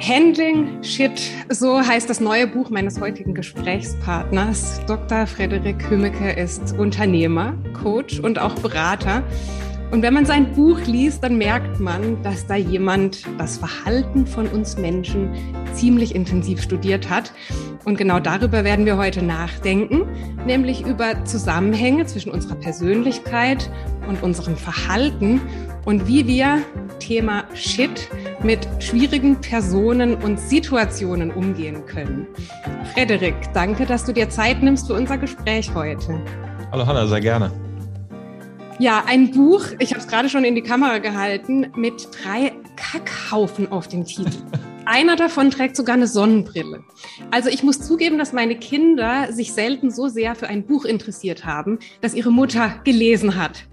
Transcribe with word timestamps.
Handling 0.00 0.82
Shit, 0.82 1.20
so 1.50 1.78
heißt 1.78 2.08
das 2.08 2.20
neue 2.20 2.46
Buch 2.46 2.70
meines 2.70 2.98
heutigen 3.00 3.34
Gesprächspartners. 3.34 4.80
Dr. 4.86 5.26
Frederik 5.26 5.90
Hümmeke 5.90 6.30
ist 6.32 6.72
Unternehmer, 6.78 7.52
Coach 7.74 8.18
und 8.18 8.38
auch 8.38 8.54
Berater. 8.54 9.22
Und 9.90 10.02
wenn 10.02 10.14
man 10.14 10.24
sein 10.24 10.52
Buch 10.54 10.80
liest, 10.86 11.22
dann 11.22 11.36
merkt 11.36 11.80
man, 11.80 12.22
dass 12.22 12.46
da 12.46 12.54
jemand 12.54 13.26
das 13.36 13.58
Verhalten 13.58 14.26
von 14.26 14.46
uns 14.46 14.78
Menschen 14.78 15.34
ziemlich 15.74 16.14
intensiv 16.14 16.62
studiert 16.62 17.10
hat. 17.10 17.32
Und 17.84 17.98
genau 17.98 18.20
darüber 18.20 18.64
werden 18.64 18.86
wir 18.86 18.96
heute 18.96 19.22
nachdenken, 19.22 20.06
nämlich 20.46 20.86
über 20.86 21.24
Zusammenhänge 21.24 22.06
zwischen 22.06 22.30
unserer 22.30 22.54
Persönlichkeit 22.54 23.70
und 24.08 24.22
unserem 24.22 24.56
Verhalten 24.56 25.42
und 25.84 26.06
wie 26.06 26.26
wir 26.26 26.62
Thema 26.98 27.44
Shit 27.54 28.08
mit 28.42 28.66
schwierigen 28.78 29.40
Personen 29.40 30.14
und 30.14 30.38
Situationen 30.38 31.30
umgehen 31.30 31.84
können. 31.86 32.26
Frederik, 32.94 33.34
danke, 33.52 33.86
dass 33.86 34.04
du 34.04 34.12
dir 34.12 34.28
Zeit 34.28 34.62
nimmst 34.62 34.86
für 34.86 34.94
unser 34.94 35.18
Gespräch 35.18 35.74
heute. 35.74 36.20
Hallo 36.72 36.86
Hanna, 36.86 37.06
sehr 37.06 37.20
gerne. 37.20 37.50
Ja, 38.78 39.04
ein 39.06 39.30
Buch, 39.30 39.64
ich 39.78 39.90
habe 39.90 40.00
es 40.00 40.08
gerade 40.08 40.30
schon 40.30 40.44
in 40.44 40.54
die 40.54 40.62
Kamera 40.62 40.98
gehalten, 40.98 41.66
mit 41.76 42.08
drei 42.22 42.52
Kackhaufen 42.76 43.70
auf 43.70 43.88
dem 43.88 44.04
Titel. 44.04 44.30
Einer 44.92 45.14
davon 45.14 45.52
trägt 45.52 45.76
sogar 45.76 45.94
eine 45.94 46.08
Sonnenbrille. 46.08 46.82
Also 47.30 47.48
ich 47.48 47.62
muss 47.62 47.80
zugeben, 47.80 48.18
dass 48.18 48.32
meine 48.32 48.58
Kinder 48.58 49.32
sich 49.32 49.52
selten 49.52 49.92
so 49.92 50.08
sehr 50.08 50.34
für 50.34 50.48
ein 50.48 50.66
Buch 50.66 50.84
interessiert 50.84 51.44
haben, 51.44 51.78
dass 52.00 52.12
ihre 52.12 52.32
Mutter 52.32 52.80
gelesen 52.82 53.36
hat. 53.36 53.66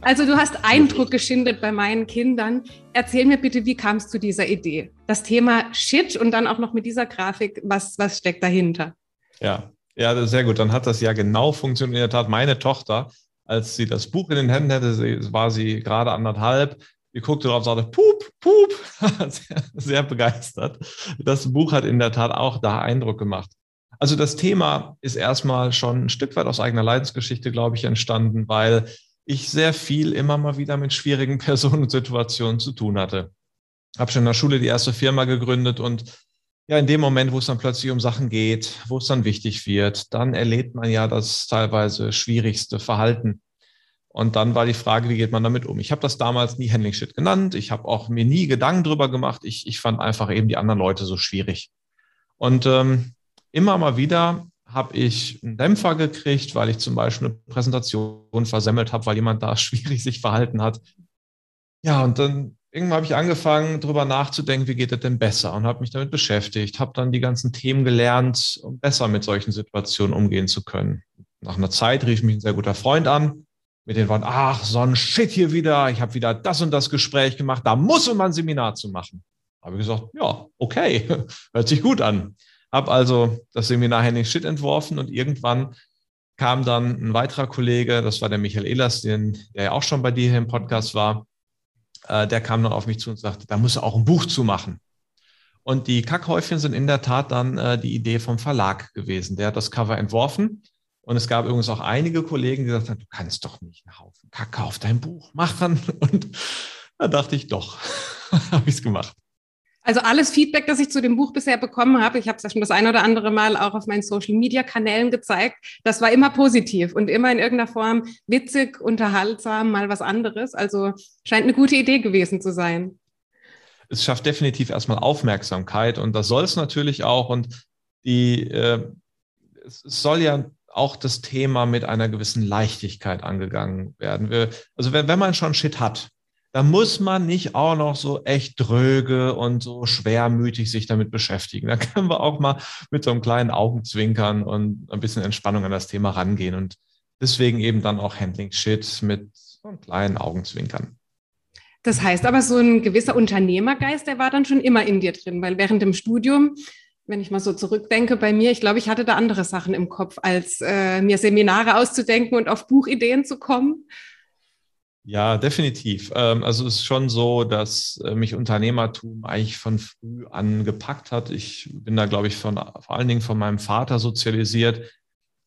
Also 0.00 0.24
du 0.26 0.36
hast 0.36 0.64
Eindruck 0.64 1.10
geschindet 1.10 1.60
bei 1.60 1.72
meinen 1.72 2.06
Kindern. 2.06 2.62
Erzähl 2.92 3.24
mir 3.24 3.38
bitte, 3.38 3.66
wie 3.66 3.74
kam 3.74 3.96
es 3.96 4.06
zu 4.06 4.20
dieser 4.20 4.46
Idee? 4.46 4.92
Das 5.08 5.24
Thema 5.24 5.64
Shit 5.74 6.14
und 6.14 6.30
dann 6.30 6.46
auch 6.46 6.58
noch 6.58 6.72
mit 6.72 6.86
dieser 6.86 7.06
Grafik, 7.06 7.60
was, 7.64 7.98
was 7.98 8.18
steckt 8.18 8.40
dahinter? 8.40 8.94
Ja, 9.40 9.72
ja, 9.96 10.24
sehr 10.24 10.44
gut. 10.44 10.60
Dann 10.60 10.70
hat 10.70 10.86
das 10.86 11.00
ja 11.00 11.14
genau 11.14 11.50
funktioniert. 11.50 11.96
In 11.96 12.02
der 12.02 12.10
Tat, 12.10 12.28
meine 12.28 12.60
Tochter, 12.60 13.10
als 13.44 13.74
sie 13.74 13.86
das 13.86 14.06
Buch 14.06 14.30
in 14.30 14.36
den 14.36 14.48
Händen 14.48 14.70
hatte, 14.70 15.32
war 15.32 15.50
sie 15.50 15.80
gerade 15.80 16.12
anderthalb, 16.12 16.80
die 17.14 17.20
guckte 17.20 17.48
drauf 17.48 17.58
und 17.58 17.64
sagte, 17.64 17.90
pup, 17.90 18.30
pup, 18.40 18.72
sehr, 19.30 19.62
sehr 19.74 20.02
begeistert. 20.02 20.78
Das 21.18 21.52
Buch 21.52 21.72
hat 21.72 21.84
in 21.84 21.98
der 21.98 22.12
Tat 22.12 22.30
auch 22.30 22.58
da 22.58 22.80
Eindruck 22.80 23.18
gemacht. 23.18 23.50
Also 23.98 24.16
das 24.16 24.36
Thema 24.36 24.96
ist 25.00 25.16
erstmal 25.16 25.72
schon 25.72 26.04
ein 26.04 26.08
Stück 26.08 26.36
weit 26.36 26.46
aus 26.46 26.60
eigener 26.60 26.82
Leidensgeschichte, 26.82 27.52
glaube 27.52 27.76
ich, 27.76 27.84
entstanden, 27.84 28.48
weil 28.48 28.86
ich 29.26 29.50
sehr 29.50 29.72
viel 29.74 30.12
immer 30.12 30.38
mal 30.38 30.56
wieder 30.56 30.76
mit 30.76 30.92
schwierigen 30.92 31.38
Personen 31.38 31.82
und 31.82 31.90
Situationen 31.90 32.60
zu 32.60 32.72
tun 32.72 32.98
hatte. 32.98 33.32
Habe 33.98 34.10
schon 34.12 34.22
in 34.22 34.26
der 34.26 34.34
Schule 34.34 34.60
die 34.60 34.66
erste 34.66 34.92
Firma 34.92 35.24
gegründet 35.24 35.80
und 35.80 36.04
ja, 36.68 36.78
in 36.78 36.86
dem 36.86 37.00
Moment, 37.00 37.32
wo 37.32 37.38
es 37.38 37.46
dann 37.46 37.58
plötzlich 37.58 37.90
um 37.90 37.98
Sachen 37.98 38.28
geht, 38.28 38.76
wo 38.86 38.98
es 38.98 39.06
dann 39.06 39.24
wichtig 39.24 39.66
wird, 39.66 40.14
dann 40.14 40.34
erlebt 40.34 40.76
man 40.76 40.88
ja 40.88 41.08
das 41.08 41.48
teilweise 41.48 42.12
schwierigste 42.12 42.78
Verhalten 42.78 43.42
und 44.12 44.34
dann 44.34 44.56
war 44.56 44.66
die 44.66 44.74
Frage, 44.74 45.08
wie 45.08 45.16
geht 45.16 45.30
man 45.30 45.44
damit 45.44 45.66
um? 45.66 45.78
Ich 45.78 45.92
habe 45.92 46.00
das 46.00 46.18
damals 46.18 46.58
nie 46.58 46.70
Handling 46.70 46.92
Shit 46.92 47.14
genannt. 47.14 47.54
Ich 47.54 47.70
habe 47.70 47.84
auch 47.86 48.08
mir 48.08 48.24
nie 48.24 48.48
Gedanken 48.48 48.82
drüber 48.82 49.08
gemacht. 49.08 49.42
Ich, 49.44 49.68
ich 49.68 49.78
fand 49.80 50.00
einfach 50.00 50.30
eben 50.34 50.48
die 50.48 50.56
anderen 50.56 50.80
Leute 50.80 51.04
so 51.04 51.16
schwierig. 51.16 51.70
Und 52.36 52.66
ähm, 52.66 53.12
immer 53.52 53.78
mal 53.78 53.96
wieder 53.96 54.46
habe 54.66 54.96
ich 54.96 55.42
einen 55.44 55.56
Dämpfer 55.56 55.94
gekriegt, 55.94 56.56
weil 56.56 56.70
ich 56.70 56.78
zum 56.78 56.96
Beispiel 56.96 57.28
eine 57.28 57.36
Präsentation 57.48 58.46
versemmelt 58.46 58.92
habe, 58.92 59.06
weil 59.06 59.14
jemand 59.14 59.44
da 59.44 59.56
schwierig 59.56 60.02
sich 60.02 60.20
verhalten 60.20 60.60
hat. 60.60 60.80
Ja, 61.84 62.02
und 62.02 62.18
dann 62.18 62.56
irgendwann 62.72 62.96
habe 62.96 63.06
ich 63.06 63.14
angefangen, 63.14 63.80
darüber 63.80 64.04
nachzudenken, 64.04 64.66
wie 64.66 64.74
geht 64.74 64.90
es 64.90 65.00
denn 65.00 65.20
besser 65.20 65.54
und 65.54 65.66
habe 65.66 65.80
mich 65.80 65.90
damit 65.90 66.10
beschäftigt, 66.10 66.80
habe 66.80 66.92
dann 66.94 67.12
die 67.12 67.20
ganzen 67.20 67.52
Themen 67.52 67.84
gelernt, 67.84 68.58
um 68.64 68.80
besser 68.80 69.06
mit 69.06 69.22
solchen 69.22 69.52
Situationen 69.52 70.14
umgehen 70.14 70.48
zu 70.48 70.64
können. 70.64 71.02
Nach 71.40 71.56
einer 71.56 71.70
Zeit 71.70 72.04
rief 72.04 72.24
mich 72.24 72.36
ein 72.36 72.40
sehr 72.40 72.54
guter 72.54 72.74
Freund 72.74 73.06
an 73.06 73.46
mit 73.84 73.96
den 73.96 74.08
Worten, 74.08 74.24
ach, 74.26 74.62
so 74.64 74.80
ein 74.80 74.96
Shit 74.96 75.30
hier 75.30 75.52
wieder, 75.52 75.90
ich 75.90 76.00
habe 76.00 76.14
wieder 76.14 76.34
das 76.34 76.60
und 76.60 76.70
das 76.70 76.90
Gespräch 76.90 77.36
gemacht, 77.36 77.62
da 77.64 77.76
muss 77.76 78.12
man 78.12 78.26
ein 78.26 78.32
Seminar 78.32 78.74
zu 78.74 78.88
machen. 78.90 79.22
Habe 79.62 79.76
ich 79.76 79.86
gesagt, 79.86 80.04
ja, 80.14 80.46
okay, 80.58 81.08
hört 81.54 81.68
sich 81.68 81.82
gut 81.82 82.00
an. 82.00 82.36
Habe 82.72 82.90
also 82.90 83.38
das 83.52 83.68
Seminar 83.68 84.02
Henning 84.02 84.24
Shit 84.24 84.44
entworfen 84.44 84.98
und 84.98 85.10
irgendwann 85.10 85.74
kam 86.36 86.64
dann 86.64 86.90
ein 87.02 87.14
weiterer 87.14 87.46
Kollege, 87.46 88.00
das 88.00 88.22
war 88.22 88.28
der 88.28 88.38
Michael 88.38 88.66
Ehlers, 88.66 89.02
den, 89.02 89.36
der 89.54 89.64
ja 89.64 89.72
auch 89.72 89.82
schon 89.82 90.02
bei 90.02 90.10
dir 90.10 90.30
hier 90.30 90.38
im 90.38 90.46
Podcast 90.46 90.94
war, 90.94 91.26
äh, 92.08 92.26
der 92.26 92.40
kam 92.40 92.62
dann 92.62 92.72
auf 92.72 92.86
mich 92.86 92.98
zu 92.98 93.10
und 93.10 93.18
sagte, 93.18 93.46
da 93.46 93.56
muss 93.56 93.76
er 93.76 93.82
auch 93.82 93.96
ein 93.96 94.04
Buch 94.04 94.24
zu 94.24 94.44
machen. 94.44 94.80
Und 95.62 95.86
die 95.86 96.02
Kackhäufchen 96.02 96.58
sind 96.58 96.72
in 96.72 96.86
der 96.86 97.02
Tat 97.02 97.32
dann 97.32 97.58
äh, 97.58 97.78
die 97.78 97.94
Idee 97.94 98.18
vom 98.18 98.38
Verlag 98.38 98.92
gewesen. 98.94 99.36
Der 99.36 99.48
hat 99.48 99.56
das 99.56 99.70
Cover 99.70 99.98
entworfen 99.98 100.62
und 101.02 101.16
es 101.16 101.28
gab 101.28 101.44
übrigens 101.46 101.68
auch 101.68 101.80
einige 101.80 102.22
Kollegen, 102.22 102.64
die 102.64 102.70
gesagt 102.70 102.90
haben, 102.90 102.98
du 102.98 103.06
kannst 103.08 103.44
doch 103.44 103.60
nicht 103.60 103.86
einen 103.86 103.98
Haufen 103.98 104.30
Kacke 104.30 104.62
auf 104.62 104.78
dein 104.78 105.00
Buch 105.00 105.32
machen. 105.34 105.80
Und 106.00 106.28
da 106.98 107.08
dachte 107.08 107.36
ich, 107.36 107.48
doch, 107.48 107.78
habe 108.52 108.68
ich 108.68 108.76
es 108.76 108.82
gemacht. 108.82 109.14
Also 109.82 110.00
alles 110.00 110.30
Feedback, 110.30 110.66
das 110.66 110.78
ich 110.78 110.90
zu 110.90 111.00
dem 111.00 111.16
Buch 111.16 111.32
bisher 111.32 111.56
bekommen 111.56 112.02
habe, 112.02 112.18
ich 112.18 112.28
habe 112.28 112.36
es 112.36 112.42
ja 112.42 112.50
schon 112.50 112.60
das 112.60 112.70
ein 112.70 112.86
oder 112.86 113.02
andere 113.02 113.30
Mal 113.30 113.56
auch 113.56 113.72
auf 113.72 113.86
meinen 113.86 114.02
Social-Media-Kanälen 114.02 115.10
gezeigt, 115.10 115.56
das 115.84 116.02
war 116.02 116.12
immer 116.12 116.30
positiv 116.30 116.94
und 116.94 117.08
immer 117.08 117.32
in 117.32 117.38
irgendeiner 117.38 117.66
Form 117.66 118.02
witzig, 118.26 118.78
unterhaltsam, 118.80 119.70
mal 119.70 119.88
was 119.88 120.02
anderes. 120.02 120.54
Also 120.54 120.92
scheint 121.24 121.44
eine 121.44 121.54
gute 121.54 121.76
Idee 121.76 122.00
gewesen 122.00 122.42
zu 122.42 122.52
sein. 122.52 122.98
Es 123.88 124.04
schafft 124.04 124.26
definitiv 124.26 124.68
erstmal 124.68 124.98
Aufmerksamkeit 124.98 125.98
und 125.98 126.14
das 126.14 126.28
soll 126.28 126.44
es 126.44 126.56
natürlich 126.56 127.02
auch. 127.02 127.30
Und 127.30 127.66
die, 128.04 128.48
äh, 128.48 128.86
es 129.64 129.80
soll 129.82 130.20
ja 130.20 130.44
auch 130.70 130.96
das 130.96 131.20
Thema 131.20 131.66
mit 131.66 131.84
einer 131.84 132.08
gewissen 132.08 132.42
Leichtigkeit 132.42 133.22
angegangen 133.22 133.94
werden. 133.98 134.30
Wir, 134.30 134.50
also 134.76 134.92
wenn, 134.92 135.08
wenn 135.08 135.18
man 135.18 135.34
schon 135.34 135.54
Shit 135.54 135.80
hat, 135.80 136.08
dann 136.52 136.70
muss 136.70 136.98
man 136.98 137.26
nicht 137.26 137.54
auch 137.54 137.76
noch 137.76 137.94
so 137.94 138.24
echt 138.24 138.58
dröge 138.58 139.34
und 139.34 139.62
so 139.62 139.86
schwermütig 139.86 140.70
sich 140.70 140.86
damit 140.86 141.10
beschäftigen. 141.10 141.68
Da 141.68 141.76
können 141.76 142.08
wir 142.08 142.20
auch 142.20 142.40
mal 142.40 142.60
mit 142.90 143.04
so 143.04 143.10
einem 143.10 143.20
kleinen 143.20 143.50
Augenzwinkern 143.50 144.42
und 144.42 144.88
ein 144.90 145.00
bisschen 145.00 145.22
Entspannung 145.22 145.64
an 145.64 145.70
das 145.70 145.86
Thema 145.86 146.10
rangehen. 146.10 146.54
Und 146.54 146.76
deswegen 147.20 147.60
eben 147.60 147.82
dann 147.82 148.00
auch 148.00 148.18
Handling 148.18 148.50
Shit 148.50 149.02
mit 149.02 149.28
so 149.32 149.68
einem 149.68 149.80
kleinen 149.80 150.18
Augenzwinkern. 150.18 150.96
Das 151.82 152.02
heißt 152.02 152.26
aber, 152.26 152.42
so 152.42 152.58
ein 152.58 152.82
gewisser 152.82 153.16
Unternehmergeist, 153.16 154.06
der 154.06 154.18
war 154.18 154.30
dann 154.30 154.44
schon 154.44 154.60
immer 154.60 154.84
in 154.84 155.00
dir 155.00 155.12
drin, 155.12 155.40
weil 155.40 155.56
während 155.56 155.80
dem 155.80 155.94
Studium 155.94 156.56
wenn 157.10 157.20
ich 157.20 157.30
mal 157.30 157.40
so 157.40 157.52
zurückdenke 157.52 158.16
bei 158.16 158.32
mir, 158.32 158.52
ich 158.52 158.60
glaube, 158.60 158.78
ich 158.78 158.88
hatte 158.88 159.04
da 159.04 159.16
andere 159.16 159.44
Sachen 159.44 159.74
im 159.74 159.88
Kopf, 159.88 160.18
als 160.22 160.60
äh, 160.60 161.02
mir 161.02 161.18
Seminare 161.18 161.76
auszudenken 161.76 162.38
und 162.38 162.48
auf 162.48 162.68
Buchideen 162.68 163.24
zu 163.24 163.38
kommen. 163.38 163.88
Ja, 165.02 165.36
definitiv. 165.36 166.12
Ähm, 166.14 166.44
also 166.44 166.66
es 166.66 166.76
ist 166.76 166.84
schon 166.84 167.08
so, 167.08 167.42
dass 167.42 168.00
äh, 168.04 168.14
mich 168.14 168.34
Unternehmertum 168.34 169.24
eigentlich 169.24 169.58
von 169.58 169.80
früh 169.80 170.24
an 170.30 170.64
gepackt 170.64 171.10
hat. 171.10 171.30
Ich 171.30 171.70
bin 171.72 171.96
da, 171.96 172.06
glaube 172.06 172.28
ich, 172.28 172.36
von, 172.36 172.54
vor 172.54 172.90
allen 172.90 173.08
Dingen 173.08 173.22
von 173.22 173.38
meinem 173.38 173.58
Vater 173.58 173.98
sozialisiert, 173.98 174.88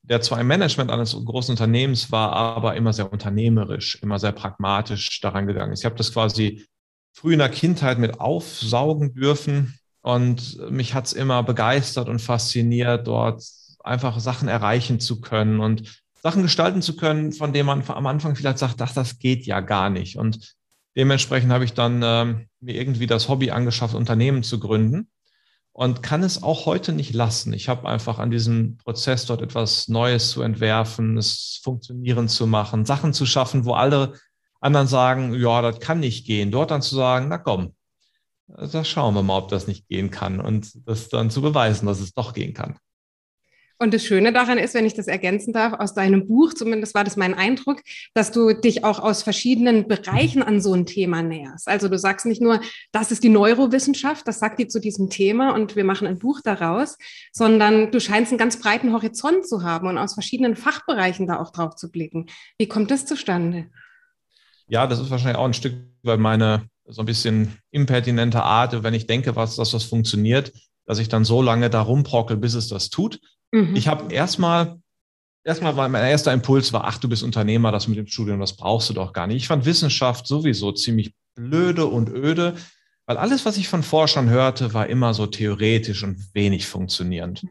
der 0.02 0.20
zwar 0.20 0.42
im 0.42 0.48
Management 0.48 0.92
eines 0.92 1.14
großen 1.14 1.54
Unternehmens 1.54 2.12
war, 2.12 2.34
aber 2.34 2.76
immer 2.76 2.92
sehr 2.92 3.14
unternehmerisch, 3.14 4.02
immer 4.02 4.20
sehr 4.20 4.34
pragmatisch 4.34 5.22
daran 5.22 5.48
gegangen 5.48 5.72
ist. 5.72 5.80
Ich 5.80 5.86
habe 5.86 5.96
das 5.96 6.12
quasi 6.12 6.66
früh 7.14 7.34
in 7.34 7.40
der 7.40 7.48
Kindheit 7.48 8.00
mit 8.00 8.20
aufsaugen 8.20 9.14
dürfen 9.14 9.80
und 10.04 10.70
mich 10.70 10.94
hat 10.94 11.06
es 11.06 11.14
immer 11.14 11.44
begeistert 11.44 12.10
und 12.10 12.20
fasziniert, 12.20 13.08
dort 13.08 13.42
einfach 13.84 14.20
Sachen 14.20 14.50
erreichen 14.50 15.00
zu 15.00 15.22
können 15.22 15.62
und 15.62 16.04
Sachen 16.22 16.44
gestalten 16.44 16.82
zu 16.82 16.98
können, 16.98 17.32
von 17.32 17.54
denen 17.54 17.68
man 17.68 17.84
am 17.88 18.06
Anfang 18.06 18.36
vielleicht 18.36 18.58
sagt, 18.58 18.82
ach, 18.82 18.94
das 18.94 19.20
geht 19.20 19.46
ja 19.46 19.62
gar 19.62 19.90
nicht. 19.90 20.18
Und 20.18 20.56
dementsprechend 20.98 21.54
habe 21.54 21.64
ich 21.64 21.74
dann 21.74 22.02
ähm, 22.04 22.48
mir 22.60 22.76
irgendwie 22.76 23.08
das 23.08 23.30
Hobby 23.30 23.52
angeschafft, 23.52 23.96
Unternehmen 23.96 24.44
zu 24.44 24.60
gründen 24.60 25.08
und 25.72 26.04
kann 26.04 26.22
es 26.22 26.44
auch 26.44 26.66
heute 26.66 26.92
nicht 26.92 27.14
lassen. 27.14 27.54
Ich 27.54 27.70
habe 27.70 27.88
einfach 27.88 28.20
an 28.20 28.30
diesem 28.30 28.76
Prozess 28.78 29.26
dort 29.26 29.42
etwas 29.42 29.88
Neues 29.88 30.32
zu 30.32 30.42
entwerfen, 30.42 31.18
es 31.18 31.62
funktionieren 31.64 32.28
zu 32.28 32.46
machen, 32.46 32.86
Sachen 32.86 33.14
zu 33.14 33.26
schaffen, 33.26 33.64
wo 33.64 33.74
alle 33.74 34.14
anderen 34.60 34.88
sagen, 34.88 35.34
ja, 35.34 35.62
das 35.62 35.80
kann 35.80 36.02
nicht 36.02 36.28
gehen. 36.28 36.52
Dort 36.52 36.72
dann 36.72 36.82
zu 36.82 36.96
sagen, 36.96 37.28
na 37.30 37.38
komm, 37.38 37.74
da 38.48 38.84
schauen 38.84 39.16
wir 39.16 39.24
mal, 39.24 39.38
ob 39.38 39.50
das 39.50 39.68
nicht 39.68 39.88
gehen 39.88 40.12
kann 40.12 40.40
und 40.40 40.88
das 40.88 41.10
dann 41.10 41.30
zu 41.30 41.42
beweisen, 41.42 41.86
dass 41.86 42.00
es 42.00 42.14
doch 42.14 42.34
gehen 42.34 42.54
kann. 42.54 42.78
Und 43.80 43.94
das 43.94 44.06
Schöne 44.06 44.32
daran 44.32 44.60
ist, 44.60 44.76
wenn 44.76 44.86
ich 44.86 44.94
das 44.94 45.08
ergänzen 45.08 45.52
darf, 45.52 45.74
aus 45.74 45.94
deinem 45.94 46.26
Buch, 46.28 46.54
zumindest 46.54 46.96
war 46.96 47.04
das 47.04 47.18
mein 47.18 47.34
Eindruck, 47.34 47.82
dass 48.14 48.32
du 48.32 48.54
dich 48.54 48.86
auch 48.86 49.00
aus 49.00 49.24
verschiedenen 49.24 49.90
Bereichen 49.90 50.42
an 50.42 50.62
so 50.62 50.74
ein 50.74 50.86
Thema 50.86 51.22
näherst. 51.22 51.68
Also 51.68 51.90
du 51.90 51.98
sagst 51.98 52.26
nicht 52.26 52.42
nur, 52.42 52.62
das 52.94 53.12
ist 53.12 53.24
die 53.24 53.30
Neurowissenschaft, 53.30 54.26
das 54.26 54.40
sagt 54.40 54.60
die 54.60 54.68
zu 54.68 54.80
diesem 54.80 55.10
Thema 55.10 55.54
und 55.54 55.76
wir 55.76 55.84
machen 55.84 56.08
ein 56.08 56.20
Buch 56.20 56.40
daraus, 56.42 56.98
sondern 57.34 57.92
du 57.92 58.00
scheinst 58.00 58.32
einen 58.32 58.40
ganz 58.40 58.58
breiten 58.58 58.94
Horizont 58.94 59.46
zu 59.46 59.64
haben 59.64 59.88
und 59.88 59.98
aus 59.98 60.14
verschiedenen 60.14 60.56
Fachbereichen 60.56 61.28
da 61.28 61.42
auch 61.42 61.52
drauf 61.52 61.76
zu 61.76 61.92
blicken. 61.92 62.28
Wie 62.58 62.68
kommt 62.68 62.90
das 62.90 63.06
zustande? 63.06 63.70
Ja, 64.68 64.88
das 64.88 65.00
ist 65.00 65.10
wahrscheinlich 65.10 65.38
auch 65.38 65.46
ein 65.46 65.54
Stück, 65.54 65.74
weil 66.04 66.18
meine 66.18 66.70
so 66.86 67.02
ein 67.02 67.06
bisschen 67.06 67.58
impertinenter 67.72 68.44
Art, 68.44 68.84
wenn 68.84 68.94
ich 68.94 69.08
denke, 69.08 69.36
was 69.36 69.56
das 69.56 69.74
was 69.74 69.84
funktioniert, 69.84 70.52
dass 70.86 71.00
ich 71.00 71.10
dann 71.10 71.26
so 71.26 71.42
lange 71.42 71.70
da 71.70 71.82
rumprockel, 71.82 72.38
bis 72.38 72.54
es 72.54 72.68
das 72.68 72.90
tut. 72.90 73.20
Mhm. 73.52 73.76
Ich 73.76 73.88
habe 73.88 74.14
erstmal, 74.14 74.80
erstmal 75.44 75.78
war 75.78 75.88
mein 75.88 76.04
erster 76.06 76.34
Impuls 76.34 76.74
war, 76.74 76.86
ach, 76.86 76.98
du 76.98 77.08
bist 77.08 77.24
Unternehmer, 77.24 77.72
das 77.72 77.88
mit 77.88 77.98
dem 77.98 78.08
Studium, 78.08 78.40
das 78.40 78.56
brauchst 78.56 78.90
du 78.90 78.94
doch 78.94 79.14
gar 79.14 79.28
nicht. 79.28 79.38
Ich 79.38 79.48
fand 79.48 79.66
Wissenschaft 79.66 80.28
sowieso 80.28 80.72
ziemlich 80.72 81.14
blöde 81.36 81.86
und 81.86 82.10
öde, 82.10 82.56
weil 83.06 83.18
alles, 83.18 83.46
was 83.46 83.58
ich 83.58 83.68
von 83.68 83.84
Forschern 83.84 84.30
hörte, 84.30 84.74
war 84.74 84.88
immer 84.88 85.14
so 85.14 85.26
theoretisch 85.26 86.04
und 86.04 86.34
wenig 86.34 86.68
funktionierend. 86.68 87.46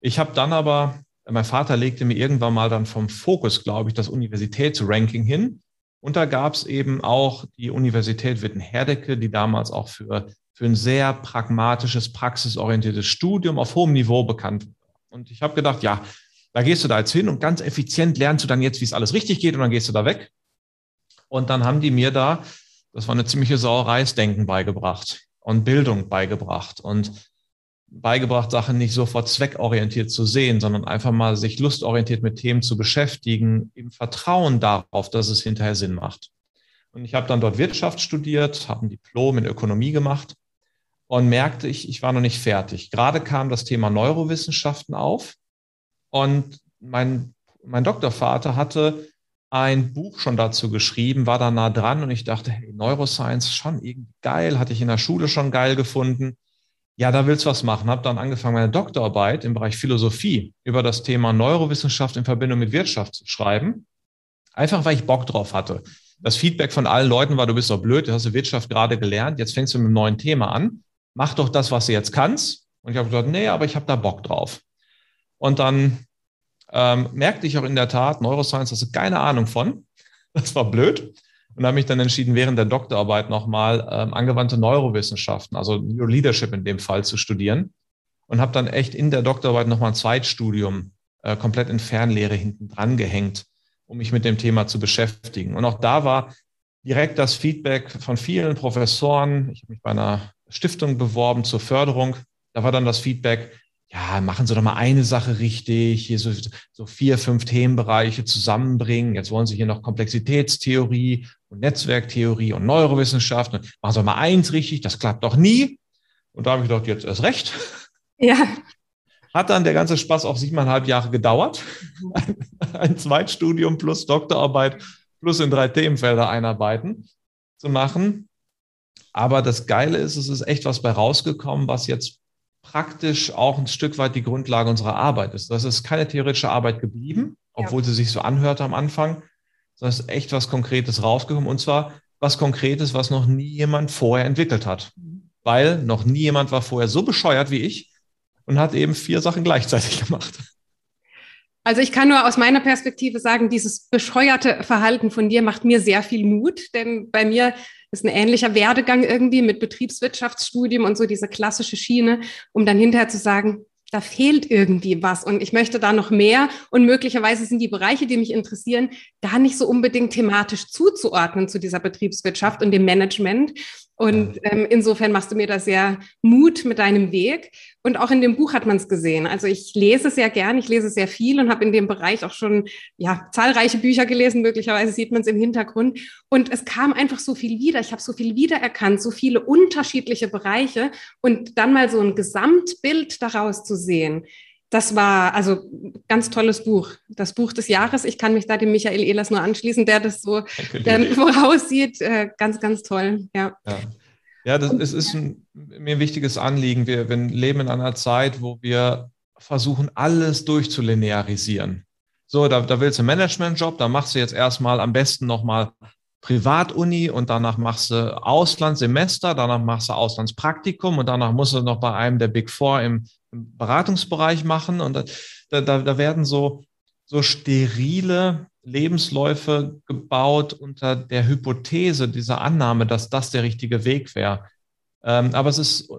Ich 0.00 0.18
habe 0.18 0.32
dann 0.34 0.52
aber, 0.52 1.00
mein 1.26 1.44
Vater 1.44 1.76
legte 1.76 2.04
mir 2.04 2.16
irgendwann 2.16 2.52
mal 2.52 2.68
dann 2.68 2.84
vom 2.84 3.08
Fokus, 3.08 3.64
glaube 3.64 3.88
ich, 3.88 3.94
das 3.94 4.08
Universitätsranking 4.08 5.24
hin. 5.24 5.62
Und 6.04 6.16
da 6.16 6.26
gab 6.26 6.52
es 6.52 6.66
eben 6.66 7.02
auch 7.02 7.46
die 7.56 7.70
Universität 7.70 8.42
Witten-Herdecke, 8.42 9.16
die 9.16 9.30
damals 9.30 9.70
auch 9.70 9.88
für, 9.88 10.26
für 10.52 10.66
ein 10.66 10.76
sehr 10.76 11.14
pragmatisches, 11.14 12.12
praxisorientiertes 12.12 13.06
Studium 13.06 13.58
auf 13.58 13.74
hohem 13.74 13.94
Niveau 13.94 14.22
bekannt 14.24 14.66
war. 14.66 14.90
Und 15.08 15.30
ich 15.30 15.40
habe 15.40 15.54
gedacht, 15.54 15.82
ja, 15.82 16.04
da 16.52 16.62
gehst 16.62 16.84
du 16.84 16.88
da 16.88 16.98
jetzt 16.98 17.12
hin 17.12 17.26
und 17.26 17.40
ganz 17.40 17.62
effizient 17.62 18.18
lernst 18.18 18.44
du 18.44 18.48
dann 18.48 18.60
jetzt, 18.60 18.82
wie 18.82 18.84
es 18.84 18.92
alles 18.92 19.14
richtig 19.14 19.40
geht 19.40 19.54
und 19.54 19.62
dann 19.62 19.70
gehst 19.70 19.88
du 19.88 19.92
da 19.94 20.04
weg. 20.04 20.30
Und 21.28 21.48
dann 21.48 21.64
haben 21.64 21.80
die 21.80 21.90
mir 21.90 22.10
da, 22.10 22.42
das 22.92 23.08
war 23.08 23.14
eine 23.14 23.24
ziemliche 23.24 23.56
Sauerei, 23.56 24.04
Denken 24.04 24.44
beigebracht 24.44 25.22
und 25.40 25.64
Bildung 25.64 26.10
beigebracht 26.10 26.82
und 26.82 27.12
beigebracht, 28.00 28.50
Sachen 28.50 28.78
nicht 28.78 28.92
sofort 28.92 29.28
zweckorientiert 29.28 30.10
zu 30.10 30.24
sehen, 30.24 30.60
sondern 30.60 30.84
einfach 30.84 31.12
mal 31.12 31.36
sich 31.36 31.58
lustorientiert 31.58 32.22
mit 32.22 32.36
Themen 32.36 32.62
zu 32.62 32.76
beschäftigen, 32.76 33.70
im 33.74 33.90
Vertrauen 33.90 34.60
darauf, 34.60 35.10
dass 35.10 35.28
es 35.28 35.42
hinterher 35.42 35.74
Sinn 35.74 35.94
macht. 35.94 36.30
Und 36.92 37.04
ich 37.04 37.14
habe 37.14 37.26
dann 37.26 37.40
dort 37.40 37.58
Wirtschaft 37.58 38.00
studiert, 38.00 38.68
habe 38.68 38.86
ein 38.86 38.88
Diplom 38.88 39.38
in 39.38 39.46
Ökonomie 39.46 39.92
gemacht 39.92 40.34
und 41.06 41.28
merkte, 41.28 41.68
ich, 41.68 41.88
ich 41.88 42.02
war 42.02 42.12
noch 42.12 42.20
nicht 42.20 42.38
fertig. 42.38 42.90
Gerade 42.90 43.20
kam 43.20 43.48
das 43.48 43.64
Thema 43.64 43.90
Neurowissenschaften 43.90 44.94
auf 44.94 45.34
und 46.10 46.60
mein, 46.80 47.34
mein 47.64 47.84
Doktorvater 47.84 48.56
hatte 48.56 49.08
ein 49.50 49.92
Buch 49.92 50.18
schon 50.18 50.36
dazu 50.36 50.70
geschrieben, 50.70 51.26
war 51.26 51.38
da 51.38 51.50
nah 51.50 51.70
dran 51.70 52.02
und 52.02 52.10
ich 52.10 52.24
dachte, 52.24 52.50
hey, 52.50 52.72
Neuroscience 52.72 53.54
schon 53.54 53.82
irgendwie 53.82 54.12
geil, 54.20 54.58
hatte 54.58 54.72
ich 54.72 54.80
in 54.80 54.88
der 54.88 54.98
Schule 54.98 55.28
schon 55.28 55.52
geil 55.52 55.76
gefunden 55.76 56.36
ja, 56.96 57.10
da 57.10 57.26
willst 57.26 57.44
du 57.44 57.50
was 57.50 57.62
machen. 57.62 57.90
Habe 57.90 58.02
dann 58.02 58.18
angefangen, 58.18 58.54
meine 58.54 58.70
Doktorarbeit 58.70 59.44
im 59.44 59.54
Bereich 59.54 59.76
Philosophie 59.76 60.54
über 60.62 60.82
das 60.82 61.02
Thema 61.02 61.32
Neurowissenschaft 61.32 62.16
in 62.16 62.24
Verbindung 62.24 62.60
mit 62.60 62.72
Wirtschaft 62.72 63.14
zu 63.16 63.26
schreiben. 63.26 63.86
Einfach, 64.52 64.84
weil 64.84 64.94
ich 64.94 65.04
Bock 65.04 65.26
drauf 65.26 65.52
hatte. 65.54 65.82
Das 66.20 66.36
Feedback 66.36 66.72
von 66.72 66.86
allen 66.86 67.08
Leuten 67.08 67.36
war, 67.36 67.46
du 67.46 67.54
bist 67.54 67.70
doch 67.70 67.82
blöd, 67.82 68.06
du 68.06 68.12
hast 68.12 68.24
die 68.24 68.32
Wirtschaft 68.32 68.70
gerade 68.70 68.98
gelernt, 68.98 69.40
jetzt 69.40 69.54
fängst 69.54 69.74
du 69.74 69.78
mit 69.78 69.86
einem 69.86 69.94
neuen 69.94 70.18
Thema 70.18 70.52
an. 70.52 70.84
Mach 71.14 71.34
doch 71.34 71.48
das, 71.48 71.72
was 71.72 71.86
du 71.86 71.92
jetzt 71.92 72.12
kannst. 72.12 72.66
Und 72.82 72.92
ich 72.92 72.98
habe 72.98 73.08
gesagt, 73.08 73.28
nee, 73.28 73.48
aber 73.48 73.64
ich 73.64 73.74
habe 73.74 73.86
da 73.86 73.96
Bock 73.96 74.22
drauf. 74.22 74.60
Und 75.38 75.58
dann 75.58 76.06
ähm, 76.72 77.08
merkte 77.12 77.46
ich 77.46 77.58
auch 77.58 77.64
in 77.64 77.74
der 77.74 77.88
Tat, 77.88 78.20
Neuroscience 78.20 78.70
hast 78.70 78.82
du 78.82 78.90
keine 78.92 79.20
Ahnung 79.20 79.46
von. 79.46 79.86
Das 80.32 80.54
war 80.54 80.70
blöd 80.70 81.14
und 81.56 81.64
habe 81.64 81.74
mich 81.74 81.86
dann 81.86 82.00
entschieden, 82.00 82.34
während 82.34 82.58
der 82.58 82.64
Doktorarbeit 82.64 83.30
nochmal 83.30 83.86
ähm, 83.90 84.14
angewandte 84.14 84.58
Neurowissenschaften, 84.58 85.56
also 85.56 85.76
Neuroleadership 85.76 86.52
in 86.52 86.64
dem 86.64 86.78
Fall, 86.78 87.04
zu 87.04 87.16
studieren 87.16 87.72
und 88.26 88.40
habe 88.40 88.52
dann 88.52 88.66
echt 88.66 88.94
in 88.94 89.10
der 89.10 89.22
Doktorarbeit 89.22 89.68
nochmal 89.68 89.90
ein 89.90 89.94
Zweitstudium 89.94 90.92
äh, 91.22 91.36
komplett 91.36 91.70
in 91.70 91.78
Fernlehre 91.78 92.34
hinten 92.34 92.68
dran 92.68 92.96
gehängt, 92.96 93.46
um 93.86 93.98
mich 93.98 94.12
mit 94.12 94.24
dem 94.24 94.38
Thema 94.38 94.66
zu 94.66 94.78
beschäftigen. 94.78 95.56
Und 95.56 95.64
auch 95.64 95.80
da 95.80 96.04
war 96.04 96.34
direkt 96.82 97.18
das 97.18 97.34
Feedback 97.34 97.90
von 97.90 98.16
vielen 98.16 98.54
Professoren. 98.54 99.50
Ich 99.50 99.62
habe 99.62 99.72
mich 99.72 99.82
bei 99.82 99.90
einer 99.90 100.32
Stiftung 100.48 100.98
beworben 100.98 101.44
zur 101.44 101.60
Förderung. 101.60 102.16
Da 102.52 102.62
war 102.62 102.72
dann 102.72 102.84
das 102.84 102.98
Feedback, 102.98 103.52
ja, 103.94 104.20
machen 104.20 104.46
Sie 104.46 104.54
doch 104.56 104.62
mal 104.62 104.74
eine 104.74 105.04
Sache 105.04 105.38
richtig, 105.38 106.06
hier 106.06 106.18
so, 106.18 106.32
so 106.72 106.84
vier, 106.84 107.16
fünf 107.16 107.44
Themenbereiche 107.44 108.24
zusammenbringen. 108.24 109.14
Jetzt 109.14 109.30
wollen 109.30 109.46
Sie 109.46 109.54
hier 109.54 109.66
noch 109.66 109.82
Komplexitätstheorie 109.82 111.28
und 111.48 111.60
Netzwerktheorie 111.60 112.54
und 112.54 112.66
Neurowissenschaft. 112.66 113.52
Machen 113.52 113.62
Sie 113.82 113.94
doch 113.94 114.04
mal 114.04 114.16
eins 114.16 114.52
richtig, 114.52 114.80
das 114.80 114.98
klappt 114.98 115.22
doch 115.22 115.36
nie. 115.36 115.78
Und 116.32 116.46
da 116.46 116.52
habe 116.52 116.62
ich 116.62 116.68
gedacht, 116.68 116.88
jetzt 116.88 117.04
erst 117.04 117.22
recht. 117.22 117.52
Ja. 118.18 118.36
Hat 119.32 119.50
dann 119.50 119.62
der 119.62 119.74
ganze 119.74 119.96
Spaß 119.96 120.24
auch 120.24 120.36
siebeneinhalb 120.36 120.88
Jahre 120.88 121.10
gedauert. 121.10 121.62
Ein 122.72 122.98
Zweitstudium 122.98 123.78
plus 123.78 124.06
Doktorarbeit 124.06 124.82
plus 125.20 125.38
in 125.38 125.50
drei 125.50 125.68
Themenfelder 125.68 126.28
einarbeiten 126.28 127.08
zu 127.58 127.68
machen. 127.68 128.28
Aber 129.12 129.40
das 129.40 129.68
Geile 129.68 129.98
ist, 129.98 130.16
es 130.16 130.28
ist 130.28 130.46
echt 130.48 130.64
was 130.64 130.82
bei 130.82 130.90
rausgekommen, 130.90 131.68
was 131.68 131.86
jetzt 131.86 132.20
praktisch 132.64 133.30
auch 133.30 133.58
ein 133.58 133.68
Stück 133.68 133.98
weit 133.98 134.16
die 134.16 134.22
Grundlage 134.22 134.68
unserer 134.68 134.96
Arbeit 134.96 135.34
ist. 135.34 135.50
Das 135.50 135.62
ist 135.62 135.84
keine 135.84 136.08
theoretische 136.08 136.48
Arbeit 136.48 136.80
geblieben, 136.80 137.36
obwohl 137.52 137.82
ja. 137.82 137.88
sie 137.88 137.94
sich 137.94 138.10
so 138.10 138.20
anhörte 138.20 138.64
am 138.64 138.74
Anfang. 138.74 139.22
Das 139.78 140.00
ist 140.00 140.08
echt 140.08 140.32
was 140.32 140.48
Konkretes 140.48 141.02
rausgekommen 141.02 141.48
und 141.48 141.60
zwar 141.60 141.92
was 142.18 142.38
Konkretes, 142.38 142.94
was 142.94 143.10
noch 143.10 143.26
nie 143.26 143.46
jemand 143.46 143.90
vorher 143.90 144.26
entwickelt 144.26 144.66
hat. 144.66 144.92
Weil 145.42 145.78
noch 145.78 146.04
nie 146.04 146.20
jemand 146.20 146.50
war 146.50 146.62
vorher 146.62 146.88
so 146.88 147.02
bescheuert 147.02 147.50
wie 147.50 147.60
ich 147.60 147.92
und 148.46 148.58
hat 148.58 148.74
eben 148.74 148.94
vier 148.94 149.20
Sachen 149.20 149.44
gleichzeitig 149.44 150.00
gemacht. 150.04 150.32
Also 151.64 151.80
ich 151.80 151.92
kann 151.92 152.08
nur 152.08 152.26
aus 152.26 152.36
meiner 152.36 152.60
Perspektive 152.60 153.20
sagen, 153.20 153.48
dieses 153.48 153.88
bescheuerte 153.88 154.62
Verhalten 154.62 155.10
von 155.10 155.28
dir 155.28 155.42
macht 155.42 155.64
mir 155.64 155.80
sehr 155.80 156.02
viel 156.02 156.26
Mut, 156.26 156.60
denn 156.74 157.10
bei 157.10 157.24
mir 157.24 157.54
ist 157.94 158.04
ein 158.04 158.14
ähnlicher 158.14 158.54
Werdegang 158.54 159.02
irgendwie 159.02 159.42
mit 159.42 159.60
Betriebswirtschaftsstudium 159.60 160.84
und 160.84 160.98
so 160.98 161.06
diese 161.06 161.28
klassische 161.28 161.76
Schiene, 161.76 162.20
um 162.52 162.66
dann 162.66 162.78
hinterher 162.78 163.08
zu 163.08 163.18
sagen, 163.18 163.64
da 163.94 164.00
fehlt 164.00 164.50
irgendwie 164.50 165.02
was 165.04 165.22
und 165.22 165.40
ich 165.40 165.52
möchte 165.52 165.78
da 165.78 165.92
noch 165.92 166.10
mehr 166.10 166.48
und 166.70 166.84
möglicherweise 166.84 167.46
sind 167.46 167.60
die 167.60 167.68
Bereiche, 167.68 168.06
die 168.06 168.16
mich 168.16 168.32
interessieren, 168.32 168.90
gar 169.22 169.38
nicht 169.38 169.56
so 169.56 169.68
unbedingt 169.68 170.12
thematisch 170.12 170.66
zuzuordnen 170.66 171.48
zu 171.48 171.60
dieser 171.60 171.78
Betriebswirtschaft 171.78 172.60
und 172.60 172.72
dem 172.72 172.84
Management. 172.84 173.52
Und 173.94 174.40
ähm, 174.42 174.66
insofern 174.68 175.12
machst 175.12 175.30
du 175.30 175.36
mir 175.36 175.46
da 175.46 175.60
sehr 175.60 176.00
Mut 176.22 176.64
mit 176.64 176.80
deinem 176.80 177.12
Weg. 177.12 177.52
Und 177.86 177.98
auch 177.98 178.10
in 178.10 178.22
dem 178.22 178.34
Buch 178.34 178.54
hat 178.54 178.64
man 178.64 178.78
es 178.78 178.88
gesehen. 178.88 179.26
Also 179.26 179.46
ich 179.46 179.74
lese 179.74 180.10
sehr 180.10 180.30
gern, 180.30 180.56
ich 180.56 180.68
lese 180.68 180.88
sehr 180.88 181.06
viel 181.06 181.38
und 181.38 181.50
habe 181.50 181.66
in 181.66 181.70
dem 181.70 181.86
Bereich 181.86 182.24
auch 182.24 182.32
schon 182.32 182.66
ja, 182.96 183.28
zahlreiche 183.30 183.76
Bücher 183.76 184.06
gelesen. 184.06 184.40
Möglicherweise 184.40 184.90
sieht 184.90 185.12
man 185.12 185.20
es 185.20 185.26
im 185.26 185.36
Hintergrund. 185.36 186.00
Und 186.30 186.50
es 186.50 186.64
kam 186.64 186.94
einfach 186.94 187.18
so 187.18 187.34
viel 187.34 187.60
wieder. 187.60 187.80
Ich 187.80 187.92
habe 187.92 188.00
so 188.00 188.14
viel 188.14 188.36
wiedererkannt, 188.36 189.02
so 189.02 189.10
viele 189.10 189.40
unterschiedliche 189.40 190.28
Bereiche. 190.28 190.92
Und 191.20 191.58
dann 191.58 191.74
mal 191.74 191.90
so 191.90 192.00
ein 192.00 192.14
Gesamtbild 192.14 193.20
daraus 193.20 193.64
zu 193.64 193.76
sehen, 193.76 194.24
das 194.70 194.96
war 194.96 195.34
also 195.34 195.70
ganz 196.08 196.30
tolles 196.30 196.64
Buch. 196.64 196.90
Das 197.08 197.34
Buch 197.34 197.52
des 197.52 197.68
Jahres. 197.68 198.06
Ich 198.06 198.16
kann 198.16 198.32
mich 198.32 198.46
da 198.46 198.56
dem 198.56 198.72
Michael 198.72 199.02
Ehlers 199.02 199.30
nur 199.30 199.40
anschließen, 199.40 199.84
der 199.84 200.00
das 200.00 200.22
so 200.22 200.42
ähm, 200.86 201.12
voraussieht. 201.14 202.00
Äh, 202.00 202.30
ganz, 202.38 202.58
ganz 202.60 202.82
toll. 202.82 203.28
Ja. 203.36 203.56
ja. 203.66 203.78
Ja, 204.44 204.58
das 204.58 204.72
ist, 204.72 204.92
ist 204.92 205.14
ein, 205.14 205.46
mir 205.54 205.96
ein 205.96 206.00
wichtiges 206.00 206.36
Anliegen. 206.36 206.86
Wir, 206.86 207.08
wir 207.08 207.16
leben 207.16 207.60
in 207.60 207.68
einer 207.68 207.94
Zeit, 207.94 208.42
wo 208.42 208.58
wir 208.60 209.10
versuchen, 209.38 209.90
alles 209.94 210.44
durchzulinearisieren. 210.44 211.86
So, 212.26 212.48
da, 212.48 212.60
da 212.60 212.80
willst 212.80 212.98
du 212.98 213.02
einen 213.02 213.06
Managementjob, 213.06 213.78
da 213.78 213.88
machst 213.88 214.14
du 214.14 214.18
jetzt 214.18 214.34
erstmal 214.34 214.80
am 214.80 214.92
besten 214.92 215.26
nochmal 215.26 215.72
Privatuni 216.20 217.10
und 217.10 217.28
danach 217.28 217.58
machst 217.58 217.90
du 217.90 218.16
Auslandssemester, 218.22 219.34
danach 219.34 219.62
machst 219.62 219.90
du 219.90 219.92
Auslandspraktikum 219.92 220.98
und 220.98 221.06
danach 221.06 221.32
musst 221.32 221.52
du 221.52 221.60
noch 221.60 221.80
bei 221.80 221.94
einem 221.94 222.18
der 222.18 222.28
Big 222.28 222.50
Four 222.50 222.80
im, 222.80 223.06
im 223.30 223.56
Beratungsbereich 223.56 224.42
machen. 224.44 224.80
Und 224.80 224.94
da, 224.94 225.04
da, 225.60 225.78
da 225.78 225.98
werden 225.98 226.24
so, 226.24 226.64
so 227.04 227.22
sterile 227.22 228.46
Lebensläufe 228.64 229.80
gebaut 229.86 230.52
unter 230.52 230.96
der 230.96 231.26
Hypothese, 231.26 232.08
dieser 232.08 232.40
Annahme, 232.40 232.86
dass 232.86 233.10
das 233.10 233.30
der 233.30 233.42
richtige 233.42 233.84
Weg 233.84 234.14
wäre. 234.14 234.44
Ähm, 235.02 235.34
aber 235.34 235.50
es 235.50 235.58
ist 235.58 235.90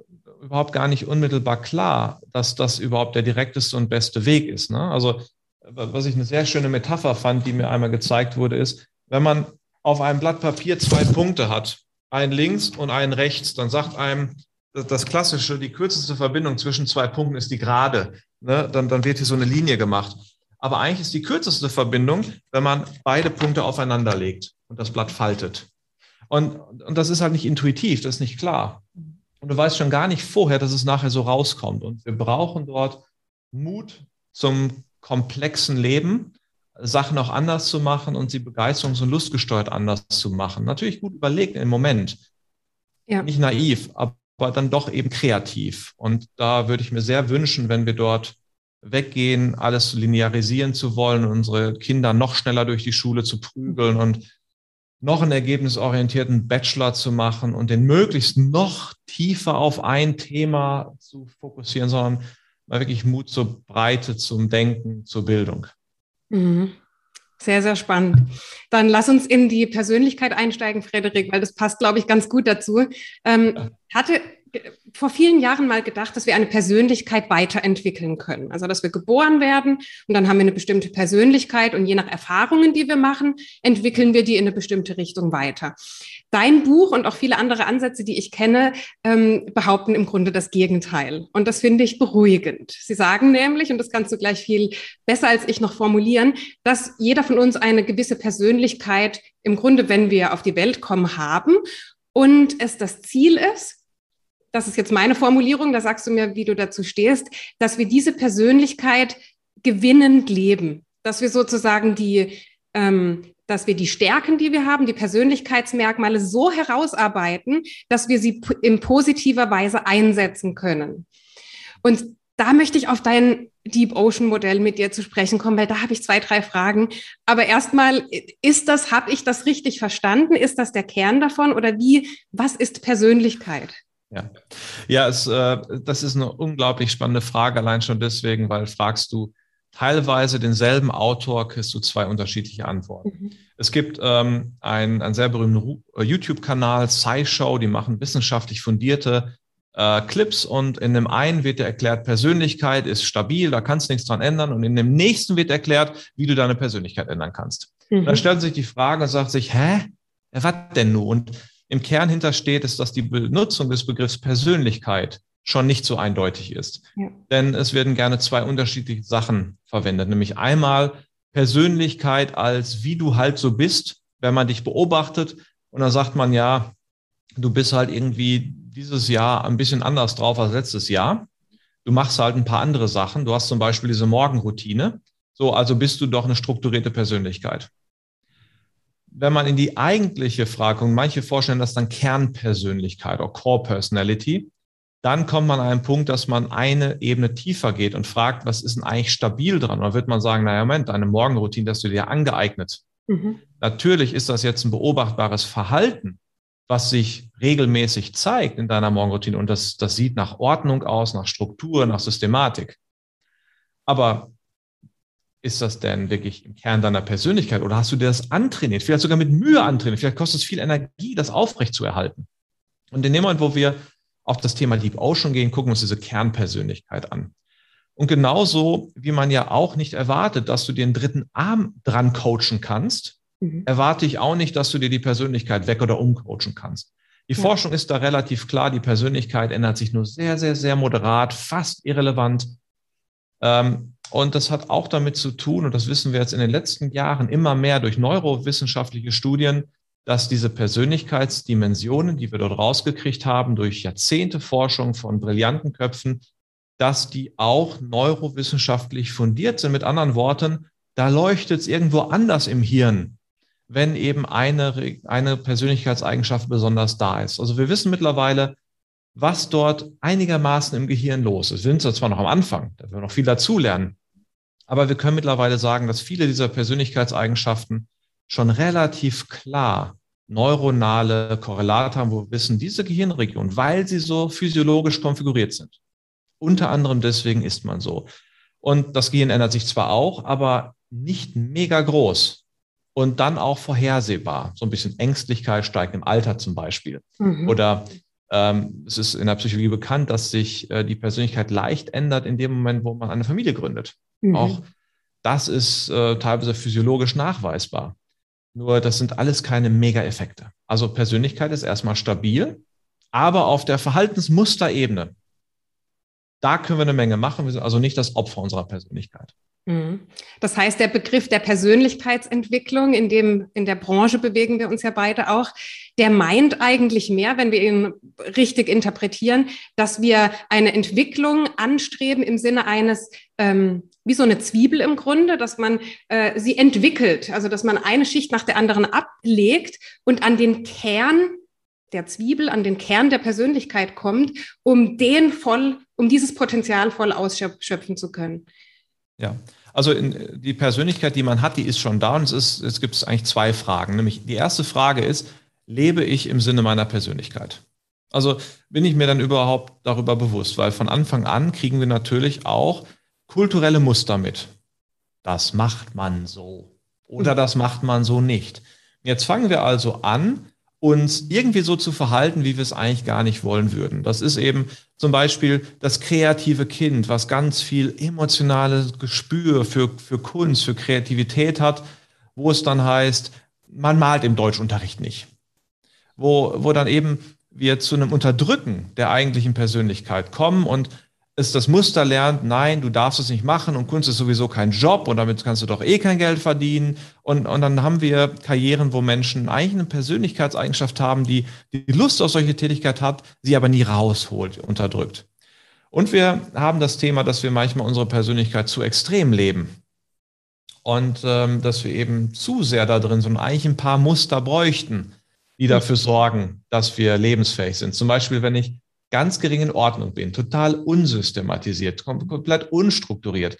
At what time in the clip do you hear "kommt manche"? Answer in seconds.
190.79-191.21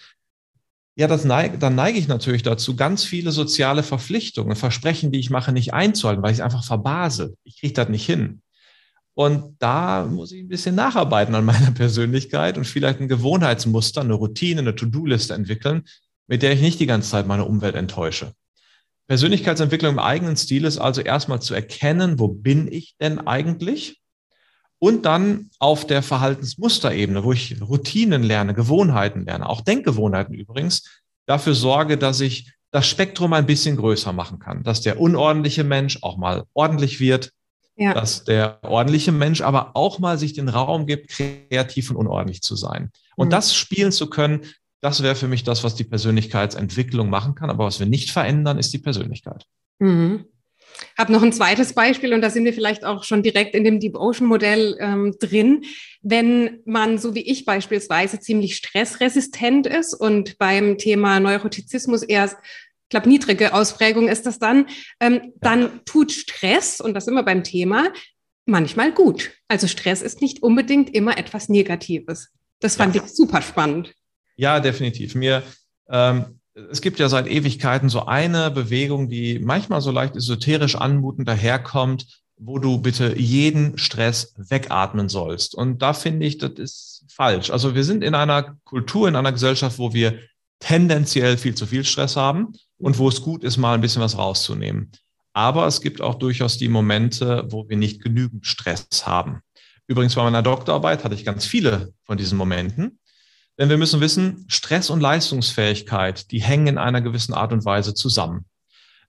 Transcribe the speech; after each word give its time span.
ja, 0.98 1.06
das 1.06 1.26
neig, 1.26 1.60
dann 1.60 1.74
neige 1.74 1.98
ich 1.98 2.08
natürlich 2.08 2.42
dazu, 2.42 2.74
ganz 2.74 3.04
viele 3.04 3.30
soziale 3.30 3.82
Verpflichtungen, 3.82 4.56
Versprechen, 4.56 5.12
die 5.12 5.18
ich 5.18 5.28
mache, 5.28 5.52
nicht 5.52 5.74
einzuhalten, 5.74 6.22
weil 6.22 6.32
ich 6.32 6.42
einfach 6.42 6.64
verbase. 6.64 7.36
Ich 7.44 7.60
kriege 7.60 7.74
das 7.74 7.90
nicht 7.90 8.06
hin. 8.06 8.40
Und 9.12 9.56
da 9.58 10.06
muss 10.06 10.32
ich 10.32 10.40
ein 10.40 10.48
bisschen 10.48 10.74
nacharbeiten 10.74 11.34
an 11.34 11.44
meiner 11.44 11.70
Persönlichkeit 11.72 12.56
und 12.56 12.66
vielleicht 12.66 13.00
ein 13.00 13.08
Gewohnheitsmuster, 13.08 14.00
eine 14.00 14.14
Routine, 14.14 14.62
eine 14.62 14.74
To-Do-Liste 14.74 15.34
entwickeln, 15.34 15.84
mit 16.28 16.42
der 16.42 16.52
ich 16.52 16.62
nicht 16.62 16.80
die 16.80 16.86
ganze 16.86 17.10
Zeit 17.10 17.26
meine 17.26 17.44
Umwelt 17.44 17.74
enttäusche. 17.74 18.32
Persönlichkeitsentwicklung 19.06 19.92
im 19.92 19.98
eigenen 19.98 20.36
Stil 20.36 20.64
ist 20.64 20.78
also 20.78 21.02
erstmal 21.02 21.42
zu 21.42 21.54
erkennen, 21.54 22.18
wo 22.18 22.28
bin 22.28 22.72
ich 22.72 22.96
denn 23.00 23.26
eigentlich? 23.26 24.00
Und 24.86 25.04
dann 25.04 25.50
auf 25.58 25.84
der 25.84 26.00
Verhaltensmusterebene, 26.00 27.24
wo 27.24 27.32
ich 27.32 27.60
Routinen 27.60 28.22
lerne, 28.22 28.54
Gewohnheiten 28.54 29.24
lerne, 29.24 29.48
auch 29.48 29.60
Denkgewohnheiten 29.60 30.32
übrigens, 30.32 31.02
dafür 31.26 31.56
sorge, 31.56 31.98
dass 31.98 32.20
ich 32.20 32.52
das 32.70 32.86
Spektrum 32.86 33.32
ein 33.32 33.46
bisschen 33.46 33.76
größer 33.76 34.12
machen 34.12 34.38
kann, 34.38 34.62
dass 34.62 34.82
der 34.82 35.00
unordentliche 35.00 35.64
Mensch 35.64 35.98
auch 36.04 36.18
mal 36.18 36.44
ordentlich 36.54 37.00
wird, 37.00 37.32
ja. 37.74 37.94
dass 37.94 38.22
der 38.22 38.60
ordentliche 38.62 39.10
Mensch 39.10 39.40
aber 39.40 39.72
auch 39.74 39.98
mal 39.98 40.18
sich 40.18 40.34
den 40.34 40.48
Raum 40.48 40.86
gibt, 40.86 41.08
kreativ 41.08 41.90
und 41.90 41.96
unordentlich 41.96 42.42
zu 42.42 42.54
sein. 42.54 42.92
Und 43.16 43.26
mhm. 43.26 43.30
das 43.30 43.56
spielen 43.56 43.90
zu 43.90 44.08
können, 44.08 44.42
das 44.82 45.02
wäre 45.02 45.16
für 45.16 45.26
mich 45.26 45.42
das, 45.42 45.64
was 45.64 45.74
die 45.74 45.82
Persönlichkeitsentwicklung 45.82 47.10
machen 47.10 47.34
kann. 47.34 47.50
Aber 47.50 47.64
was 47.64 47.80
wir 47.80 47.88
nicht 47.88 48.12
verändern, 48.12 48.56
ist 48.56 48.72
die 48.72 48.78
Persönlichkeit. 48.78 49.46
Mhm 49.80 50.26
habe 50.96 51.12
noch 51.12 51.22
ein 51.22 51.32
zweites 51.32 51.72
Beispiel 51.72 52.12
und 52.12 52.20
da 52.20 52.30
sind 52.30 52.44
wir 52.44 52.52
vielleicht 52.52 52.84
auch 52.84 53.04
schon 53.04 53.22
direkt 53.22 53.54
in 53.54 53.64
dem 53.64 53.80
Deep 53.80 53.96
Ocean 53.96 54.26
Modell 54.26 54.76
ähm, 54.80 55.14
drin. 55.18 55.64
Wenn 56.02 56.60
man, 56.64 56.98
so 56.98 57.14
wie 57.14 57.28
ich 57.28 57.44
beispielsweise, 57.44 58.20
ziemlich 58.20 58.56
stressresistent 58.56 59.66
ist 59.66 59.94
und 59.94 60.38
beim 60.38 60.78
Thema 60.78 61.20
Neurotizismus 61.20 62.02
eher 62.02 62.30
ich 62.86 62.90
glaube, 62.90 63.08
niedrige 63.08 63.52
Ausprägung 63.52 64.06
ist 64.06 64.26
das 64.26 64.38
dann, 64.38 64.68
ähm, 65.00 65.32
dann 65.40 65.84
tut 65.86 66.12
Stress, 66.12 66.80
und 66.80 66.94
das 66.94 67.08
immer 67.08 67.24
beim 67.24 67.42
Thema, 67.42 67.88
manchmal 68.44 68.92
gut. 68.92 69.32
Also 69.48 69.66
Stress 69.66 70.02
ist 70.02 70.22
nicht 70.22 70.40
unbedingt 70.44 70.94
immer 70.94 71.18
etwas 71.18 71.48
Negatives. 71.48 72.28
Das 72.60 72.76
fand 72.76 72.94
ja. 72.94 73.02
ich 73.02 73.10
super 73.10 73.42
spannend. 73.42 73.92
Ja, 74.36 74.60
definitiv. 74.60 75.16
Mir, 75.16 75.42
ähm, 75.90 76.38
es 76.70 76.80
gibt 76.80 76.98
ja 76.98 77.08
seit 77.08 77.26
Ewigkeiten 77.26 77.88
so 77.88 78.06
eine 78.06 78.50
Bewegung, 78.50 79.08
die 79.08 79.38
manchmal 79.38 79.80
so 79.80 79.90
leicht 79.90 80.16
esoterisch 80.16 80.74
anmutend 80.74 81.28
daherkommt, 81.28 82.22
wo 82.38 82.58
du 82.58 82.78
bitte 82.78 83.18
jeden 83.18 83.78
Stress 83.78 84.34
wegatmen 84.36 85.08
sollst. 85.08 85.54
Und 85.54 85.82
da 85.82 85.92
finde 85.92 86.26
ich, 86.26 86.38
das 86.38 86.52
ist 86.52 87.04
falsch. 87.08 87.50
Also 87.50 87.74
wir 87.74 87.84
sind 87.84 88.02
in 88.02 88.14
einer 88.14 88.56
Kultur, 88.64 89.08
in 89.08 89.16
einer 89.16 89.32
Gesellschaft, 89.32 89.78
wo 89.78 89.92
wir 89.92 90.18
tendenziell 90.58 91.36
viel 91.36 91.54
zu 91.54 91.66
viel 91.66 91.84
Stress 91.84 92.16
haben 92.16 92.52
und 92.78 92.98
wo 92.98 93.08
es 93.08 93.22
gut 93.22 93.44
ist, 93.44 93.56
mal 93.56 93.74
ein 93.74 93.80
bisschen 93.80 94.02
was 94.02 94.16
rauszunehmen. 94.16 94.92
Aber 95.32 95.66
es 95.66 95.82
gibt 95.82 96.00
auch 96.00 96.14
durchaus 96.14 96.56
die 96.56 96.68
Momente, 96.68 97.44
wo 97.50 97.68
wir 97.68 97.76
nicht 97.76 98.02
genügend 98.02 98.46
Stress 98.46 98.86
haben. 99.04 99.40
Übrigens 99.86 100.14
bei 100.14 100.22
meiner 100.22 100.42
Doktorarbeit 100.42 101.04
hatte 101.04 101.14
ich 101.14 101.24
ganz 101.24 101.44
viele 101.44 101.92
von 102.04 102.16
diesen 102.16 102.38
Momenten. 102.38 102.98
Denn 103.58 103.70
wir 103.70 103.78
müssen 103.78 104.00
wissen, 104.00 104.44
Stress 104.48 104.90
und 104.90 105.00
Leistungsfähigkeit, 105.00 106.30
die 106.30 106.42
hängen 106.42 106.66
in 106.66 106.78
einer 106.78 107.00
gewissen 107.00 107.32
Art 107.32 107.52
und 107.52 107.64
Weise 107.64 107.94
zusammen. 107.94 108.44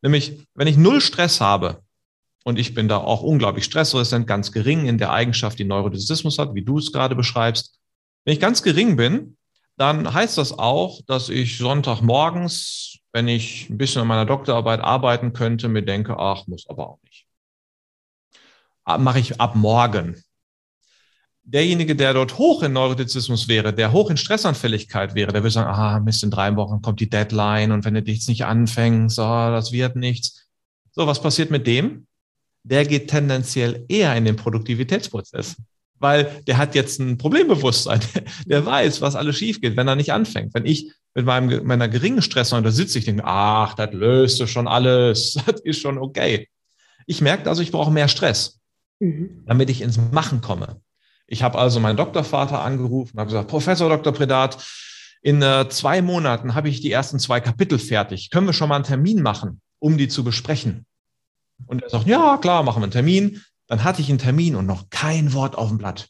Nämlich, 0.02 0.48
wenn 0.54 0.68
ich 0.68 0.78
null 0.78 1.02
Stress 1.02 1.42
habe, 1.42 1.82
und 2.46 2.58
ich 2.58 2.74
bin 2.74 2.88
da 2.88 2.98
auch 2.98 3.24
unglaublich 3.24 3.66
stressresistent, 3.66 4.26
ganz 4.26 4.54
gering 4.54 4.86
in 4.86 4.98
der 4.98 5.12
Eigenschaft, 5.12 5.60
die 5.60 5.66
Neurotisismus 5.66 6.40
hat, 6.40 6.54
wie 6.54 6.64
du 6.64 6.78
es 6.78 6.94
gerade 6.94 7.14
beschreibst. 7.14 7.78
Wenn 8.24 8.34
ich 8.34 8.40
ganz 8.40 8.64
gering 8.64 8.96
bin, 8.96 9.36
dann 9.76 10.14
heißt 10.14 10.38
das 10.38 10.58
auch, 10.58 11.02
dass 11.08 11.28
ich 11.28 11.58
Sonntagmorgens, 11.58 13.00
wenn 13.12 13.28
ich 13.28 13.70
ein 13.70 13.78
bisschen 13.78 14.02
an 14.02 14.08
meiner 14.08 14.26
Doktorarbeit 14.26 14.80
arbeiten 14.80 15.34
könnte, 15.34 15.68
mir 15.68 15.84
denke, 15.84 16.18
ach, 16.18 16.48
muss 16.48 16.70
aber 16.70 16.88
auch 16.88 17.00
nicht. 17.04 17.28
Mache 18.86 19.20
ich 19.20 19.42
ab 19.42 19.56
morgen 19.56 20.24
derjenige, 21.48 21.96
der 21.96 22.14
dort 22.14 22.38
hoch 22.38 22.62
in 22.62 22.74
Neurotizismus 22.74 23.48
wäre, 23.48 23.74
der 23.74 23.94
hoch 23.94 24.10
in 24.10 24.18
Stressanfälligkeit 24.18 25.16
wäre, 25.16 25.32
der 25.32 25.44
würde 25.44 25.54
sagen, 25.54 25.70
ah, 25.70 26.00
Mist, 26.00 26.24
in 26.24 26.30
drei 26.30 26.56
Wochen 26.58 26.82
kommt 26.82 27.00
die 27.00 27.10
Deadline 27.10 27.72
und 27.72 27.86
wenn 27.86 27.94
du 27.94 28.04
dich 28.04 28.28
nicht 28.28 28.44
anfängst, 28.44 29.18
oh, 29.18 29.22
das 29.24 29.72
wird 29.72 29.96
nichts. 29.96 30.46
So, 30.92 31.08
was 31.08 31.22
passiert 31.22 31.50
mit 31.50 31.66
dem? 31.66 32.06
Der 32.64 32.86
geht 32.86 33.10
tendenziell 33.10 33.86
eher 33.88 34.14
in 34.18 34.26
den 34.26 34.36
Produktivitätsprozess, 34.36 35.56
weil 36.00 36.44
der 36.48 36.58
hat 36.58 36.76
jetzt 36.76 37.00
ein 37.00 37.18
Problembewusstsein. 37.18 38.02
Der 38.46 38.66
weiß, 38.66 39.00
was 39.02 39.16
alles 39.16 39.38
schief 39.38 39.62
geht, 39.62 39.78
wenn 39.78 39.88
er 39.88 39.96
nicht 39.96 40.12
anfängt. 40.12 40.54
Wenn 40.54 40.66
ich 40.66 40.92
mit 41.16 41.26
meinem, 41.26 41.66
meiner 41.66 41.88
geringen 41.88 42.22
Stress 42.22 42.50
da 42.50 42.72
sitze, 42.72 43.00
ich 43.00 43.06
denke, 43.06 43.24
ach, 43.26 43.74
das 43.76 43.94
löst 43.94 44.40
du 44.42 44.48
schon 44.48 44.68
alles, 44.68 45.38
das 45.46 45.62
ist 45.62 45.80
schon 45.80 45.98
okay. 45.98 46.50
Ich 47.06 47.22
merke 47.22 47.50
also, 47.50 47.62
ich 47.62 47.72
brauche 47.72 47.92
mehr 47.92 48.10
Stress, 48.10 48.60
mhm. 49.00 49.44
damit 49.46 49.70
ich 49.70 49.82
ins 49.82 49.98
Machen 50.12 50.42
komme. 50.42 50.82
Ich 51.28 51.44
habe 51.44 51.60
also 51.60 51.80
meinen 51.80 51.98
Doktorvater 51.98 52.62
angerufen 52.62 53.14
und 53.14 53.20
habe 53.20 53.30
gesagt, 53.30 53.50
Professor 53.50 53.90
Dr. 53.90 54.14
Predat, 54.14 54.58
in 55.22 55.42
äh, 55.42 55.68
zwei 55.70 56.02
Monaten 56.02 56.56
habe 56.56 56.70
ich 56.70 56.80
die 56.80 56.92
ersten 56.92 57.20
zwei 57.20 57.42
Kapitel 57.42 57.80
fertig. 57.80 58.30
Können 58.30 58.48
wir 58.48 58.54
schon 58.54 58.70
mal 58.70 58.76
einen 58.76 58.86
Termin 58.86 59.22
machen, 59.22 59.62
um 59.80 59.98
die 59.98 60.08
zu 60.08 60.24
besprechen? 60.24 60.86
Und 61.66 61.84
er 61.84 61.90
sagt, 61.90 62.08
ja, 62.08 62.38
klar, 62.38 62.64
machen 62.64 62.80
wir 62.82 62.86
einen 62.86 62.92
Termin. 62.92 63.44
Dann 63.68 63.84
hatte 63.84 64.02
ich 64.02 64.10
einen 64.10 64.20
Termin 64.20 64.56
und 64.56 64.66
noch 64.66 64.90
kein 64.90 65.34
Wort 65.34 65.58
auf 65.58 65.68
dem 65.68 65.78
Blatt. 65.78 66.08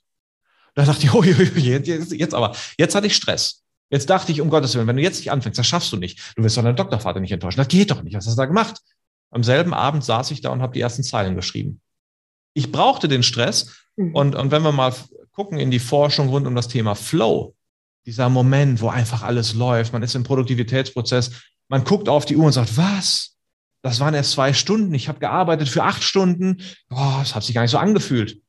Da 0.75 0.85
dachte 0.85 1.05
ich, 1.05 1.13
oh, 1.15 1.23
jetzt, 1.23 2.11
jetzt 2.11 2.33
aber, 2.35 2.55
jetzt 2.77 2.93
hatte 2.93 3.07
ich 3.07 3.15
Stress. 3.15 3.63
Jetzt 3.89 4.09
dachte 4.09 4.31
ich, 4.31 4.41
um 4.41 4.49
Gottes 4.49 4.75
Willen, 4.75 4.85
wenn 4.87 4.97
du 4.97 5.01
jetzt 5.01 5.19
nicht 5.19 5.31
anfängst, 5.31 5.57
das 5.57 5.65
schaffst 5.65 5.91
du 5.93 5.97
nicht. 5.97 6.33
Du 6.35 6.43
wirst 6.43 6.57
doch 6.57 6.63
deinen 6.63 6.75
Doktorvater 6.75 7.19
nicht 7.21 7.31
enttäuschen. 7.31 7.57
Das 7.57 7.69
geht 7.69 7.89
doch 7.89 8.03
nicht. 8.03 8.15
Was 8.15 8.27
hast 8.27 8.33
du 8.35 8.41
da 8.41 8.45
gemacht? 8.45 8.81
Am 9.31 9.43
selben 9.43 9.73
Abend 9.73 10.03
saß 10.03 10.31
ich 10.31 10.41
da 10.41 10.49
und 10.49 10.61
habe 10.61 10.73
die 10.73 10.81
ersten 10.81 11.03
Zeilen 11.03 11.35
geschrieben. 11.35 11.81
Ich 12.57 12.71
brauchte 12.71 13.07
den 13.07 13.23
Stress, 13.23 13.87
Mhm. 13.97 14.15
Und, 14.15 14.35
und 14.35 14.51
wenn 14.51 14.61
wir 14.61 14.71
mal 14.71 14.93
gucken 15.33 15.59
in 15.59 15.71
die 15.71 15.79
Forschung 15.79 16.29
rund 16.29 16.47
um 16.47 16.55
das 16.55 16.67
Thema 16.67 16.95
Flow, 16.95 17.55
dieser 18.05 18.29
Moment, 18.29 18.79
wo 18.79 18.87
einfach 18.87 19.23
alles 19.23 19.53
läuft, 19.53 19.91
man 19.91 20.03
ist 20.03 20.15
im 20.15 20.23
Produktivitätsprozess, 20.23 21.31
man 21.67 21.83
guckt 21.83 22.07
auf 22.07 22.25
die 22.25 22.37
Uhr 22.37 22.45
und 22.45 22.53
sagt, 22.53 22.77
was? 22.77 23.33
Das 23.81 23.99
waren 23.99 24.13
erst 24.13 24.31
zwei 24.31 24.53
Stunden, 24.53 24.93
ich 24.93 25.07
habe 25.07 25.19
gearbeitet 25.19 25.67
für 25.67 25.83
acht 25.83 26.03
Stunden, 26.03 26.61
Boah, 26.89 27.17
das 27.19 27.35
hat 27.35 27.43
sich 27.43 27.53
gar 27.53 27.61
nicht 27.61 27.71
so 27.71 27.77
angefühlt. 27.77 28.41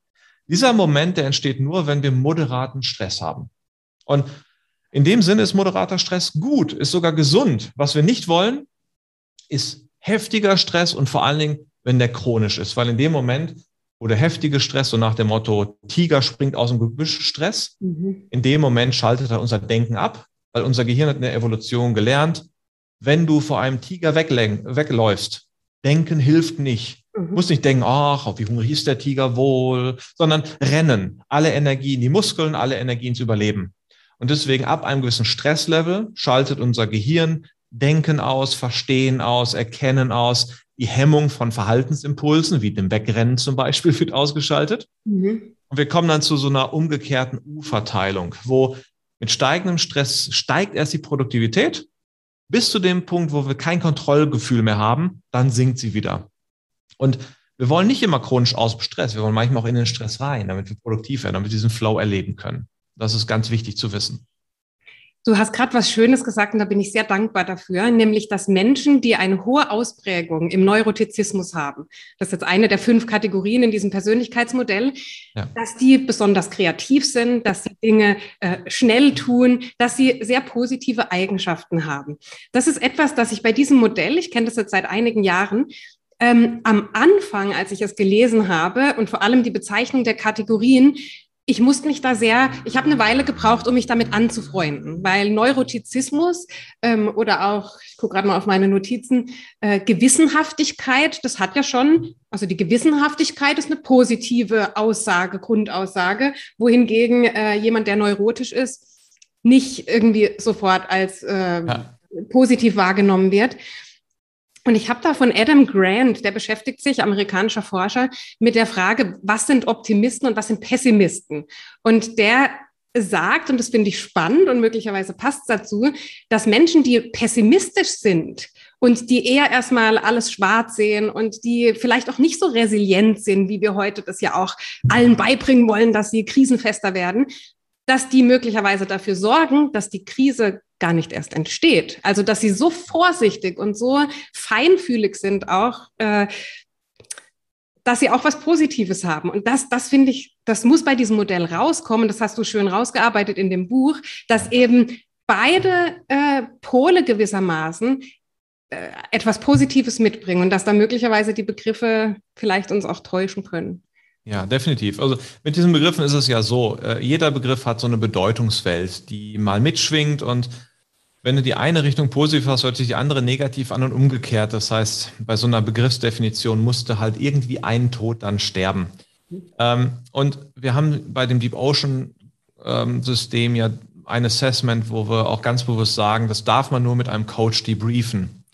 Dieser 0.47 0.73
Moment, 0.73 1.16
der 1.16 1.27
entsteht 1.27 1.61
nur, 1.61 1.87
wenn 1.87 2.03
wir 2.03 2.12
moderaten 2.12 2.83
Stress 2.83 3.21
haben. 3.21 3.51
Und 4.05 4.25
in 4.90 5.05
dem 5.05 5.21
Sinne 5.21 5.42
ist 5.42 5.53
moderater 5.53 5.99
Stress 5.99 6.33
gut, 6.33 6.73
ist 6.73 6.92
sogar 6.92 7.12
gesund. 7.12 7.73
Was 7.75 7.94
wir 7.94 8.03
nicht 8.03 8.29
wollen, 8.29 8.66
ist 9.51 9.85
heftiger 9.99 10.57
Stress 10.57 10.94
und 10.94 11.11
vor 11.11 11.27
allen 11.27 11.38
Dingen, 11.38 11.59
wenn 11.83 11.99
der 11.99 12.11
chronisch 12.11 12.59
ist, 12.59 12.77
weil 12.77 12.88
in 12.88 12.97
dem 12.97 13.12
Moment 13.12 13.57
oder 13.98 14.14
heftige 14.14 14.61
Stress, 14.61 14.90
so 14.90 14.96
nach 14.96 15.14
dem 15.14 15.28
Motto, 15.28 15.78
Tiger 15.88 16.22
springt 16.22 16.54
aus 16.54 16.70
dem 16.70 16.78
Gebüsch 16.78 17.20
Stress. 17.20 17.76
Mhm. 17.80 18.28
In 18.30 18.42
dem 18.42 18.61
Moment 18.61 18.94
schaltet 18.94 19.30
er 19.30 19.40
unser 19.40 19.58
Denken 19.58 19.96
ab, 19.96 20.26
weil 20.52 20.62
unser 20.62 20.84
Gehirn 20.84 21.08
hat 21.08 21.16
in 21.16 21.22
der 21.22 21.34
Evolution 21.34 21.94
gelernt, 21.94 22.48
wenn 23.00 23.26
du 23.26 23.40
vor 23.40 23.61
einem 23.61 23.80
Tiger 23.80 24.14
wegläufst, 24.14 25.46
denken 25.84 26.18
hilft 26.18 26.58
nicht. 26.58 27.04
Mhm. 27.16 27.34
Muss 27.34 27.48
nicht 27.48 27.64
denken, 27.64 27.82
ach, 27.84 28.38
wie 28.38 28.46
hungrig 28.46 28.70
ist 28.70 28.87
der 28.87 28.98
Tiger 28.98 29.37
wohl, 29.37 29.96
sondern 30.16 30.42
rennen, 30.61 31.22
alle 31.28 31.52
Energien, 31.52 32.00
die 32.00 32.08
Muskeln, 32.08 32.54
alle 32.54 32.76
Energien 32.76 33.14
zu 33.14 33.24
überleben. 33.24 33.74
Und 34.18 34.30
deswegen 34.30 34.64
ab 34.64 34.84
einem 34.84 35.00
gewissen 35.00 35.24
Stresslevel 35.24 36.08
schaltet 36.14 36.61
unser 36.61 36.87
Gehirn 36.87 37.46
Denken 37.70 38.18
aus, 38.18 38.54
Verstehen 38.54 39.20
aus, 39.20 39.54
Erkennen 39.54 40.11
aus, 40.11 40.62
die 40.78 40.86
Hemmung 40.86 41.28
von 41.28 41.52
Verhaltensimpulsen, 41.52 42.62
wie 42.62 42.70
dem 42.70 42.90
Wegrennen 42.90 43.36
zum 43.36 43.56
Beispiel, 43.56 43.98
wird 43.98 44.12
ausgeschaltet. 44.12 44.88
Mhm. 45.04 45.56
Und 45.68 45.76
wir 45.76 45.88
kommen 45.88 46.08
dann 46.08 46.22
zu 46.22 46.36
so 46.36 46.48
einer 46.48 46.72
umgekehrten 46.72 47.40
U-Verteilung, 47.44 48.34
wo 48.44 48.76
mit 49.20 49.30
steigendem 49.30 49.78
Stress 49.78 50.32
steigt 50.32 50.74
erst 50.74 50.92
die 50.92 50.98
Produktivität 50.98 51.88
bis 52.48 52.70
zu 52.70 52.78
dem 52.78 53.04
Punkt, 53.04 53.32
wo 53.32 53.46
wir 53.46 53.54
kein 53.54 53.80
Kontrollgefühl 53.80 54.62
mehr 54.62 54.78
haben, 54.78 55.22
dann 55.30 55.50
sinkt 55.50 55.78
sie 55.78 55.92
wieder. 55.92 56.30
Und 56.96 57.18
wir 57.58 57.68
wollen 57.68 57.88
nicht 57.88 58.02
immer 58.02 58.20
chronisch 58.20 58.54
aus 58.54 58.76
Stress, 58.82 59.14
wir 59.14 59.22
wollen 59.22 59.34
manchmal 59.34 59.62
auch 59.62 59.66
in 59.66 59.74
den 59.74 59.84
Stress 59.84 60.20
rein, 60.20 60.48
damit 60.48 60.68
wir 60.68 60.76
produktiv 60.76 61.24
werden, 61.24 61.34
damit 61.34 61.50
wir 61.50 61.56
diesen 61.56 61.70
Flow 61.70 61.98
erleben 61.98 62.36
können. 62.36 62.68
Das 62.96 63.14
ist 63.14 63.26
ganz 63.26 63.50
wichtig 63.50 63.76
zu 63.76 63.92
wissen. 63.92 64.26
Du 65.24 65.37
hast 65.37 65.52
gerade 65.52 65.74
was 65.74 65.90
Schönes 65.90 66.24
gesagt 66.24 66.54
und 66.54 66.61
da 66.61 66.64
bin 66.64 66.81
ich 66.81 66.92
sehr 66.92 67.04
dankbar 67.04 67.44
dafür, 67.44 67.90
nämlich 67.90 68.28
dass 68.28 68.48
Menschen, 68.48 69.00
die 69.00 69.16
eine 69.16 69.44
hohe 69.44 69.70
Ausprägung 69.70 70.50
im 70.50 70.64
Neurotizismus 70.64 71.54
haben, 71.54 71.87
das 72.18 72.28
ist 72.28 72.33
jetzt 72.33 72.44
eine 72.44 72.68
der 72.68 72.78
fünf 72.78 73.07
Kategorien 73.07 73.62
in 73.62 73.70
diesem 73.70 73.90
Persönlichkeitsmodell, 73.90 74.92
ja. 75.35 75.48
dass 75.54 75.76
die 75.76 75.98
besonders 75.98 76.50
kreativ 76.50 77.04
sind, 77.04 77.46
dass 77.46 77.64
sie 77.64 77.76
Dinge 77.83 78.16
äh, 78.40 78.59
schnell 78.68 79.14
tun, 79.14 79.64
dass 79.76 79.96
sie 79.96 80.20
sehr 80.22 80.40
positive 80.40 81.12
Eigenschaften 81.12 81.85
haben. 81.85 82.18
Das 82.52 82.66
ist 82.66 82.81
etwas, 82.81 83.14
das 83.14 83.33
ich 83.33 83.42
bei 83.42 83.52
diesem 83.52 83.76
Modell, 83.76 84.18
ich 84.18 84.31
kenne 84.31 84.46
das 84.46 84.57
jetzt 84.57 84.70
seit 84.70 84.87
einigen 84.87 85.24
Jahren, 85.24 85.66
ähm, 86.20 86.61
am 86.64 86.88
Anfang, 86.94 87.54
als 87.54 87.72
ich 87.72 87.83
es 87.83 87.94
gelesen 87.94 88.48
habe 88.48 88.94
und 88.98 89.09
vor 89.09 89.22
allem 89.22 89.42
die 89.42 89.50
Bezeichnung 89.50 90.04
der 90.04 90.14
Kategorien, 90.14 90.96
ich 91.48 91.61
musste 91.61 91.88
mich 91.88 92.02
da 92.02 92.14
sehr, 92.14 92.50
ich 92.66 92.76
habe 92.76 92.87
eine 92.87 92.98
Weile 92.98 93.24
gebraucht, 93.24 93.66
um 93.66 93.72
mich 93.72 93.87
damit 93.87 94.12
anzufreunden, 94.12 95.02
weil 95.02 95.30
Neurotizismus 95.30 96.46
ähm, 96.82 97.08
oder 97.08 97.48
auch, 97.48 97.78
ich 97.87 97.96
gucke 97.96 98.14
gerade 98.14 98.28
mal 98.28 98.37
auf 98.37 98.44
meine 98.44 98.68
Notizen, 98.68 99.30
äh, 99.62 99.80
Gewissenhaftigkeit, 99.80 101.24
das 101.24 101.38
hat 101.38 101.56
ja 101.56 101.62
schon, 101.62 102.14
also 102.30 102.44
die 102.44 102.58
Gewissenhaftigkeit 102.58 103.58
ist 103.58 103.70
eine 103.70 103.80
positive 103.80 104.76
Aussage, 104.76 105.38
Grundaussage, 105.38 106.34
wohingegen 106.58 107.24
äh, 107.24 107.54
jemand, 107.54 107.87
der 107.87 107.96
neurotisch 107.96 108.52
ist, 108.52 108.87
nicht 109.42 109.88
irgendwie 109.88 110.32
sofort 110.37 110.90
als 110.90 111.22
äh, 111.22 111.64
ja. 111.64 111.98
positiv 112.28 112.76
wahrgenommen 112.76 113.30
wird. 113.30 113.56
Und 114.68 114.74
ich 114.74 114.90
habe 114.90 115.00
da 115.02 115.14
von 115.14 115.33
Adam 115.35 115.64
Grant, 115.64 116.26
der 116.26 116.31
beschäftigt 116.31 116.83
sich, 116.83 117.02
amerikanischer 117.02 117.62
Forscher, 117.62 118.11
mit 118.38 118.54
der 118.54 118.66
Frage, 118.66 119.18
was 119.22 119.46
sind 119.46 119.66
Optimisten 119.66 120.28
und 120.28 120.37
was 120.37 120.48
sind 120.48 120.61
Pessimisten? 120.61 121.46
Und 121.83 122.18
der 122.18 122.50
sagt, 122.94 123.48
und 123.48 123.59
das 123.59 123.70
finde 123.70 123.88
ich 123.88 123.98
spannend 123.98 124.46
und 124.46 124.61
möglicherweise 124.61 125.14
passt 125.14 125.48
dazu, 125.48 125.90
dass 126.28 126.44
Menschen, 126.44 126.83
die 126.83 127.00
pessimistisch 127.00 127.88
sind 127.88 128.50
und 128.78 129.09
die 129.09 129.24
eher 129.24 129.50
erstmal 129.50 129.96
alles 129.96 130.33
schwarz 130.33 130.76
sehen 130.76 131.09
und 131.09 131.44
die 131.44 131.72
vielleicht 131.72 132.11
auch 132.11 132.18
nicht 132.18 132.38
so 132.38 132.44
resilient 132.44 133.24
sind, 133.24 133.48
wie 133.48 133.62
wir 133.62 133.74
heute 133.74 134.02
das 134.02 134.20
ja 134.20 134.35
auch 134.35 134.54
allen 134.90 135.16
beibringen 135.16 135.66
wollen, 135.66 135.94
dass 135.94 136.11
sie 136.11 136.26
krisenfester 136.26 136.92
werden, 136.92 137.28
dass 137.88 138.11
die 138.11 138.22
möglicherweise 138.22 138.85
dafür 138.85 139.16
sorgen, 139.16 139.72
dass 139.72 139.88
die 139.88 140.05
Krise 140.05 140.61
gar 140.79 140.92
nicht 140.92 141.11
erst 141.11 141.35
entsteht. 141.35 141.98
Also 142.03 142.22
dass 142.22 142.40
sie 142.40 142.51
so 142.51 142.68
vorsichtig 142.68 143.59
und 143.59 143.77
so 143.77 144.01
feinfühlig 144.35 145.16
sind 145.16 145.48
auch, 145.48 145.88
äh, 145.96 146.27
dass 147.85 148.01
sie 148.01 148.11
auch 148.11 148.24
was 148.24 148.40
Positives 148.40 149.05
haben. 149.05 149.31
Und 149.31 149.46
das, 149.48 149.70
das 149.70 149.88
finde 149.88 150.11
ich, 150.11 150.37
das 150.44 150.64
muss 150.64 150.85
bei 150.85 150.94
diesem 150.94 151.16
Modell 151.16 151.46
rauskommen. 151.46 152.09
Das 152.09 152.20
hast 152.20 152.37
du 152.37 152.44
schön 152.44 152.68
rausgearbeitet 152.68 153.38
in 153.38 153.48
dem 153.48 153.68
Buch, 153.68 153.96
dass 154.29 154.53
eben 154.53 154.98
beide 155.27 155.96
äh, 156.09 156.42
Pole 156.61 157.05
gewissermaßen 157.05 158.03
äh, 158.68 158.88
etwas 159.11 159.38
Positives 159.40 159.98
mitbringen 159.98 160.42
und 160.42 160.51
dass 160.51 160.66
da 160.66 160.74
möglicherweise 160.74 161.33
die 161.33 161.42
Begriffe 161.42 162.16
vielleicht 162.37 162.70
uns 162.70 162.85
auch 162.85 163.01
täuschen 163.01 163.44
können. 163.44 163.83
Ja, 164.28 164.44
definitiv. 164.44 165.00
Also 165.00 165.16
mit 165.42 165.56
diesen 165.56 165.72
Begriffen 165.72 166.04
ist 166.04 166.12
es 166.12 166.26
ja 166.26 166.42
so, 166.42 166.78
äh, 166.82 167.02
jeder 167.02 167.30
Begriff 167.30 167.64
hat 167.64 167.80
so 167.80 167.86
eine 167.86 167.96
Bedeutungswelt, 167.96 169.08
die 169.08 169.38
mal 169.38 169.58
mitschwingt 169.58 170.20
und 170.20 170.50
wenn 171.22 171.36
du 171.36 171.42
die 171.42 171.54
eine 171.54 171.82
Richtung 171.82 172.10
positiv 172.10 172.46
hast, 172.46 172.62
hört 172.62 172.76
sich 172.76 172.88
die 172.88 172.94
andere 172.94 173.22
negativ 173.22 173.72
an 173.72 173.82
und 173.82 173.92
umgekehrt. 173.92 174.52
Das 174.52 174.70
heißt, 174.70 175.12
bei 175.20 175.36
so 175.36 175.46
einer 175.46 175.62
Begriffsdefinition 175.62 176.62
musste 176.62 176.98
halt 176.98 177.18
irgendwie 177.18 177.64
ein 177.64 177.90
Tod 177.90 178.22
dann 178.22 178.38
sterben. 178.38 178.88
Ähm, 179.58 179.92
und 180.12 180.38
wir 180.54 180.74
haben 180.74 181.12
bei 181.12 181.26
dem 181.26 181.40
Deep 181.40 181.54
Ocean 181.54 182.14
ähm, 182.62 183.02
System 183.02 183.56
ja 183.56 183.70
ein 184.04 184.26
Assessment, 184.26 184.90
wo 184.90 185.08
wir 185.08 185.26
auch 185.26 185.40
ganz 185.40 185.64
bewusst 185.64 185.94
sagen, 185.94 186.28
das 186.28 186.44
darf 186.44 186.70
man 186.70 186.82
nur 186.82 186.96
mit 186.96 187.08
einem 187.08 187.24
Coach 187.26 187.62
debriefen, 187.62 188.44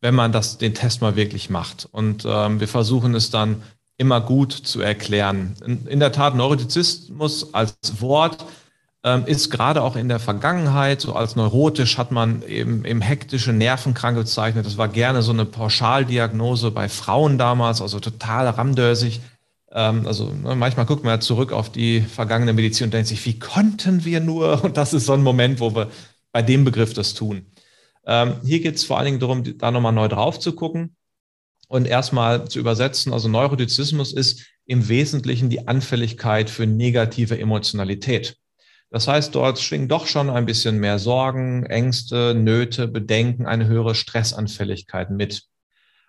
wenn 0.00 0.14
man 0.14 0.30
das, 0.30 0.58
den 0.58 0.74
Test 0.74 1.02
mal 1.02 1.16
wirklich 1.16 1.50
macht. 1.50 1.88
Und 1.90 2.24
ähm, 2.24 2.60
wir 2.60 2.68
versuchen 2.68 3.16
es 3.16 3.30
dann 3.30 3.62
immer 3.96 4.20
gut 4.20 4.52
zu 4.52 4.80
erklären. 4.80 5.54
In, 5.64 6.00
der 6.00 6.12
Tat, 6.12 6.34
Neurotizismus 6.34 7.54
als 7.54 7.76
Wort 8.00 8.44
ähm, 9.04 9.24
ist 9.26 9.50
gerade 9.50 9.82
auch 9.82 9.96
in 9.96 10.08
der 10.08 10.18
Vergangenheit, 10.18 11.00
so 11.00 11.14
als 11.14 11.36
neurotisch 11.36 11.96
hat 11.98 12.10
man 12.10 12.42
eben, 12.42 12.84
eben 12.84 13.00
hektische 13.00 13.52
Nervenkranke 13.52 14.20
bezeichnet. 14.20 14.66
Das 14.66 14.78
war 14.78 14.88
gerne 14.88 15.22
so 15.22 15.32
eine 15.32 15.44
Pauschaldiagnose 15.44 16.70
bei 16.70 16.88
Frauen 16.88 17.38
damals, 17.38 17.80
also 17.80 18.00
total 18.00 18.48
ramdösig. 18.48 19.20
Ähm, 19.70 20.06
also 20.06 20.30
ne, 20.30 20.56
manchmal 20.56 20.86
guckt 20.86 21.04
man 21.04 21.14
ja 21.14 21.20
zurück 21.20 21.52
auf 21.52 21.70
die 21.70 22.00
vergangene 22.00 22.52
Medizin 22.52 22.86
und 22.86 22.94
denkt 22.94 23.08
sich, 23.08 23.24
wie 23.26 23.38
konnten 23.38 24.04
wir 24.04 24.20
nur? 24.20 24.64
Und 24.64 24.76
das 24.76 24.92
ist 24.92 25.06
so 25.06 25.12
ein 25.12 25.22
Moment, 25.22 25.60
wo 25.60 25.74
wir 25.74 25.90
bei 26.32 26.42
dem 26.42 26.64
Begriff 26.64 26.94
das 26.94 27.14
tun. 27.14 27.46
Ähm, 28.06 28.34
hier 28.44 28.60
geht 28.60 28.74
es 28.74 28.84
vor 28.84 28.98
allen 28.98 29.06
Dingen 29.06 29.20
darum, 29.20 29.44
da 29.58 29.70
nochmal 29.70 29.92
neu 29.92 30.08
drauf 30.08 30.40
zu 30.40 30.52
gucken 30.52 30.96
und 31.68 31.86
erstmal 31.86 32.48
zu 32.48 32.58
übersetzen. 32.58 33.12
Also 33.12 33.28
Neurotizismus 33.28 34.12
ist 34.12 34.46
im 34.66 34.88
Wesentlichen 34.88 35.50
die 35.50 35.68
Anfälligkeit 35.68 36.50
für 36.50 36.66
negative 36.66 37.38
Emotionalität. 37.38 38.36
Das 38.90 39.08
heißt, 39.08 39.34
dort 39.34 39.58
schwingen 39.58 39.88
doch 39.88 40.06
schon 40.06 40.30
ein 40.30 40.46
bisschen 40.46 40.78
mehr 40.78 40.98
Sorgen, 40.98 41.66
Ängste, 41.66 42.34
Nöte, 42.34 42.86
Bedenken, 42.86 43.46
eine 43.46 43.66
höhere 43.66 43.94
Stressanfälligkeit 43.94 45.10
mit. 45.10 45.44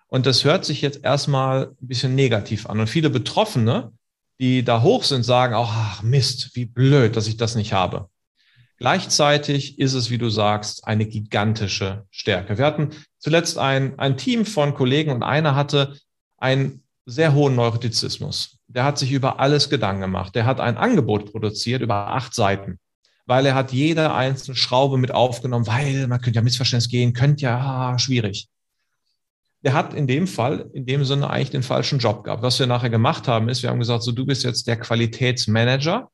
Und 0.06 0.26
das 0.26 0.44
hört 0.44 0.64
sich 0.64 0.82
jetzt 0.82 1.02
erstmal 1.02 1.66
ein 1.66 1.88
bisschen 1.88 2.14
negativ 2.14 2.66
an. 2.66 2.78
Und 2.78 2.86
viele 2.86 3.10
Betroffene, 3.10 3.92
die 4.38 4.62
da 4.62 4.82
hoch 4.82 5.02
sind, 5.02 5.24
sagen 5.24 5.54
auch, 5.54 5.72
ach 5.72 6.02
Mist, 6.02 6.54
wie 6.54 6.66
blöd, 6.66 7.16
dass 7.16 7.26
ich 7.26 7.36
das 7.36 7.56
nicht 7.56 7.72
habe. 7.72 8.08
Gleichzeitig 8.78 9.78
ist 9.78 9.94
es, 9.94 10.10
wie 10.10 10.18
du 10.18 10.28
sagst, 10.28 10.86
eine 10.86 11.06
gigantische 11.06 12.04
Stärke. 12.10 12.58
Wir 12.58 12.66
hatten 12.66 12.90
zuletzt 13.26 13.58
ein, 13.58 13.98
ein 13.98 14.16
Team 14.16 14.46
von 14.46 14.74
Kollegen 14.74 15.10
und 15.10 15.22
einer 15.22 15.54
hatte 15.54 15.96
einen 16.38 16.82
sehr 17.06 17.34
hohen 17.34 17.56
Neurotizismus 17.56 18.56
der 18.68 18.84
hat 18.84 18.98
sich 18.98 19.12
über 19.12 19.40
alles 19.40 19.70
Gedanken 19.70 20.02
gemacht. 20.02 20.34
Der 20.34 20.46
hat 20.46 20.60
ein 20.60 20.76
Angebot 20.76 21.30
produziert 21.30 21.82
über 21.82 22.08
acht 22.08 22.34
Seiten, 22.34 22.78
weil 23.24 23.46
er 23.46 23.54
hat 23.54 23.72
jede 23.72 24.12
einzelne 24.12 24.56
Schraube 24.56 24.98
mit 24.98 25.12
aufgenommen, 25.12 25.66
weil 25.66 26.06
man 26.08 26.20
könnte 26.20 26.38
ja 26.38 26.42
Missverständnis 26.42 26.88
gehen, 26.88 27.12
könnte 27.12 27.44
ja 27.44 27.98
schwierig. 27.98 28.48
Der 29.62 29.72
hat 29.72 29.94
in 29.94 30.06
dem 30.06 30.26
Fall, 30.26 30.70
in 30.72 30.86
dem 30.86 31.04
Sinne 31.04 31.30
eigentlich 31.30 31.50
den 31.50 31.62
falschen 31.62 31.98
Job 31.98 32.24
gehabt. 32.24 32.42
Was 32.42 32.58
wir 32.58 32.66
nachher 32.66 32.90
gemacht 32.90 33.26
haben, 33.26 33.48
ist, 33.48 33.62
wir 33.62 33.70
haben 33.70 33.78
gesagt, 33.78 34.02
so 34.02 34.12
du 34.12 34.26
bist 34.26 34.44
jetzt 34.44 34.66
der 34.66 34.76
Qualitätsmanager 34.76 36.10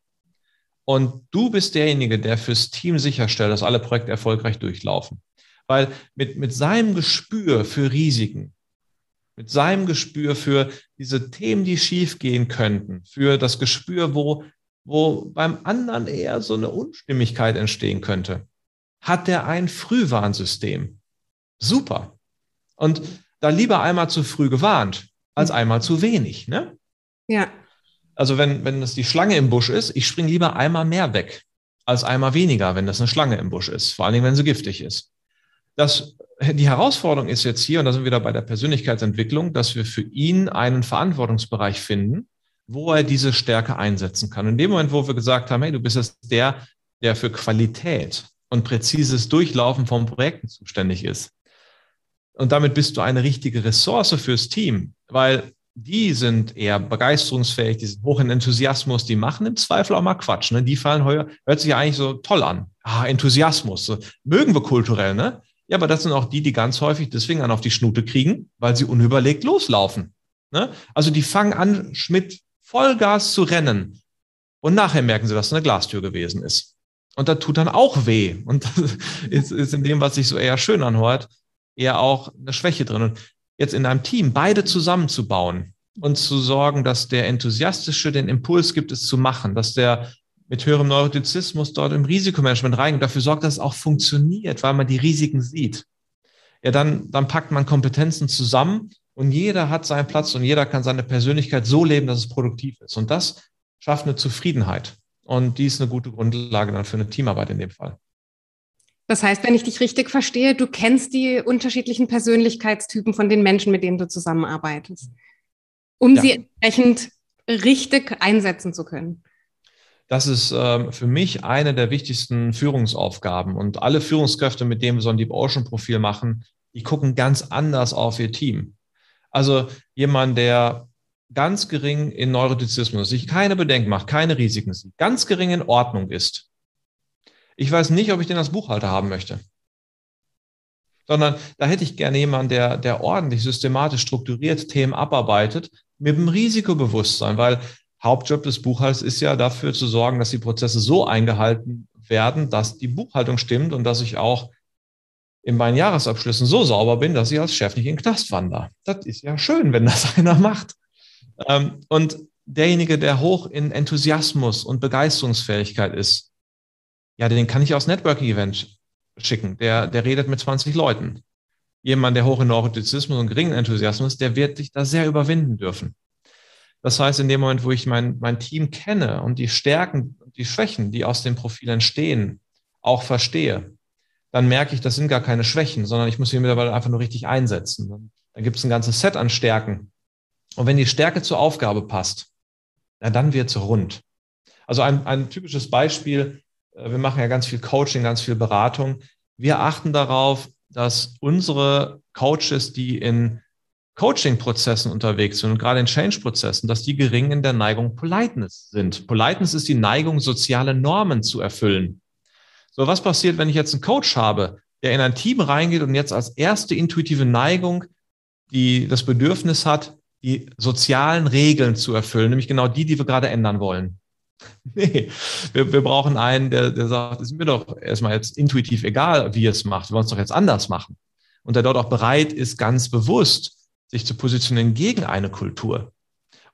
und 0.85 1.27
du 1.31 1.51
bist 1.51 1.75
derjenige, 1.75 2.19
der 2.19 2.39
fürs 2.39 2.71
Team 2.71 2.99
sicherstellt, 2.99 3.53
dass 3.53 3.63
alle 3.63 3.79
Projekte 3.79 4.11
erfolgreich 4.11 4.59
durchlaufen. 4.59 5.21
Weil 5.73 5.91
mit, 6.15 6.37
mit 6.37 6.53
seinem 6.53 6.95
Gespür 6.95 7.65
für 7.65 7.91
Risiken, 7.91 8.53
mit 9.37 9.49
seinem 9.49 9.87
Gespür 9.87 10.37
für 10.37 10.71
diese 10.99 11.31
Themen, 11.31 11.65
die 11.65 11.79
schiefgehen 11.79 12.47
könnten, 12.47 13.03
für 13.07 13.39
das 13.39 13.59
Gespür, 13.59 14.15
wo, 14.15 14.45
wo 14.85 15.31
beim 15.31 15.61
anderen 15.65 16.09
eher 16.09 16.43
so 16.43 16.53
eine 16.53 16.69
Unstimmigkeit 16.69 17.57
entstehen 17.57 18.03
könnte, 18.03 18.47
hat 19.01 19.31
er 19.31 19.47
ein 19.47 19.67
Frühwarnsystem. 19.67 20.99
Super. 21.59 22.19
Und 22.77 23.01
da 23.41 23.49
lieber 23.49 23.81
einmal 23.81 24.11
zu 24.11 24.25
früh 24.25 24.51
gewarnt, 24.51 25.09
als 25.35 25.49
mhm. 25.49 25.57
einmal 25.57 25.81
zu 25.81 26.03
wenig, 26.03 26.49
ne? 26.49 26.77
Ja. 27.29 27.51
Also 28.15 28.37
wenn, 28.37 28.63
wenn 28.67 28.83
es 28.83 28.93
die 28.93 29.05
Schlange 29.05 29.39
im 29.39 29.49
Busch 29.49 29.71
ist, 29.71 29.97
ich 29.97 30.07
springe 30.07 30.29
lieber 30.29 30.55
einmal 30.55 30.85
mehr 30.85 31.15
weg, 31.15 31.45
als 31.87 32.05
einmal 32.05 32.35
weniger, 32.35 32.75
wenn 32.75 32.85
das 32.85 33.01
eine 33.01 33.09
Schlange 33.09 33.39
im 33.39 33.49
Busch 33.49 33.71
ist, 33.71 33.93
vor 33.93 34.05
allen 34.05 34.13
Dingen, 34.13 34.27
wenn 34.27 34.37
sie 34.37 34.45
giftig 34.45 34.83
ist. 34.83 35.12
Das 35.77 36.15
die 36.51 36.69
Herausforderung 36.69 37.29
ist 37.29 37.45
jetzt 37.45 37.63
hier, 37.63 37.79
und 37.79 37.85
da 37.85 37.93
sind 37.93 38.03
wir 38.03 38.07
wieder 38.07 38.21
bei 38.21 38.33
der 38.33 38.43
Persönlichkeitsentwicklung, 38.43 39.53
dass 39.53 39.75
wir 39.75 39.85
für 39.85 40.03
ihn 40.03 40.49
einen 40.49 40.83
Verantwortungsbereich 40.83 41.81
finden, 41.81 42.27
wo 42.67 42.93
er 42.93 43.05
diese 43.05 43.33
Stärke 43.33 43.77
einsetzen 43.77 44.31
kann. 44.31 44.49
In 44.49 44.59
dem 44.59 44.71
Moment, 44.71 44.93
wo 44.93 45.07
wir 45.07 45.15
gesagt 45.15 45.51
haben, 45.51 45.63
hey, 45.63 45.73
du 45.73 45.81
bist 45.81 45.97
jetzt 45.97 46.19
der, 46.31 46.67
der 47.03 47.15
für 47.15 47.31
Qualität 47.31 48.25
und 48.51 48.65
präzises 48.65 49.29
Durchlaufen 49.29 49.87
von 49.87 50.07
Projekten 50.07 50.49
zuständig 50.49 51.05
ist. 51.05 51.31
Und 52.33 52.51
damit 52.51 52.75
bist 52.75 52.97
du 52.97 53.03
eine 53.03 53.23
richtige 53.23 53.63
Ressource 53.65 54.15
fürs 54.15 54.49
Team, 54.49 54.95
weil 55.09 55.53
die 55.75 56.13
sind 56.13 56.57
eher 56.57 56.79
begeisterungsfähig, 56.79 57.79
die 57.79 57.87
sind 57.87 58.03
hoch 58.03 58.21
in 58.21 58.31
Enthusiasmus, 58.31 59.05
die 59.05 59.17
machen 59.17 59.47
im 59.47 59.57
Zweifel 59.57 59.95
auch 59.95 60.03
mal 60.03 60.15
Quatsch. 60.15 60.51
Ne? 60.51 60.63
Die 60.63 60.77
fallen 60.77 61.05
heuer, 61.05 61.29
hört 61.47 61.61
sich 61.61 61.71
ja 61.71 61.79
eigentlich 61.79 61.97
so 61.97 62.15
toll 62.15 62.43
an. 62.43 62.67
Ah, 62.83 63.07
Enthusiasmus, 63.07 63.87
so, 63.87 63.99
mögen 64.25 64.55
wir 64.55 64.63
kulturell, 64.63 65.15
ne? 65.15 65.41
Ja, 65.73 65.79
aber 65.79 65.87
das 65.87 66.03
sind 66.03 66.13
auch 66.13 66.27
die, 66.27 66.43
die 66.43 66.53
ganz 66.53 66.83
häufig 66.83 67.09
deswegen 67.09 67.41
an 67.41 67.51
auf 67.51 67.63
die 67.63 67.71
Schnute 67.71 68.05
kriegen, 68.05 68.51
weil 68.59 68.77
sie 68.77 68.85
unüberlegt 68.85 69.43
loslaufen. 69.43 70.13
Ne? 70.51 70.71
Also 70.93 71.11
die 71.11 71.23
fangen 71.23 71.55
an, 71.55 71.95
mit 72.11 72.41
Vollgas 72.61 73.33
zu 73.33 73.43
rennen. 73.43 74.03
Und 74.61 74.75
nachher 74.75 75.01
merken 75.01 75.27
sie, 75.27 75.33
dass 75.33 75.47
es 75.47 75.53
eine 75.55 75.63
Glastür 75.63 76.03
gewesen 76.03 76.43
ist. 76.43 76.77
Und 77.17 77.29
das 77.29 77.39
tut 77.39 77.57
dann 77.57 77.69
auch 77.69 78.05
weh. 78.05 78.37
Und 78.45 78.67
das 78.67 78.99
ist, 79.31 79.51
ist 79.51 79.73
in 79.73 79.83
dem, 79.83 80.03
was 80.03 80.17
sich 80.17 80.29
so 80.29 80.37
eher 80.37 80.59
schön 80.59 80.83
anhört, 80.83 81.31
eher 81.75 82.01
auch 82.01 82.31
eine 82.39 82.53
Schwäche 82.53 82.85
drin. 82.85 83.01
Und 83.01 83.19
jetzt 83.57 83.73
in 83.73 83.87
einem 83.87 84.03
Team 84.03 84.35
beide 84.35 84.67
zusammenzubauen 84.67 85.73
und 85.99 86.19
zu 86.19 86.39
sorgen, 86.39 86.85
dass 86.85 87.09
der 87.09 87.29
Enthusiastische 87.29 88.13
den 88.13 88.29
Impuls 88.29 88.75
gibt, 88.75 88.93
es 88.93 89.07
zu 89.07 89.17
machen, 89.17 89.55
dass 89.55 89.73
der 89.73 90.13
mit 90.53 90.67
höherem 90.67 90.87
Neurotizismus 90.87 91.73
dort 91.73 91.95
im 91.95 92.05
Risikomanagement 92.05 92.77
rein 92.77 92.93
und 92.93 93.01
dafür 93.01 93.23
sorgt, 93.23 93.43
dass 93.43 93.55
es 93.55 93.59
auch 93.59 93.73
funktioniert, 93.73 94.63
weil 94.63 94.75
man 94.75 94.87
die 94.87 94.99
Risiken 94.99 95.41
sieht. 95.41 95.87
Ja, 96.63 96.71
dann, 96.71 97.11
dann 97.11 97.27
packt 97.27 97.53
man 97.53 97.65
Kompetenzen 97.65 98.29
zusammen 98.29 98.91
und 99.15 99.33
jeder 99.33 99.71
hat 99.71 99.87
seinen 99.87 100.07
Platz 100.07 100.35
und 100.35 100.45
jeder 100.45 100.67
kann 100.67 100.83
seine 100.83 101.05
Persönlichkeit 101.05 101.65
so 101.65 101.87
leben, 101.87 102.07
dass 102.07 102.19
es 102.19 102.29
produktiv 102.29 102.79
ist. 102.83 102.99
Und 102.99 103.11
das 103.11 103.43
schafft 103.79 104.05
eine 104.05 104.15
Zufriedenheit. 104.15 104.99
Und 105.23 105.57
die 105.57 105.65
ist 105.65 105.81
eine 105.81 105.89
gute 105.89 106.13
Grundlage 106.13 106.71
dann 106.71 106.85
für 106.85 106.99
eine 106.99 107.09
Teamarbeit 107.09 107.49
in 107.49 107.59
dem 107.59 107.71
Fall. 107.71 107.97
Das 109.07 109.23
heißt, 109.23 109.45
wenn 109.45 109.55
ich 109.55 109.63
dich 109.63 109.81
richtig 109.81 110.11
verstehe, 110.11 110.55
du 110.55 110.67
kennst 110.67 111.15
die 111.15 111.41
unterschiedlichen 111.41 112.09
Persönlichkeitstypen 112.09 113.15
von 113.15 113.31
den 113.31 113.43
Menschen, 113.43 113.73
mit 113.73 113.83
denen 113.83 113.97
du 113.97 114.07
zusammenarbeitest, 114.07 115.13
um 115.97 116.15
ja. 116.17 116.21
sie 116.21 116.47
entsprechend 116.61 117.11
richtig 117.49 118.21
einsetzen 118.21 118.75
zu 118.75 118.85
können. 118.85 119.23
Das 120.13 120.27
ist 120.27 120.53
ähm, 120.55 120.93
für 120.93 121.07
mich 121.07 121.43
eine 121.43 121.73
der 121.73 121.89
wichtigsten 121.89 122.53
Führungsaufgaben. 122.53 123.57
Und 123.57 123.83
alle 123.83 124.03
Führungskräfte, 124.03 124.67
mit 124.67 124.83
denen 124.83 124.99
wir 124.99 125.03
so 125.03 125.09
ein 125.09 125.17
Deep 125.17 125.31
Ocean 125.31 125.65
Profil 125.65 126.01
machen, 126.01 126.45
die 126.75 126.83
gucken 126.83 127.15
ganz 127.15 127.45
anders 127.49 127.95
auf 127.95 128.19
ihr 128.19 128.31
Team. 128.31 128.75
Also 129.31 129.69
jemand, 129.95 130.37
der 130.37 130.87
ganz 131.33 131.67
gering 131.67 132.11
in 132.11 132.31
Neurotizismus, 132.31 133.09
sich 133.09 133.27
keine 133.27 133.57
Bedenken 133.57 133.89
macht, 133.89 134.07
keine 134.07 134.37
Risiken 134.37 134.75
sieht, 134.75 134.95
ganz 134.99 135.25
gering 135.25 135.49
in 135.49 135.63
Ordnung 135.63 136.11
ist, 136.11 136.51
ich 137.57 137.73
weiß 137.73 137.89
nicht, 137.89 138.13
ob 138.13 138.21
ich 138.21 138.27
den 138.27 138.37
als 138.37 138.51
Buchhalter 138.51 138.89
haben 138.89 139.09
möchte. 139.09 139.41
Sondern 141.07 141.37
da 141.57 141.65
hätte 141.65 141.85
ich 141.85 141.97
gerne 141.97 142.19
jemanden, 142.19 142.51
der, 142.51 142.77
der 142.77 143.03
ordentlich, 143.03 143.43
systematisch, 143.43 144.03
strukturiert 144.03 144.69
Themen 144.69 144.93
abarbeitet, 144.93 145.71
mit 145.99 146.19
dem 146.19 146.29
Risikobewusstsein, 146.29 147.39
weil 147.39 147.61
Hauptjob 148.03 148.43
des 148.43 148.61
Buchhalters 148.61 149.03
ist 149.03 149.21
ja 149.21 149.37
dafür 149.37 149.73
zu 149.73 149.87
sorgen, 149.87 150.19
dass 150.19 150.31
die 150.31 150.39
Prozesse 150.39 150.81
so 150.81 151.07
eingehalten 151.07 151.89
werden, 152.09 152.51
dass 152.51 152.79
die 152.79 152.89
Buchhaltung 152.89 153.39
stimmt 153.39 153.73
und 153.73 153.85
dass 153.85 154.01
ich 154.01 154.17
auch 154.17 154.51
in 155.43 155.57
meinen 155.57 155.77
Jahresabschlüssen 155.77 156.47
so 156.47 156.65
sauber 156.65 156.97
bin, 156.97 157.15
dass 157.15 157.31
ich 157.31 157.41
als 157.41 157.55
Chef 157.55 157.77
nicht 157.77 157.87
in 157.87 157.97
den 157.97 158.03
Knast 158.03 158.31
wandere. 158.31 158.71
Das 158.85 159.05
ist 159.07 159.23
ja 159.23 159.39
schön, 159.39 159.73
wenn 159.73 159.87
das 159.87 160.17
einer 160.19 160.35
macht. 160.35 160.75
Ähm, 161.49 161.81
und 161.89 162.19
derjenige, 162.47 162.99
der 162.99 163.21
hoch 163.21 163.47
in 163.47 163.73
Enthusiasmus 163.73 164.65
und 164.65 164.81
Begeisterungsfähigkeit 164.81 165.95
ist, 165.95 166.31
ja, 167.17 167.29
den 167.29 167.47
kann 167.47 167.63
ich 167.63 167.75
aufs 167.75 167.87
Networking-Event 167.87 168.79
schicken. 169.19 169.57
Der, 169.59 169.87
der 169.87 170.05
redet 170.05 170.29
mit 170.29 170.41
20 170.41 170.75
Leuten. 170.75 171.23
Jemand, 171.83 172.17
der 172.17 172.25
hoch 172.25 172.41
in 172.41 172.49
Neurotizismus 172.49 173.19
und 173.19 173.27
geringen 173.27 173.53
Enthusiasmus, 173.53 174.17
der 174.17 174.37
wird 174.37 174.57
sich 174.57 174.71
da 174.73 174.85
sehr 174.85 175.07
überwinden 175.07 175.57
dürfen. 175.57 175.95
Das 176.83 176.99
heißt, 176.99 177.21
in 177.21 177.29
dem 177.29 177.41
Moment, 177.41 177.65
wo 177.65 177.71
ich 177.71 177.87
mein, 177.87 178.19
mein 178.21 178.41
Team 178.41 178.71
kenne 178.71 179.23
und 179.23 179.39
die 179.39 179.49
Stärken 179.49 180.17
die 180.37 180.45
Schwächen, 180.45 180.91
die 180.91 181.05
aus 181.05 181.23
dem 181.23 181.35
Profil 181.35 181.69
entstehen, 181.69 182.41
auch 182.81 183.03
verstehe, 183.03 183.73
dann 184.31 184.49
merke 184.49 184.75
ich, 184.75 184.81
das 184.81 184.97
sind 184.97 185.09
gar 185.09 185.21
keine 185.21 185.45
Schwächen, 185.45 185.87
sondern 185.87 186.09
ich 186.09 186.19
muss 186.19 186.31
sie 186.31 186.41
mittlerweile 186.41 186.73
einfach 186.73 186.91
nur 186.91 187.01
richtig 187.01 187.27
einsetzen. 187.27 188.11
Dann 188.33 188.45
gibt 188.45 188.57
es 188.57 188.65
ein 188.65 188.71
ganzes 188.71 189.01
Set 189.01 189.17
an 189.17 189.29
Stärken. 189.29 189.93
Und 190.57 190.67
wenn 190.67 190.77
die 190.77 190.87
Stärke 190.87 191.23
zur 191.23 191.39
Aufgabe 191.39 191.87
passt, 191.87 192.29
na, 193.01 193.11
dann 193.11 193.33
wird 193.33 193.51
es 193.51 193.61
rund. 193.61 194.01
Also 194.67 194.83
ein, 194.83 195.07
ein 195.07 195.29
typisches 195.29 195.71
Beispiel, 195.71 196.43
äh, 196.75 196.91
wir 196.91 196.99
machen 196.99 197.21
ja 197.21 197.27
ganz 197.27 197.47
viel 197.47 197.59
Coaching, 197.59 198.03
ganz 198.03 198.23
viel 198.23 198.37
Beratung. 198.37 199.01
Wir 199.37 199.59
achten 199.61 199.93
darauf, 199.93 200.49
dass 200.71 201.15
unsere 201.21 202.01
Coaches, 202.15 202.73
die 202.73 202.97
in 202.99 203.41
Coaching-Prozessen 203.95 204.91
unterwegs 204.91 205.39
sind 205.39 205.53
und 205.53 205.59
gerade 205.59 205.81
in 205.81 205.87
Change-Prozessen, 205.87 206.67
dass 206.67 206.83
die 206.83 206.97
gering 206.97 207.31
in 207.31 207.43
der 207.43 207.53
Neigung 207.53 207.95
Politeness 207.95 208.71
sind. 208.71 209.07
Politeness 209.07 209.55
ist 209.55 209.69
die 209.69 209.75
Neigung, 209.75 210.19
soziale 210.21 210.75
Normen 210.75 211.23
zu 211.23 211.41
erfüllen. 211.41 212.01
So, 212.71 212.87
was 212.87 213.03
passiert, 213.03 213.37
wenn 213.37 213.51
ich 213.51 213.55
jetzt 213.55 213.75
einen 213.75 213.83
Coach 213.83 214.17
habe, 214.17 214.59
der 214.83 214.93
in 214.93 215.01
ein 215.01 215.15
Team 215.15 215.41
reingeht 215.41 215.83
und 215.83 215.95
jetzt 215.95 216.13
als 216.13 216.31
erste 216.31 216.75
intuitive 216.75 217.27
Neigung 217.27 217.85
die 218.53 218.87
das 218.87 219.05
Bedürfnis 219.05 219.67
hat, 219.67 219.97
die 220.23 220.51
sozialen 220.57 221.27
Regeln 221.27 221.75
zu 221.75 221.95
erfüllen, 221.95 222.31
nämlich 222.31 222.49
genau 222.49 222.69
die, 222.69 222.85
die 222.85 222.99
wir 222.99 223.07
gerade 223.07 223.29
ändern 223.29 223.59
wollen. 223.59 223.99
Nee, 224.75 225.09
wir, 225.53 225.73
wir 225.73 225.83
brauchen 225.83 226.17
einen, 226.17 226.51
der, 226.51 226.71
der 226.71 226.89
sagt, 226.89 227.21
es 227.21 227.31
ist 227.31 227.39
mir 227.39 227.45
doch 227.45 227.77
erstmal 227.81 228.15
jetzt 228.15 228.37
intuitiv 228.37 228.83
egal, 228.83 229.33
wie 229.35 229.43
ihr 229.43 229.51
es 229.51 229.65
macht. 229.65 229.91
Wir 229.91 229.95
wollen 229.95 230.05
es 230.05 230.11
doch 230.11 230.19
jetzt 230.19 230.33
anders 230.33 230.69
machen. 230.69 230.97
Und 231.45 231.55
der 231.55 231.63
dort 231.63 231.77
auch 231.77 231.89
bereit 231.89 232.33
ist, 232.33 232.59
ganz 232.59 232.89
bewusst 232.89 233.57
sich 233.93 234.07
zu 234.07 234.15
positionieren 234.17 234.75
gegen 234.75 235.05
eine 235.05 235.31
Kultur. 235.31 235.93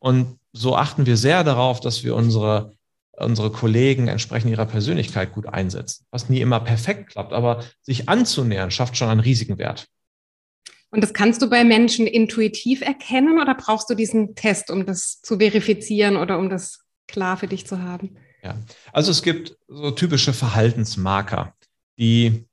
Und 0.00 0.38
so 0.52 0.76
achten 0.76 1.06
wir 1.06 1.16
sehr 1.16 1.44
darauf, 1.44 1.80
dass 1.80 2.02
wir 2.02 2.14
unsere, 2.14 2.72
unsere 3.12 3.50
Kollegen 3.50 4.08
entsprechend 4.08 4.50
ihrer 4.50 4.66
Persönlichkeit 4.66 5.32
gut 5.32 5.46
einsetzen. 5.46 6.04
Was 6.10 6.28
nie 6.28 6.40
immer 6.40 6.60
perfekt 6.60 7.10
klappt, 7.10 7.32
aber 7.32 7.64
sich 7.80 8.08
anzunähern, 8.08 8.70
schafft 8.70 8.96
schon 8.96 9.08
einen 9.08 9.20
riesigen 9.20 9.56
Wert. 9.56 9.86
Und 10.90 11.02
das 11.02 11.12
kannst 11.12 11.40
du 11.42 11.48
bei 11.48 11.64
Menschen 11.64 12.06
intuitiv 12.06 12.80
erkennen 12.80 13.40
oder 13.40 13.54
brauchst 13.54 13.88
du 13.88 13.94
diesen 13.94 14.34
Test, 14.34 14.70
um 14.70 14.84
das 14.84 15.20
zu 15.20 15.38
verifizieren 15.38 16.16
oder 16.16 16.38
um 16.38 16.48
das 16.48 16.80
klar 17.06 17.36
für 17.36 17.46
dich 17.46 17.66
zu 17.66 17.82
haben? 17.82 18.16
Ja, 18.42 18.58
also 18.92 19.10
es 19.10 19.22
gibt 19.22 19.56
so 19.68 19.90
typische 19.90 20.32
Verhaltensmarker, 20.32 21.54
die, 21.98 22.46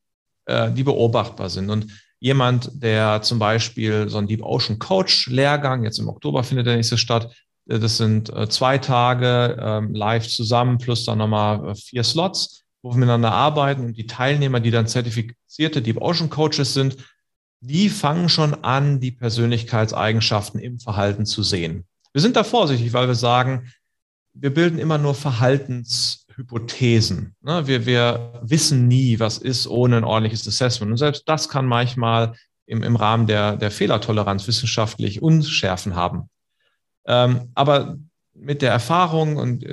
äh, 0.46 0.72
die 0.72 0.84
beobachtbar 0.84 1.50
sind. 1.50 1.70
Und 1.70 1.88
jemand, 2.20 2.72
der 2.74 3.22
zum 3.22 3.40
Beispiel 3.40 4.10
so 4.10 4.18
einen 4.18 4.28
Deep 4.28 4.44
Ocean 4.44 4.80
Coach 4.80 5.28
Lehrgang, 5.28 5.84
jetzt 5.84 6.00
im 6.00 6.10
Oktober 6.10 6.44
findet 6.44 6.68
der 6.68 6.76
nächste 6.76 6.98
statt, 6.98 7.36
äh, 7.68 7.80
das 7.80 7.98
sind 7.98 8.34
äh, 8.34 8.50
zwei 8.50 8.78
Tage 8.78 9.58
ähm, 9.60 9.94
live 9.94 10.28
zusammen 10.28 10.78
plus 10.78 11.06
dann 11.06 11.18
nochmal 11.18 11.70
äh, 11.70 11.76
vier 11.76 12.04
Slots, 12.04 12.64
wo 12.82 12.92
wir 12.92 12.98
miteinander 12.98 13.32
arbeiten 13.32 13.86
und 13.86 13.98
die 13.98 14.08
Teilnehmer, 14.08 14.60
die 14.60 14.72
dann 14.72 14.88
zertifizierte 14.88 15.82
Deep 15.82 16.02
Ocean 16.02 16.30
Coaches 16.30 16.74
sind, 16.74 16.98
die 17.62 17.90
fangen 17.90 18.30
schon 18.30 18.54
an, 18.64 19.00
die 19.00 19.12
Persönlichkeitseigenschaften 19.12 20.60
im 20.60 20.80
Verhalten 20.80 21.26
zu 21.26 21.42
sehen. 21.42 21.86
Wir 22.14 22.22
sind 22.22 22.36
da 22.36 22.44
vorsichtig, 22.44 22.94
weil 22.94 23.08
wir 23.08 23.16
sagen, 23.16 23.72
wir 24.34 24.54
bilden 24.54 24.78
immer 24.78 24.98
nur 24.98 25.16
Verhaltenshypothesen. 25.16 26.25
Ne? 27.42 27.68
Wir, 27.68 27.86
wir 27.86 28.40
wissen 28.44 28.88
nie, 28.88 29.20
was 29.20 29.38
ist 29.38 29.68
ohne 29.68 29.98
ein 29.98 30.04
ordentliches 30.04 30.48
Assessment. 30.48 30.92
Und 30.92 30.98
selbst 30.98 31.24
das 31.28 31.50
kann 31.50 31.66
manchmal 31.66 32.34
im, 32.66 32.84
im 32.84 32.96
Rahmen 32.96 33.28
der, 33.28 33.58
der 33.58 33.72
Fehlertoleranz 33.72 34.48
wissenschaftlich 34.48 35.22
Unschärfen 35.22 35.96
haben. 35.96 36.30
Ähm, 37.06 37.52
aber 37.54 37.98
mit 38.34 38.62
der 38.62 38.72
Erfahrung 38.72 39.38
und 39.38 39.66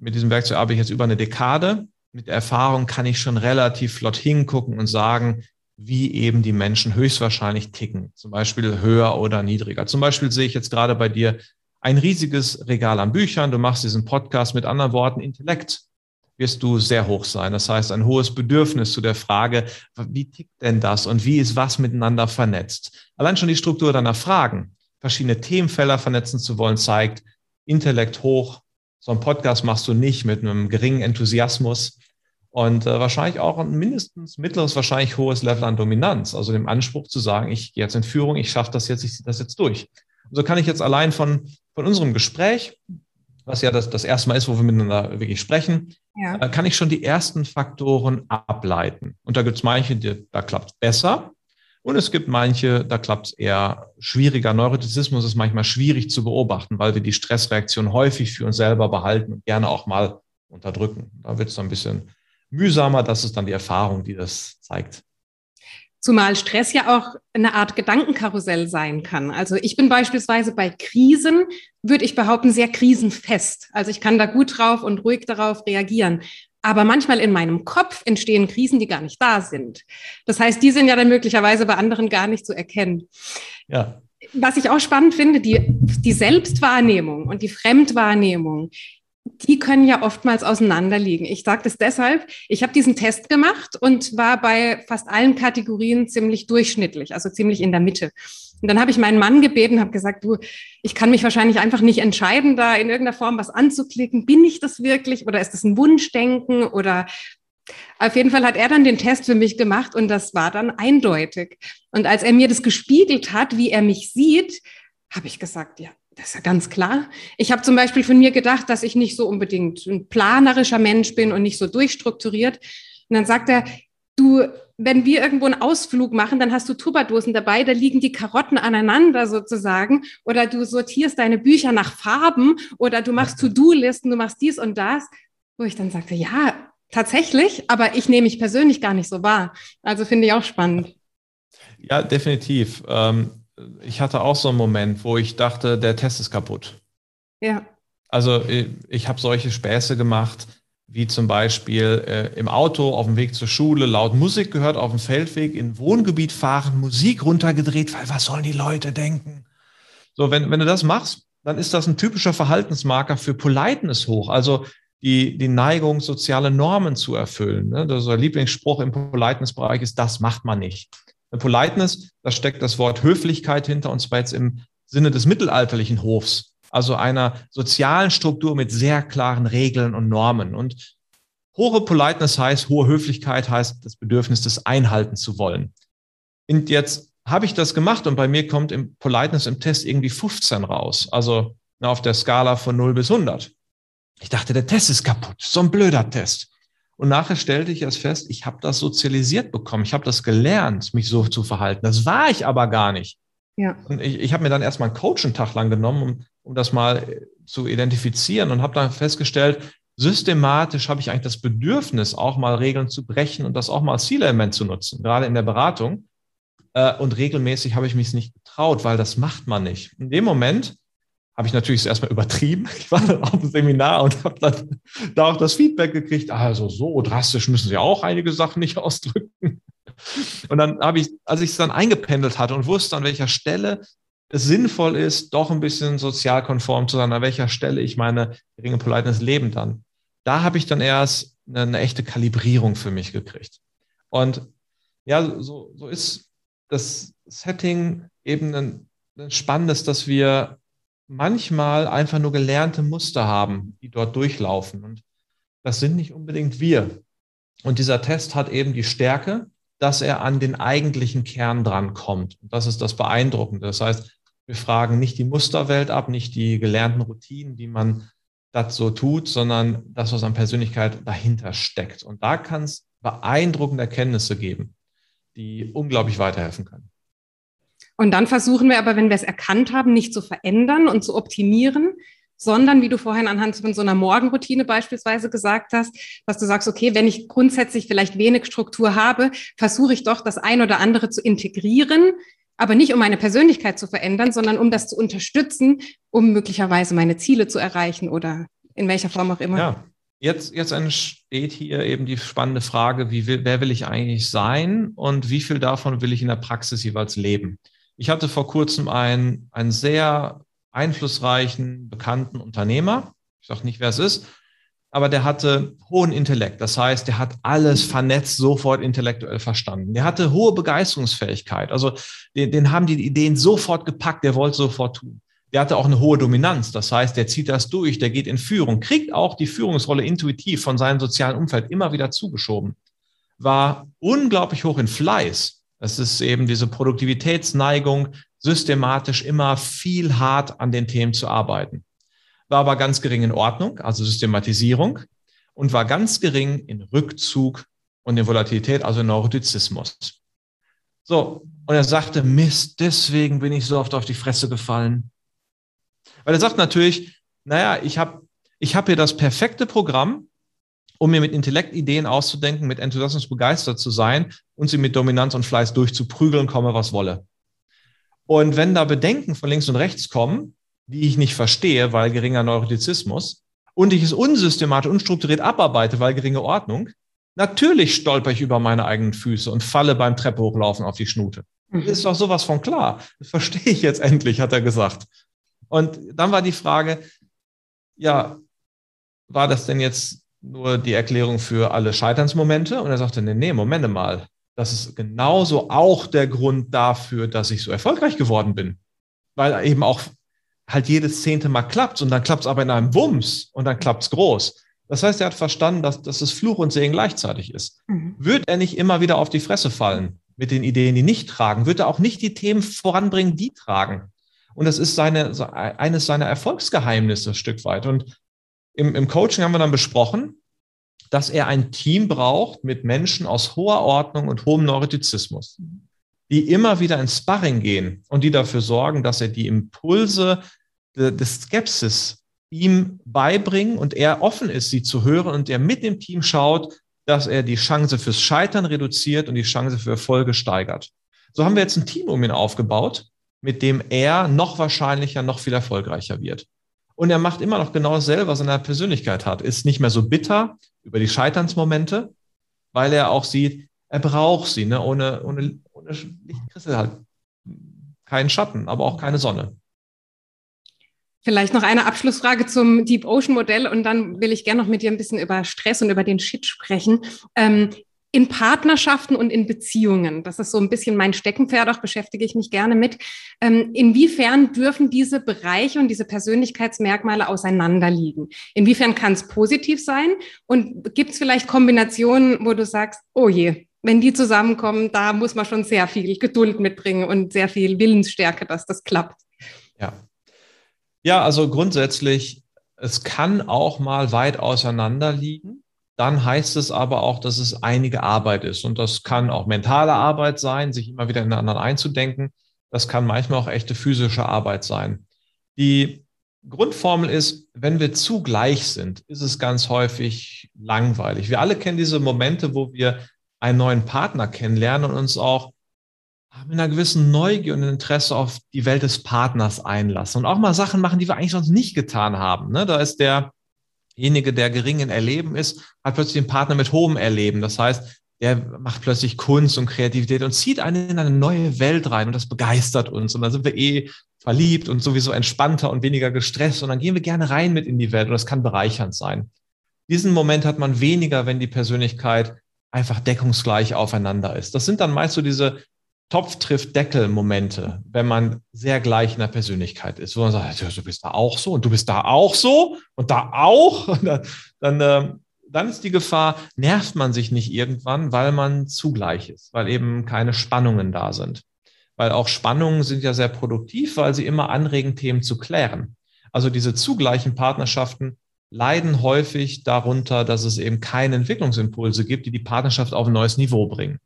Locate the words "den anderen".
501.28-501.58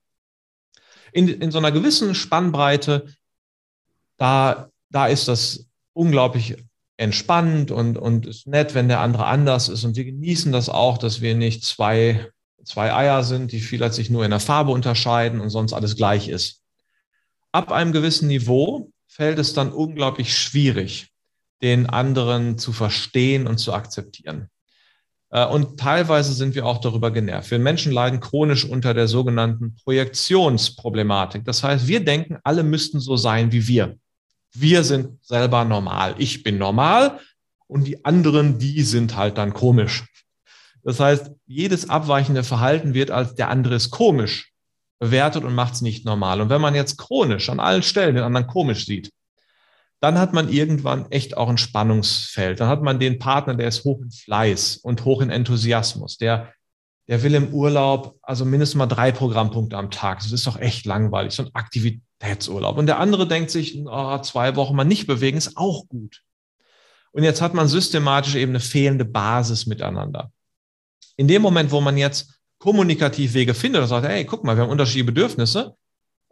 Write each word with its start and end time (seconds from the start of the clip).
in, 1.15 1.29
in 1.29 1.51
so 1.51 1.59
einer 1.59 1.73
gewissen 1.73 2.15
Spannbreite, 2.15 3.07
da, 4.17 4.69
da 4.91 5.07
ist 5.07 5.29
das 5.29 5.67
unglaublich 5.93 6.57
entspannt 6.97 7.71
und, 7.71 7.97
und 7.97 8.27
ist 8.27 8.47
nett, 8.47 8.75
wenn 8.75 8.89
der 8.89 9.01
andere 9.01 9.27
anders 9.27 9.69
ist. 9.69 9.85
Und 9.85 9.97
wir 9.97 10.05
genießen 10.05 10.53
das 10.53 10.69
auch, 10.69 10.99
dass 10.99 11.21
wir 11.21 11.37
nicht 11.37 11.65
zwei, 11.65 12.29
zwei 12.65 12.93
Eier 12.93 13.23
sind, 13.23 13.53
die 13.53 13.61
vielleicht 13.61 13.95
sich 13.95 14.11
nur 14.11 14.25
in 14.25 14.31
der 14.33 14.41
Farbe 14.41 14.73
unterscheiden 14.73 15.41
und 15.41 15.51
sonst 15.51 15.73
alles 15.73 15.97
gleich 15.97 16.29
ist. 16.29 16.63
Ab 17.53 17.71
einem 17.71 17.93
gewissen 17.93 18.27
Niveau 18.27 18.91
fällt 19.07 19.39
es 19.39 19.53
dann 19.53 19.73
unglaublich 19.73 20.37
schwierig, 20.37 21.13
den 21.63 21.87
anderen 21.87 22.59
zu 22.59 22.73
verstehen 22.73 23.47
und 23.47 23.59
zu 23.59 23.73
akzeptieren. 23.73 24.49
Äh, 25.35 25.47
und 25.47 25.79
teilweise 25.79 26.33
sind 26.33 26.55
wir 26.55 26.65
auch 26.65 26.79
darüber 26.79 27.11
genervt. 27.11 27.51
Wir 27.51 27.59
Menschen 27.59 27.93
leiden 27.93 28.21
chronisch 28.21 28.65
unter 28.65 28.95
der 28.95 29.09
sogenannten 29.09 29.75
Projektionsproblematik. 29.85 31.45
Das 31.45 31.63
heißt, 31.63 31.87
wir 31.87 32.03
denken, 32.03 32.39
alle 32.45 32.63
müssten 32.63 33.01
so 33.01 33.17
sein 33.17 33.53
wie 33.53 33.67
wir. 33.67 33.99
Wir 34.53 34.85
sind 34.85 35.23
selber 35.25 35.65
normal. 35.65 36.15
Ich 36.19 36.45
bin 36.45 36.57
normal 36.57 37.19
und 37.67 37.85
die 37.85 38.05
anderen, 38.05 38.59
die 38.59 38.83
sind 38.83 39.17
halt 39.17 39.37
dann 39.37 39.53
komisch. 39.53 40.05
Das 40.85 41.01
heißt, 41.01 41.33
jedes 41.47 41.91
abweichende 41.91 42.45
Verhalten 42.45 42.95
wird 42.95 43.11
als 43.11 43.35
der 43.35 43.49
andere 43.49 43.75
ist 43.75 43.91
komisch 43.91 44.53
bewertet 45.01 45.43
und 45.43 45.55
macht 45.55 45.75
es 45.75 45.83
nicht 45.83 46.05
normal. 46.05 46.41
Und 46.41 46.51
wenn 46.51 46.61
man 46.61 46.75
jetzt 46.75 46.97
chronisch 46.97 47.51
an 47.51 47.59
allen 47.59 47.83
Stellen 47.83 48.15
den 48.15 48.25
anderen 48.25 48.47
komisch 48.47 48.87
sieht, 48.87 49.11
dann 50.05 50.19
hat 50.19 50.35
man 50.35 50.51
irgendwann 50.51 51.11
echt 51.11 51.35
auch 51.35 51.49
ein 51.49 51.57
Spannungsfeld. 51.57 52.61
Dann 52.61 52.69
hat 52.69 52.83
man 52.83 52.99
den 52.99 53.19
Partner, 53.19 53.55
der 53.55 53.69
ist 53.69 53.85
hoch 53.85 54.03
in 54.03 54.11
Fleiß 54.11 54.77
und 54.77 55.07
hoch 55.07 55.23
in 55.23 55.31
Enthusiasmus. 55.31 56.19
Der, 56.19 56.53
der 57.09 57.23
will 57.23 57.35
im 57.35 57.55
Urlaub 57.55 58.19
also 58.21 58.45
mindestens 58.45 58.77
mal 58.77 58.87
drei 58.87 59.13
Programmpunkte 59.13 59.79
am 59.79 59.91
Tag. 59.91 60.19
Das 60.19 60.31
ist 60.31 60.47
doch 60.47 60.59
echt 60.61 60.85
langweilig, 60.85 61.33
so 61.33 61.45
ein 61.45 61.55
Aktivitätsurlaub. 61.55 62.77
Und 62.77 62.85
der 62.85 62.99
andere 62.99 63.27
denkt 63.27 63.51
sich, 63.51 63.83
oh, 63.87 64.19
zwei 64.19 64.57
Wochen 64.57 64.77
mal 64.77 64.85
nicht 64.85 65.07
bewegen, 65.07 65.39
ist 65.39 65.57
auch 65.57 65.89
gut. 65.89 66.21
Und 67.13 67.23
jetzt 67.23 67.41
hat 67.41 67.55
man 67.55 67.67
systematisch 67.67 68.35
eben 68.35 68.53
eine 68.53 68.61
fehlende 68.61 69.07
Basis 69.07 69.65
miteinander. 69.65 70.33
In 71.17 71.29
dem 71.29 71.41
Moment, 71.41 71.71
wo 71.71 71.81
man 71.81 71.97
jetzt 71.97 72.41
kommunikativ 72.59 73.33
Wege 73.33 73.55
findet 73.55 73.81
und 73.81 73.89
sagt, 73.89 74.07
hey, 74.07 74.27
guck 74.27 74.45
mal, 74.45 74.55
wir 74.55 74.65
haben 74.65 74.71
unterschiedliche 74.71 75.07
Bedürfnisse. 75.07 75.75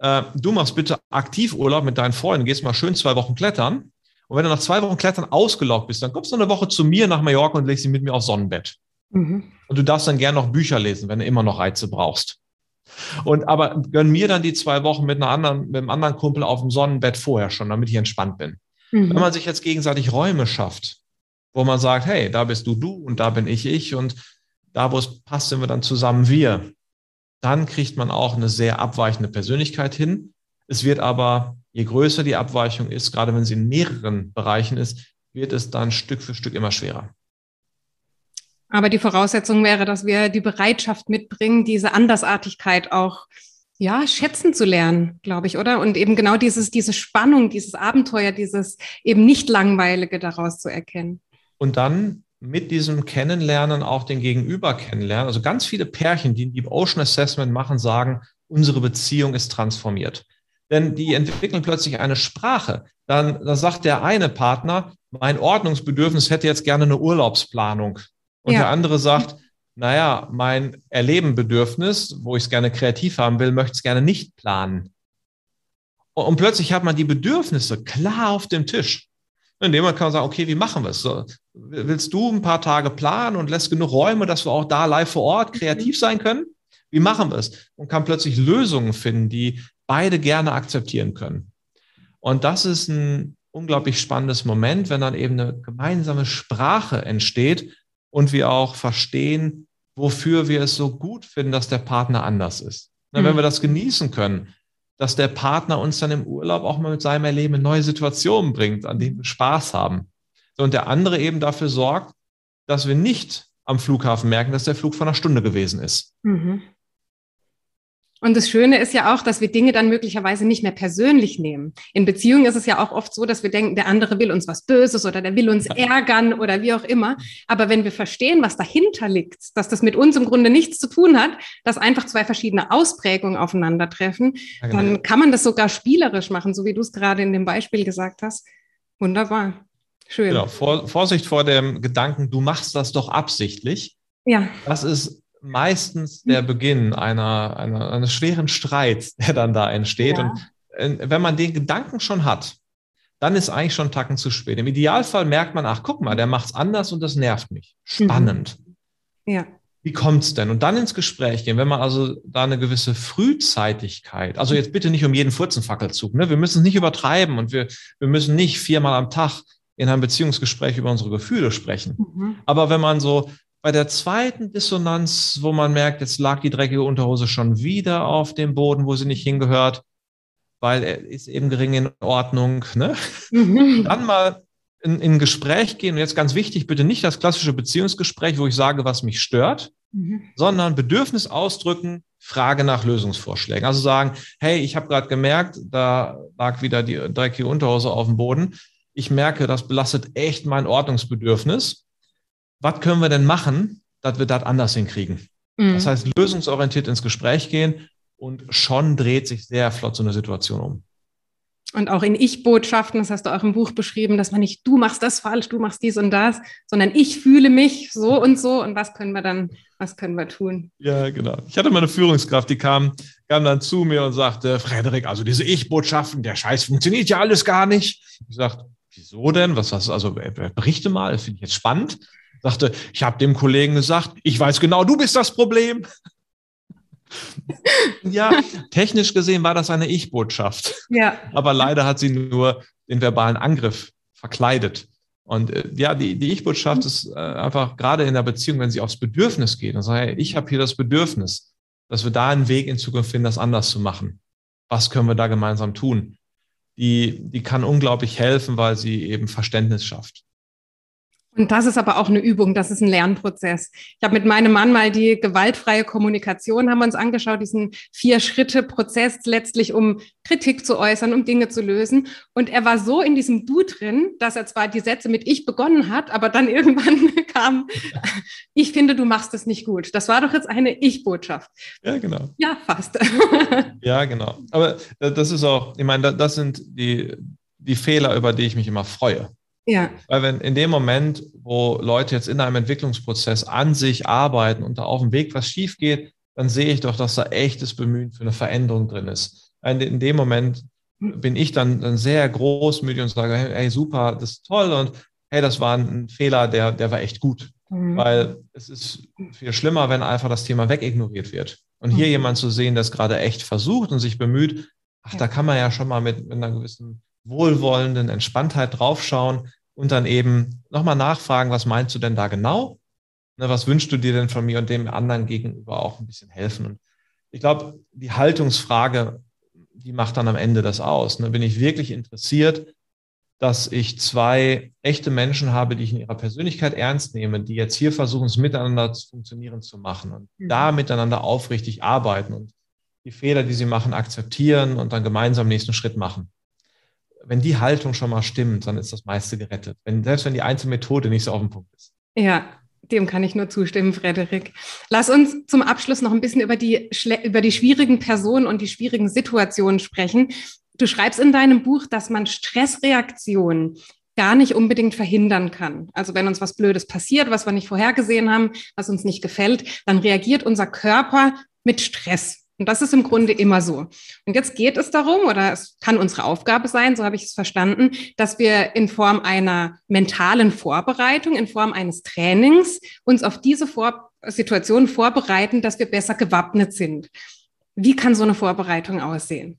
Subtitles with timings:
[0.03, 3.93] Äh, du machst bitte aktiv Urlaub mit deinen Freunden, gehst mal schön zwei Wochen klettern.
[4.29, 6.85] Und wenn du nach zwei Wochen Klettern ausgelaugt bist, dann kommst du eine Woche zu
[6.85, 8.77] mir nach Mallorca und legst dich mit mir aufs Sonnenbett.
[9.11, 9.53] Mhm.
[9.69, 12.39] Und du darfst dann gerne noch Bücher lesen, wenn du immer noch Reize brauchst.
[13.25, 16.43] Und aber gönn mir dann die zwei Wochen mit einer anderen, mit einem anderen Kumpel
[16.43, 18.57] auf dem Sonnenbett vorher schon, damit ich entspannt bin.
[18.91, 19.11] Mhm.
[19.11, 20.99] Wenn man sich jetzt gegenseitig Räume schafft,
[21.53, 24.17] wo man sagt, hey, da bist du du und da bin ich ich und
[24.73, 26.73] da, wo es passt, sind wir dann zusammen wir.
[27.43, 30.33] Dann kriegt man auch eine sehr abweichende Persönlichkeit hin.
[30.69, 35.15] Es wird aber, je größer die Abweichung ist, gerade wenn sie in mehreren Bereichen ist,
[35.35, 37.11] wird es dann Stück für Stück immer schwerer.
[38.69, 43.27] Aber die Voraussetzung wäre, dass wir die Bereitschaft mitbringen, diese Andersartigkeit auch
[43.79, 45.81] ja, schätzen zu lernen, glaube ich, oder?
[45.81, 51.21] Und eben genau dieses, diese Spannung, dieses Abenteuer, dieses eben nicht langweilige daraus zu erkennen.
[51.59, 55.29] Und dann mit diesem Kennenlernen auch den Gegenüber kennenlernen.
[55.29, 60.25] Also ganz viele Pärchen, die ein Deep Ocean Assessment machen, sagen, unsere Beziehung ist transformiert.
[60.69, 62.85] Denn die entwickeln plötzlich eine Sprache.
[63.07, 68.01] Dann, dann sagt der eine Partner, mein Ordnungsbedürfnis hätte jetzt gerne eine Urlaubsplanung.
[68.43, 68.61] Und ja.
[68.61, 69.37] der andere sagt,
[69.77, 74.93] naja, mein Erlebenbedürfnis, wo ich es gerne kreativ haben will, möchte es gerne nicht planen.
[76.15, 79.07] Und, und plötzlich hat man die Bedürfnisse klar auf dem Tisch.
[79.61, 81.03] In dem man kann man sagen, okay, wie machen wir es?
[81.03, 81.25] So,
[81.55, 85.11] willst du ein paar Tage planen und lässt genug Räume, dass wir auch da live
[85.11, 86.47] vor Ort kreativ sein können?
[86.91, 87.71] Wie machen wir es?
[87.77, 91.53] Und kann plötzlich Lösungen finden, die beide gerne akzeptieren können.
[92.21, 97.75] Und das ist ein unglaublich spannendes Moment, wenn dann eben eine gemeinsame Sprache entsteht,
[98.13, 102.91] und wir auch verstehen, wofür wir es so gut finden, dass der Partner anders ist.
[103.11, 103.27] Na, mhm.
[103.27, 104.55] Wenn wir das genießen können,
[104.99, 108.53] dass der Partner uns dann im Urlaub auch mal mit seinem Erleben in neue Situationen
[108.53, 110.12] bringt, an denen wir Spaß haben.
[110.59, 112.15] Und der andere eben dafür sorgt,
[112.67, 116.15] dass wir nicht am Flughafen merken, dass der Flug von einer Stunde gewesen ist.
[116.23, 116.63] Mhm.
[118.23, 121.75] Und das Schöne ist ja auch, dass wir Dinge dann möglicherweise nicht mehr persönlich nehmen.
[121.93, 124.47] In Beziehungen ist es ja auch oft so, dass wir denken, der andere will uns
[124.47, 127.17] was Böses oder der will uns ärgern oder wie auch immer.
[127.49, 130.89] Aber wenn wir verstehen, was dahinter liegt, dass das mit uns im Grunde nichts zu
[130.89, 131.33] tun hat,
[131.65, 134.77] dass einfach zwei verschiedene Ausprägungen aufeinandertreffen, ja, genau.
[134.77, 137.85] dann kann man das sogar spielerisch machen, so wie du es gerade in dem Beispiel
[137.85, 138.47] gesagt hast.
[139.01, 139.67] Wunderbar.
[140.13, 140.29] Schön.
[140.29, 140.47] Genau.
[140.47, 143.97] Vor, Vorsicht vor dem Gedanken, du machst das doch absichtlich.
[144.27, 144.47] Ja.
[144.67, 150.19] Das ist meistens der Beginn einer, einer, eines schweren Streits, der dann da entsteht.
[150.19, 150.35] Ja.
[150.79, 152.57] Und äh, wenn man den Gedanken schon hat,
[153.21, 154.59] dann ist eigentlich schon Tacken zu spät.
[154.59, 157.75] Im Idealfall merkt man, ach, guck mal, der macht es anders und das nervt mich.
[157.83, 158.59] Spannend.
[159.25, 159.33] Mhm.
[159.33, 159.47] Ja.
[159.83, 160.51] Wie kommt's denn?
[160.51, 164.91] Und dann ins Gespräch gehen, wenn man also da eine gewisse Frühzeitigkeit, also jetzt bitte
[164.91, 166.29] nicht um jeden Furzenfackelzug, ne?
[166.29, 167.67] Wir müssen es nicht übertreiben und wir,
[167.99, 169.43] wir müssen nicht viermal am Tag
[169.83, 171.97] in einem Beziehungsgespräch über unsere Gefühle sprechen.
[171.99, 172.37] Mhm.
[172.47, 173.31] Aber wenn man so
[173.63, 178.33] bei der zweiten Dissonanz, wo man merkt, jetzt lag die dreckige Unterhose schon wieder auf
[178.33, 179.83] dem Boden, wo sie nicht hingehört,
[180.61, 182.95] weil er ist eben gering in Ordnung, ne?
[183.33, 183.85] Mhm.
[183.85, 184.45] Dann mal
[184.83, 185.95] in, in ein Gespräch gehen.
[185.95, 189.73] Und jetzt ganz wichtig, bitte nicht das klassische Beziehungsgespräch, wo ich sage, was mich stört,
[189.91, 190.23] mhm.
[190.37, 193.65] sondern Bedürfnis ausdrücken, Frage nach Lösungsvorschlägen.
[193.65, 198.17] Also sagen, hey, ich habe gerade gemerkt, da lag wieder die dreckige Unterhose auf dem
[198.17, 198.55] Boden.
[198.95, 201.87] Ich merke, das belastet echt mein Ordnungsbedürfnis
[202.63, 205.29] was können wir denn machen, dass wir das anders hinkriegen?
[205.57, 205.75] Mhm.
[205.75, 210.61] Das heißt, lösungsorientiert ins Gespräch gehen und schon dreht sich sehr flott so eine Situation
[210.61, 210.83] um.
[211.75, 214.77] Und auch in Ich-Botschaften, das hast du auch im Buch beschrieben, dass man nicht, du
[214.77, 216.37] machst das falsch, du machst dies und das,
[216.67, 220.29] sondern ich fühle mich so und so und was können wir dann, was können wir
[220.29, 220.71] tun?
[220.79, 221.39] Ja, genau.
[221.49, 222.93] Ich hatte mal eine Führungskraft, die kam,
[223.27, 227.43] kam dann zu mir und sagte, Frederik, also diese Ich-Botschaften, der Scheiß funktioniert ja alles
[227.43, 228.03] gar nicht.
[228.29, 229.57] Ich sagte, wieso denn?
[229.57, 231.99] Was, was, also berichte mal, das finde ich jetzt spannend
[232.43, 235.87] sagte, ich habe dem Kollegen gesagt, ich weiß genau, du bist das Problem.
[238.03, 238.33] ja,
[238.71, 240.75] technisch gesehen war das eine Ich-Botschaft.
[240.91, 241.19] Ja.
[241.33, 244.89] Aber leider hat sie nur den verbalen Angriff verkleidet.
[245.25, 248.81] Und äh, ja, die, die Ich-Botschaft ist äh, einfach gerade in der Beziehung, wenn sie
[248.81, 251.55] aufs Bedürfnis geht und sagt, hey, ich habe hier das Bedürfnis,
[251.89, 254.21] dass wir da einen Weg in Zukunft finden, das anders zu machen.
[254.69, 256.17] Was können wir da gemeinsam tun?
[256.77, 260.25] Die, die kann unglaublich helfen, weil sie eben Verständnis schafft.
[261.35, 263.71] Und das ist aber auch eine Übung, das ist ein Lernprozess.
[263.73, 269.21] Ich habe mit meinem Mann mal die gewaltfreie Kommunikation haben wir uns angeschaut, diesen Vier-Schritte-Prozess
[269.25, 272.09] letztlich, um Kritik zu äußern, um Dinge zu lösen.
[272.35, 275.47] Und er war so in diesem Du drin, dass er zwar die Sätze mit Ich
[275.47, 277.67] begonnen hat, aber dann irgendwann kam,
[278.53, 279.95] ich finde, du machst es nicht gut.
[279.95, 281.51] Das war doch jetzt eine Ich-Botschaft.
[281.83, 282.29] Ja, genau.
[282.37, 282.99] Ja, fast.
[283.81, 284.39] ja, genau.
[284.51, 287.17] Aber das ist auch, ich meine, das sind die,
[287.59, 289.31] die Fehler, über die ich mich immer freue.
[289.67, 289.91] Ja.
[290.09, 294.79] Weil wenn in dem Moment, wo Leute jetzt in einem Entwicklungsprozess an sich arbeiten und
[294.79, 298.13] da auf dem Weg was schief geht, dann sehe ich doch, dass da echtes Bemühen
[298.13, 299.53] für eine Veränderung drin ist.
[299.65, 300.65] In dem Moment
[300.99, 304.93] bin ich dann, dann sehr großmütig und sage, hey, super, das ist toll und
[305.31, 307.51] hey, das war ein Fehler, der, der war echt gut.
[307.71, 307.97] Mhm.
[307.97, 311.59] Weil es ist viel schlimmer, wenn einfach das Thema wegignoriert wird.
[311.79, 312.13] Und hier mhm.
[312.13, 314.69] jemand zu sehen, der es gerade echt versucht und sich bemüht,
[315.03, 315.19] ach, ja.
[315.19, 320.07] da kann man ja schon mal mit, mit einer gewissen wohlwollenden Entspanntheit draufschauen und dann
[320.07, 322.79] eben nochmal nachfragen, was meinst du denn da genau?
[323.37, 326.31] Ne, was wünschst du dir denn von mir und dem anderen gegenüber auch ein bisschen
[326.31, 326.67] helfen?
[326.67, 326.79] Und
[327.31, 329.23] ich glaube, die Haltungsfrage,
[329.75, 331.19] die macht dann am Ende das aus.
[331.19, 331.31] Ne?
[331.31, 332.67] Bin ich wirklich interessiert,
[333.39, 337.75] dass ich zwei echte Menschen habe, die ich in ihrer Persönlichkeit ernst nehme, die jetzt
[337.75, 340.49] hier versuchen, es miteinander zu funktionieren zu machen und mhm.
[340.49, 342.53] da miteinander aufrichtig arbeiten und
[343.05, 346.31] die Fehler, die sie machen, akzeptieren und dann gemeinsam den nächsten Schritt machen.
[347.25, 349.79] Wenn die Haltung schon mal stimmt, dann ist das meiste gerettet.
[349.85, 351.93] Wenn, selbst wenn die einzelne Methode nicht so auf dem Punkt ist.
[352.17, 352.45] Ja,
[352.91, 354.53] dem kann ich nur zustimmen, Frederik.
[354.91, 356.91] Lass uns zum Abschluss noch ein bisschen über die,
[357.25, 360.29] über die schwierigen Personen und die schwierigen Situationen sprechen.
[360.77, 363.77] Du schreibst in deinem Buch, dass man Stressreaktionen
[364.17, 365.89] gar nicht unbedingt verhindern kann.
[365.95, 369.83] Also wenn uns was Blödes passiert, was wir nicht vorhergesehen haben, was uns nicht gefällt,
[369.87, 372.42] dann reagiert unser Körper mit Stress.
[372.59, 373.87] Und das ist im Grunde immer so.
[374.27, 377.33] Und jetzt geht es darum, oder es kann unsere Aufgabe sein, so habe ich es
[377.33, 383.67] verstanden, dass wir in Form einer mentalen Vorbereitung, in Form eines Trainings uns auf diese
[383.67, 387.09] Vor Situation vorbereiten, dass wir besser gewappnet sind.
[387.75, 389.59] Wie kann so eine Vorbereitung aussehen?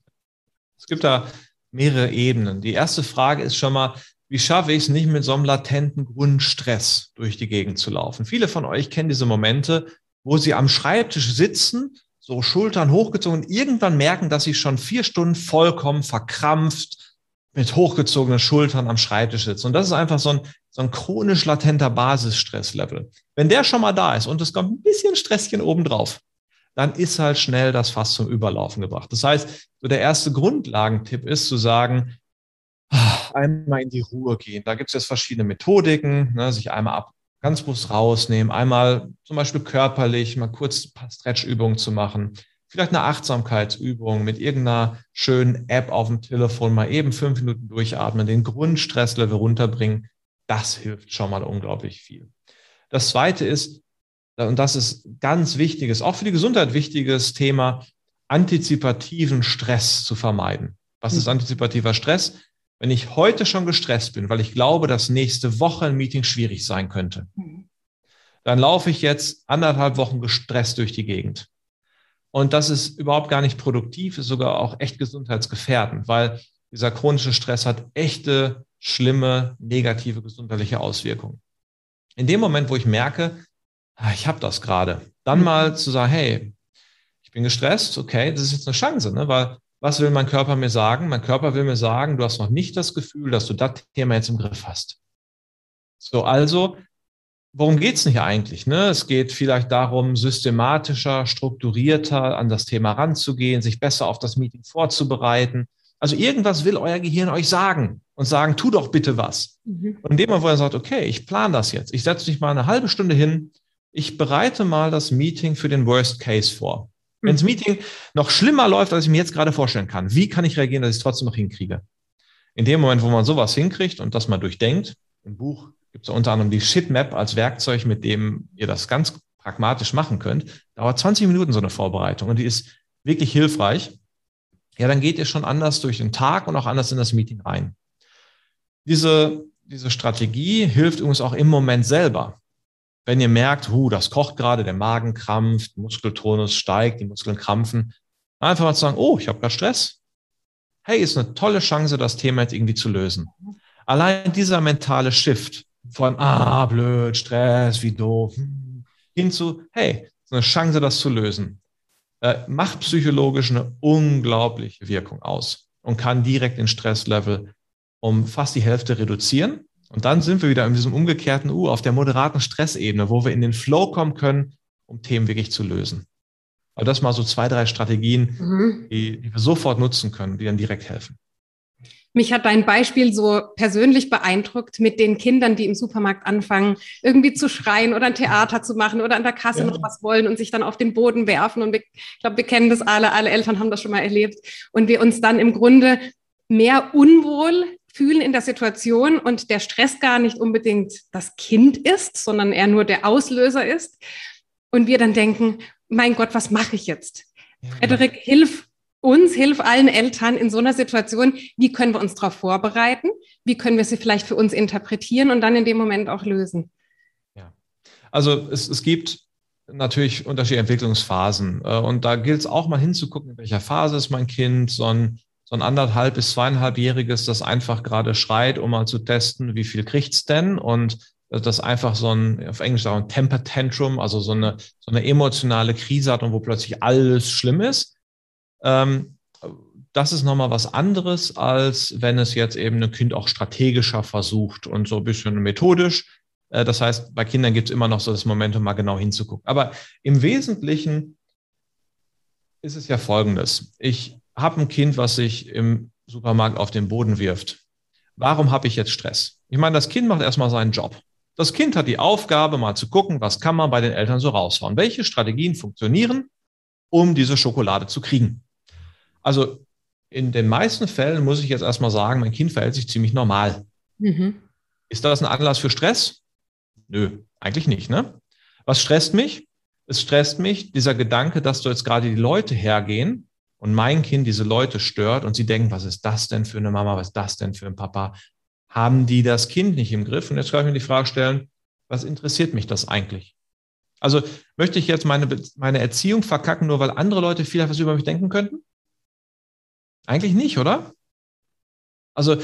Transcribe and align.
Es 0.78 0.86
gibt 0.86 1.04
da 1.04 1.26
mehrere 1.70 2.10
Ebenen. 2.10 2.60
Die 2.60 2.72
erste 2.72 3.02
Frage 3.02 3.42
ist 3.42 3.56
schon 3.56 3.72
mal, 3.72 3.94
wie 4.28 4.38
schaffe 4.38 4.72
ich 4.72 4.84
es 4.84 4.88
nicht 4.88 5.06
mit 5.06 5.24
so 5.24 5.34
einem 5.34 5.44
latenten 5.44 6.06
Grundstress 6.06 7.12
durch 7.14 7.36
die 7.36 7.48
Gegend 7.48 7.78
zu 7.78 7.90
laufen? 7.90 8.24
Viele 8.24 8.48
von 8.48 8.64
euch 8.64 8.90
kennen 8.90 9.08
diese 9.08 9.26
Momente, 9.26 9.86
wo 10.22 10.38
sie 10.38 10.54
am 10.54 10.68
Schreibtisch 10.68 11.34
sitzen, 11.34 11.96
so 12.26 12.40
Schultern 12.40 12.90
hochgezogen 12.90 13.42
und 13.42 13.50
irgendwann 13.50 13.98
merken, 13.98 14.30
dass 14.30 14.44
sie 14.44 14.54
schon 14.54 14.78
vier 14.78 15.04
Stunden 15.04 15.34
vollkommen 15.34 16.02
verkrampft 16.02 17.18
mit 17.52 17.76
hochgezogenen 17.76 18.38
Schultern 18.38 18.88
am 18.88 18.96
Schreibtisch 18.96 19.44
sitzen. 19.44 19.66
Und 19.66 19.72
das 19.74 19.86
ist 19.86 19.92
einfach 19.92 20.18
so 20.18 20.30
ein, 20.30 20.40
so 20.70 20.80
ein 20.80 20.90
chronisch 20.90 21.44
latenter 21.44 21.90
Basisstresslevel. 21.90 23.10
Wenn 23.36 23.50
der 23.50 23.62
schon 23.62 23.82
mal 23.82 23.92
da 23.92 24.14
ist 24.14 24.26
und 24.26 24.40
es 24.40 24.54
kommt 24.54 24.72
ein 24.72 24.82
bisschen 24.82 25.14
Stresschen 25.16 25.60
obendrauf, 25.60 26.20
dann 26.74 26.94
ist 26.94 27.18
halt 27.18 27.36
schnell 27.36 27.72
das 27.72 27.90
Fass 27.90 28.14
zum 28.14 28.28
Überlaufen 28.28 28.80
gebracht. 28.80 29.12
Das 29.12 29.22
heißt, 29.22 29.68
so 29.82 29.86
der 29.86 30.00
erste 30.00 30.32
Grundlagentipp 30.32 31.28
ist 31.28 31.46
zu 31.46 31.58
sagen, 31.58 32.16
ah, 32.88 33.32
einmal 33.34 33.82
in 33.82 33.90
die 33.90 34.00
Ruhe 34.00 34.38
gehen. 34.38 34.62
Da 34.64 34.74
gibt 34.76 34.88
es 34.88 34.94
jetzt 34.94 35.06
verschiedene 35.06 35.44
Methodiken, 35.44 36.32
ne, 36.32 36.50
sich 36.54 36.70
einmal 36.72 36.94
ab, 36.94 37.10
ganz 37.44 37.60
bewusst 37.60 37.90
rausnehmen, 37.90 38.50
einmal 38.50 39.12
zum 39.22 39.36
Beispiel 39.36 39.60
körperlich 39.60 40.38
mal 40.38 40.46
kurz 40.46 40.86
ein 40.86 40.92
paar 40.94 41.10
Stretchübungen 41.10 41.76
zu 41.76 41.92
machen, 41.92 42.32
vielleicht 42.68 42.88
eine 42.92 43.02
Achtsamkeitsübung 43.02 44.24
mit 44.24 44.38
irgendeiner 44.38 44.98
schönen 45.12 45.68
App 45.68 45.92
auf 45.92 46.08
dem 46.08 46.22
Telefon, 46.22 46.72
mal 46.72 46.90
eben 46.90 47.12
fünf 47.12 47.40
Minuten 47.40 47.68
durchatmen, 47.68 48.26
den 48.26 48.44
Grundstresslevel 48.44 49.36
runterbringen. 49.36 50.08
Das 50.46 50.74
hilft 50.74 51.12
schon 51.12 51.28
mal 51.28 51.42
unglaublich 51.42 52.00
viel. 52.00 52.30
Das 52.88 53.10
zweite 53.10 53.44
ist, 53.44 53.82
und 54.38 54.58
das 54.58 54.74
ist 54.74 55.06
ganz 55.20 55.58
wichtiges, 55.58 56.00
auch 56.00 56.14
für 56.14 56.24
die 56.24 56.32
Gesundheit 56.32 56.72
wichtiges 56.72 57.34
Thema, 57.34 57.84
antizipativen 58.26 59.42
Stress 59.42 60.02
zu 60.04 60.14
vermeiden. 60.14 60.78
Was 61.02 61.12
ist 61.12 61.26
hm. 61.26 61.32
antizipativer 61.32 61.92
Stress? 61.92 62.38
Wenn 62.78 62.90
ich 62.90 63.16
heute 63.16 63.46
schon 63.46 63.66
gestresst 63.66 64.14
bin, 64.14 64.28
weil 64.28 64.40
ich 64.40 64.52
glaube, 64.52 64.86
dass 64.86 65.08
nächste 65.08 65.60
Woche 65.60 65.86
ein 65.86 65.96
Meeting 65.96 66.24
schwierig 66.24 66.66
sein 66.66 66.88
könnte, 66.88 67.28
hm. 67.36 67.68
dann 68.42 68.58
laufe 68.58 68.90
ich 68.90 69.02
jetzt 69.02 69.44
anderthalb 69.46 69.96
Wochen 69.96 70.20
gestresst 70.20 70.78
durch 70.78 70.92
die 70.92 71.06
Gegend. 71.06 71.48
Und 72.30 72.52
das 72.52 72.68
ist 72.68 72.98
überhaupt 72.98 73.30
gar 73.30 73.40
nicht 73.40 73.58
produktiv, 73.58 74.18
ist 74.18 74.26
sogar 74.26 74.58
auch 74.58 74.80
echt 74.80 74.98
gesundheitsgefährdend, 74.98 76.08
weil 76.08 76.40
dieser 76.72 76.90
chronische 76.90 77.32
Stress 77.32 77.64
hat 77.64 77.86
echte, 77.94 78.64
schlimme, 78.80 79.56
negative 79.60 80.20
gesundheitliche 80.20 80.80
Auswirkungen. 80.80 81.40
In 82.16 82.26
dem 82.26 82.40
Moment, 82.40 82.68
wo 82.68 82.76
ich 82.76 82.86
merke, 82.86 83.38
Ah, 83.96 84.12
ich 84.12 84.26
habe 84.26 84.40
das 84.40 84.60
gerade. 84.60 85.00
Dann 85.24 85.38
mhm. 85.38 85.44
mal 85.44 85.76
zu 85.76 85.90
sagen, 85.90 86.10
hey, 86.10 86.54
ich 87.22 87.30
bin 87.30 87.42
gestresst, 87.42 87.96
okay, 87.98 88.32
das 88.32 88.42
ist 88.42 88.52
jetzt 88.52 88.68
eine 88.68 88.76
Chance, 88.76 89.12
ne? 89.12 89.28
weil 89.28 89.56
was 89.84 90.00
will 90.00 90.08
mein 90.08 90.24
Körper 90.24 90.56
mir 90.56 90.70
sagen? 90.70 91.08
Mein 91.08 91.20
Körper 91.20 91.52
will 91.52 91.64
mir 91.64 91.76
sagen, 91.76 92.16
du 92.16 92.24
hast 92.24 92.38
noch 92.38 92.48
nicht 92.48 92.74
das 92.74 92.94
Gefühl, 92.94 93.30
dass 93.30 93.44
du 93.44 93.52
das 93.52 93.84
Thema 93.94 94.14
jetzt 94.14 94.30
im 94.30 94.38
Griff 94.38 94.64
hast. 94.66 94.96
So, 95.98 96.24
also, 96.24 96.78
worum 97.52 97.78
geht's 97.78 98.06
nicht 98.06 98.18
eigentlich? 98.18 98.66
Ne? 98.66 98.88
Es 98.88 99.06
geht 99.06 99.30
vielleicht 99.30 99.70
darum, 99.70 100.16
systematischer, 100.16 101.26
strukturierter 101.26 102.38
an 102.38 102.48
das 102.48 102.64
Thema 102.64 102.92
ranzugehen, 102.92 103.60
sich 103.60 103.78
besser 103.78 104.06
auf 104.06 104.18
das 104.18 104.38
Meeting 104.38 104.64
vorzubereiten. 104.64 105.66
Also 105.98 106.16
irgendwas 106.16 106.64
will 106.64 106.78
euer 106.78 106.98
Gehirn 106.98 107.28
euch 107.28 107.50
sagen 107.50 108.00
und 108.14 108.24
sagen, 108.24 108.56
tu 108.56 108.70
doch 108.70 108.88
bitte 108.88 109.18
was. 109.18 109.58
Mhm. 109.64 109.98
Und 110.00 110.12
indem 110.12 110.30
man 110.30 110.40
vorher 110.40 110.56
sagt, 110.56 110.74
okay, 110.74 111.04
ich 111.04 111.26
plane 111.26 111.52
das 111.52 111.72
jetzt. 111.72 111.92
Ich 111.92 112.04
setze 112.04 112.30
mich 112.30 112.40
mal 112.40 112.52
eine 112.52 112.64
halbe 112.64 112.88
Stunde 112.88 113.14
hin, 113.14 113.52
ich 113.92 114.16
bereite 114.16 114.64
mal 114.64 114.90
das 114.90 115.10
Meeting 115.10 115.56
für 115.56 115.68
den 115.68 115.84
Worst 115.84 116.20
Case 116.20 116.56
vor. 116.56 116.88
Wenn 117.24 117.36
das. 117.36 117.42
Meeting 117.42 117.78
noch 118.12 118.30
schlimmer 118.30 118.68
läuft, 118.68 118.92
als 118.92 119.04
ich 119.04 119.10
mir 119.10 119.16
jetzt 119.16 119.32
gerade 119.32 119.52
vorstellen 119.52 119.88
kann, 119.88 120.14
wie 120.14 120.28
kann 120.28 120.44
ich 120.44 120.56
reagieren, 120.56 120.82
dass 120.82 120.90
ich 120.90 120.98
es 120.98 121.02
trotzdem 121.02 121.26
noch 121.26 121.34
hinkriege? 121.34 121.82
In 122.54 122.64
dem 122.64 122.80
Moment, 122.80 123.02
wo 123.02 123.08
man 123.08 123.24
sowas 123.24 123.54
hinkriegt 123.54 124.00
und 124.00 124.14
das 124.14 124.28
mal 124.28 124.38
durchdenkt, 124.38 124.94
im 125.24 125.36
Buch 125.36 125.70
gibt 125.92 126.06
es 126.06 126.14
unter 126.14 126.32
anderem 126.32 126.50
die 126.50 126.60
Shitmap 126.60 127.14
als 127.14 127.34
Werkzeug, 127.34 127.86
mit 127.86 128.04
dem 128.04 128.48
ihr 128.54 128.66
das 128.66 128.88
ganz 128.88 129.18
pragmatisch 129.38 129.92
machen 129.92 130.18
könnt, 130.18 130.46
dauert 130.74 130.98
20 130.98 131.26
Minuten 131.26 131.52
so 131.52 131.58
eine 131.58 131.70
Vorbereitung 131.70 132.28
und 132.28 132.38
die 132.38 132.44
ist 132.44 132.68
wirklich 133.04 133.32
hilfreich. 133.32 133.98
Ja, 134.76 134.88
dann 134.88 135.00
geht 135.00 135.18
ihr 135.18 135.24
schon 135.24 135.44
anders 135.44 135.80
durch 135.80 135.98
den 135.98 136.12
Tag 136.12 136.48
und 136.48 136.56
auch 136.56 136.66
anders 136.66 136.90
in 136.92 136.98
das 136.98 137.12
Meeting 137.12 137.40
rein. 137.40 137.76
Diese, 138.84 139.44
diese 139.62 139.90
Strategie 139.90 140.66
hilft 140.66 140.98
übrigens 140.98 141.20
auch 141.20 141.32
im 141.32 141.48
Moment 141.48 141.86
selber. 141.86 142.40
Wenn 143.06 143.20
ihr 143.20 143.28
merkt, 143.28 143.68
hu, 143.68 143.90
das 143.90 144.10
kocht 144.10 144.36
gerade, 144.36 144.64
der 144.64 144.72
Magen 144.72 145.14
krampft, 145.14 145.76
Muskeltonus 145.76 146.54
steigt, 146.54 147.00
die 147.00 147.04
Muskeln 147.04 147.36
krampfen, 147.36 147.92
einfach 148.38 148.64
mal 148.64 148.74
zu 148.74 148.80
sagen, 148.80 148.96
oh, 148.96 149.18
ich 149.18 149.28
habe 149.28 149.40
gerade 149.40 149.52
Stress. 149.52 150.00
Hey, 150.82 151.00
ist 151.00 151.16
eine 151.16 151.34
tolle 151.34 151.60
Chance, 151.60 151.98
das 151.98 152.16
Thema 152.16 152.42
jetzt 152.42 152.52
irgendwie 152.52 152.74
zu 152.74 152.88
lösen. 152.88 153.28
Allein 153.86 154.32
dieser 154.32 154.60
mentale 154.60 155.12
Shift 155.12 155.64
von, 155.90 156.18
ah, 156.18 156.64
blöd, 156.66 157.16
Stress, 157.16 157.82
wie 157.82 157.92
doof, 157.92 158.34
hin 159.14 159.30
zu, 159.30 159.62
hey, 159.72 160.08
ist 160.24 160.32
eine 160.32 160.40
Chance, 160.40 160.80
das 160.80 160.98
zu 160.98 161.08
lösen, 161.10 161.60
äh, 162.20 162.38
macht 162.48 162.80
psychologisch 162.80 163.50
eine 163.50 163.76
unglaubliche 163.80 164.88
Wirkung 164.88 165.20
aus 165.22 165.68
und 165.82 165.98
kann 165.98 166.22
direkt 166.22 166.58
den 166.58 166.68
Stresslevel 166.68 167.52
um 168.00 168.26
fast 168.26 168.54
die 168.54 168.62
Hälfte 168.62 168.98
reduzieren 168.98 169.66
und 169.94 170.04
dann 170.04 170.22
sind 170.22 170.42
wir 170.42 170.50
wieder 170.50 170.66
in 170.66 170.74
diesem 170.74 170.92
umgekehrten 170.92 171.50
U 171.50 171.68
auf 171.68 171.80
der 171.80 171.92
moderaten 171.92 172.40
Stressebene, 172.40 173.10
wo 173.10 173.24
wir 173.24 173.32
in 173.32 173.40
den 173.40 173.52
Flow 173.52 173.92
kommen 173.92 174.14
können, 174.14 174.54
um 174.86 175.02
Themen 175.02 175.28
wirklich 175.28 175.52
zu 175.52 175.62
lösen. 175.62 176.06
Also 176.74 176.84
das 176.84 177.00
mal 177.00 177.12
so 177.12 177.22
zwei, 177.22 177.46
drei 177.46 177.66
Strategien, 177.66 178.36
mhm. 178.40 178.88
die, 178.90 179.20
die 179.20 179.32
wir 179.32 179.38
sofort 179.38 179.78
nutzen 179.78 180.10
können, 180.10 180.36
die 180.36 180.46
dann 180.46 180.56
direkt 180.56 180.88
helfen. 180.88 181.16
Mich 182.12 182.32
hat 182.32 182.44
dein 182.44 182.66
Beispiel 182.66 183.12
so 183.12 183.40
persönlich 183.56 184.10
beeindruckt 184.10 184.80
mit 184.80 184.98
den 184.98 185.16
Kindern, 185.16 185.54
die 185.54 185.64
im 185.64 185.74
Supermarkt 185.76 186.26
anfangen, 186.26 186.76
irgendwie 187.02 187.32
zu 187.32 187.48
schreien 187.48 187.94
oder 187.94 188.06
ein 188.06 188.14
Theater 188.16 188.62
zu 188.62 188.74
machen 188.74 189.00
oder 189.00 189.14
an 189.14 189.22
der 189.22 189.32
Kasse 189.32 189.60
ja. 189.60 189.66
noch 189.66 189.80
was 189.80 190.02
wollen 190.02 190.26
und 190.26 190.38
sich 190.38 190.50
dann 190.50 190.64
auf 190.64 190.76
den 190.76 190.94
Boden 190.94 191.28
werfen. 191.28 191.62
Und 191.62 191.72
wir, 191.72 191.82
ich 191.92 192.18
glaube, 192.20 192.36
wir 192.36 192.44
kennen 192.44 192.70
das 192.70 192.82
alle, 192.82 193.12
alle 193.12 193.30
Eltern 193.30 193.60
haben 193.60 193.70
das 193.70 193.82
schon 193.82 193.90
mal 193.92 194.00
erlebt. 194.00 194.38
Und 194.72 194.88
wir 194.88 195.00
uns 195.00 195.20
dann 195.20 195.38
im 195.38 195.52
Grunde 195.52 196.00
mehr 196.48 196.94
unwohl 196.94 197.78
fühlen 197.94 198.20
in 198.20 198.32
der 198.32 198.40
Situation 198.40 199.18
und 199.18 199.50
der 199.50 199.60
Stress 199.60 200.00
gar 200.00 200.18
nicht 200.18 200.36
unbedingt 200.36 200.92
das 201.12 201.36
Kind 201.36 201.76
ist, 201.76 202.16
sondern 202.16 202.52
er 202.52 202.66
nur 202.66 202.84
der 202.84 203.06
Auslöser 203.06 203.64
ist. 203.64 204.02
Und 204.72 204.88
wir 204.88 204.98
dann 204.98 205.14
denken, 205.14 205.58
mein 205.88 206.16
Gott, 206.16 206.34
was 206.34 206.50
mache 206.50 206.74
ich 206.74 206.86
jetzt? 206.86 207.24
Ja. 207.62 207.70
Frederik, 207.76 208.14
hilf 208.14 208.66
uns, 209.00 209.32
hilf 209.32 209.60
allen 209.60 209.86
Eltern 209.86 210.36
in 210.36 210.50
so 210.50 210.58
einer 210.58 210.72
Situation. 210.72 211.38
Wie 211.56 211.70
können 211.70 211.94
wir 211.94 212.00
uns 212.00 212.14
darauf 212.14 212.34
vorbereiten? 212.34 213.10
Wie 213.44 213.56
können 213.56 213.76
wir 213.76 213.84
sie 213.84 213.96
vielleicht 213.96 214.26
für 214.26 214.34
uns 214.34 214.52
interpretieren 214.52 215.30
und 215.30 215.40
dann 215.40 215.54
in 215.54 215.64
dem 215.64 215.76
Moment 215.76 216.08
auch 216.08 216.24
lösen? 216.24 216.70
Ja, 217.36 217.52
also 218.10 218.48
es, 218.50 218.68
es 218.68 218.82
gibt 218.82 219.20
natürlich 219.66 220.26
unterschiedliche 220.26 220.60
Entwicklungsphasen. 220.60 221.62
Äh, 221.64 221.78
und 221.78 222.04
da 222.04 222.16
gilt 222.16 222.40
es 222.40 222.46
auch 222.46 222.66
mal 222.66 222.78
hinzugucken, 222.78 223.30
in 223.30 223.38
welcher 223.38 223.60
Phase 223.60 223.96
ist 223.96 224.10
mein 224.10 224.26
Kind, 224.26 224.70
so 224.70 224.84
ein, 224.84 225.20
so 225.44 225.54
ein 225.54 225.62
anderthalb 225.62 226.14
bis 226.14 226.32
zweieinhalbjähriges, 226.32 227.26
das 227.26 227.42
einfach 227.42 227.82
gerade 227.82 228.14
schreit, 228.14 228.58
um 228.58 228.70
mal 228.70 228.86
zu 228.86 228.98
testen, 228.98 229.54
wie 229.54 229.64
viel 229.64 229.84
kriegt's 229.84 230.24
denn? 230.24 230.58
Und 230.58 230.98
das 231.28 231.60
einfach 231.60 231.94
so 231.94 232.14
ein, 232.14 232.48
auf 232.48 232.60
Englisch 232.60 232.82
sagen, 232.82 233.08
Temper 233.08 233.44
Tantrum, 233.44 233.98
also 233.98 234.20
so 234.20 234.32
eine, 234.32 234.56
so 234.80 234.90
eine 234.90 235.04
emotionale 235.04 235.74
Krise 235.74 236.12
hat 236.12 236.22
und 236.22 236.32
wo 236.32 236.40
plötzlich 236.40 236.82
alles 236.82 237.30
schlimm 237.30 237.60
ist. 237.60 237.96
Ähm, 238.62 239.18
das 239.92 240.12
ist 240.12 240.24
nochmal 240.24 240.50
was 240.50 240.72
anderes, 240.72 241.36
als 241.36 242.00
wenn 242.00 242.18
es 242.18 242.34
jetzt 242.34 242.56
eben 242.56 242.82
ein 242.82 242.90
Kind 242.90 243.14
auch 243.14 243.28
strategischer 243.28 244.02
versucht 244.02 244.66
und 244.66 244.88
so 244.88 244.98
ein 244.98 245.04
bisschen 245.04 245.34
methodisch. 245.36 246.20
Äh, 246.50 246.64
das 246.64 246.80
heißt, 246.80 247.14
bei 247.14 247.24
Kindern 247.24 247.54
gibt 247.54 247.68
es 247.68 247.74
immer 247.74 247.88
noch 247.88 248.00
so 248.00 248.10
das 248.10 248.24
Momentum, 248.24 248.62
mal 248.62 248.72
genau 248.72 248.98
hinzugucken. 248.98 249.46
Aber 249.46 249.72
im 250.02 250.22
Wesentlichen 250.22 251.16
ist 252.62 252.76
es 252.76 252.88
ja 252.88 252.98
folgendes. 252.98 253.72
Ich 253.78 254.18
habe 254.36 254.60
ein 254.60 254.68
Kind, 254.68 254.96
was 254.96 255.16
sich 255.16 255.48
im 255.48 255.90
Supermarkt 256.06 256.58
auf 256.58 256.70
den 256.70 256.88
Boden 256.88 257.18
wirft. 257.18 257.60
Warum 258.16 258.50
habe 258.50 258.68
ich 258.68 258.76
jetzt 258.76 258.90
Stress? 258.90 259.40
Ich 259.48 259.58
meine, 259.58 259.74
das 259.74 259.88
Kind 259.88 260.08
macht 260.08 260.22
erstmal 260.22 260.50
seinen 260.50 260.72
Job. 260.72 260.96
Das 261.36 261.52
Kind 261.52 261.74
hat 261.74 261.88
die 261.88 261.98
Aufgabe, 261.98 262.58
mal 262.58 262.76
zu 262.76 262.88
gucken, 262.88 263.20
was 263.20 263.40
kann 263.40 263.56
man 263.56 263.70
bei 263.70 263.80
den 263.80 263.92
Eltern 263.92 264.20
so 264.20 264.28
raushauen? 264.28 264.76
Welche 264.76 265.02
Strategien 265.02 265.54
funktionieren, 265.54 266.30
um 266.90 267.14
diese 267.14 267.36
Schokolade 267.36 267.86
zu 267.86 268.00
kriegen? 268.00 268.42
Also 269.22 269.64
in 270.10 270.30
den 270.30 270.46
meisten 270.46 270.86
Fällen 270.86 271.24
muss 271.24 271.42
ich 271.42 271.48
jetzt 271.48 271.62
erstmal 271.62 271.90
sagen, 271.90 272.20
mein 272.20 272.30
Kind 272.30 272.52
verhält 272.52 272.74
sich 272.74 272.88
ziemlich 272.88 273.12
normal. 273.12 273.66
Mhm. 273.98 274.36
Ist 274.88 275.04
das 275.04 275.22
ein 275.22 275.26
Anlass 275.28 275.58
für 275.58 275.70
Stress? 275.70 276.22
Nö, 276.86 277.18
eigentlich 277.40 277.66
nicht. 277.66 277.90
Ne? 277.90 278.20
Was 278.64 278.80
stresst 278.80 279.14
mich? 279.14 279.48
Es 279.86 280.00
stresst 280.00 280.38
mich 280.38 280.70
dieser 280.70 280.94
Gedanke, 280.94 281.42
dass 281.42 281.62
du 281.62 281.68
jetzt 281.68 281.84
gerade 281.84 282.08
die 282.08 282.14
Leute 282.14 282.54
hergehen 282.54 283.28
und 283.58 283.74
mein 283.74 284.02
Kind 284.02 284.26
diese 284.26 284.44
Leute 284.44 284.80
stört 284.80 285.24
und 285.24 285.34
sie 285.34 285.46
denken, 285.46 285.70
was 285.70 285.84
ist 285.84 286.04
das 286.04 286.28
denn 286.28 286.44
für 286.44 286.58
eine 286.58 286.70
Mama, 286.70 286.96
was 286.96 287.08
ist 287.08 287.16
das 287.16 287.36
denn 287.36 287.54
für 287.54 287.66
ein 287.66 287.76
Papa? 287.76 288.14
Haben 288.68 289.06
die 289.06 289.22
das 289.22 289.48
Kind 289.48 289.76
nicht 289.76 289.92
im 289.92 290.04
Griff? 290.04 290.30
Und 290.30 290.36
jetzt 290.36 290.50
kann 290.50 290.60
ich 290.60 290.66
mir 290.66 290.78
die 290.78 290.84
Frage 290.84 291.06
stellen, 291.06 291.50
was 291.88 292.04
interessiert 292.04 292.54
mich 292.54 292.66
das 292.66 292.88
eigentlich? 292.88 293.34
Also 294.00 294.22
möchte 294.56 294.78
ich 294.78 294.86
jetzt 294.86 295.04
meine, 295.04 295.28
meine 295.56 295.78
Erziehung 295.78 296.22
verkacken, 296.22 296.66
nur 296.66 296.78
weil 296.78 296.90
andere 296.90 297.20
Leute 297.20 297.44
vielleicht 297.44 297.70
was 297.70 297.78
über 297.78 297.94
mich 297.94 298.04
denken 298.04 298.28
könnten? 298.28 298.64
Eigentlich 300.06 300.34
nicht, 300.34 300.58
oder? 300.58 300.92
Also 302.14 302.36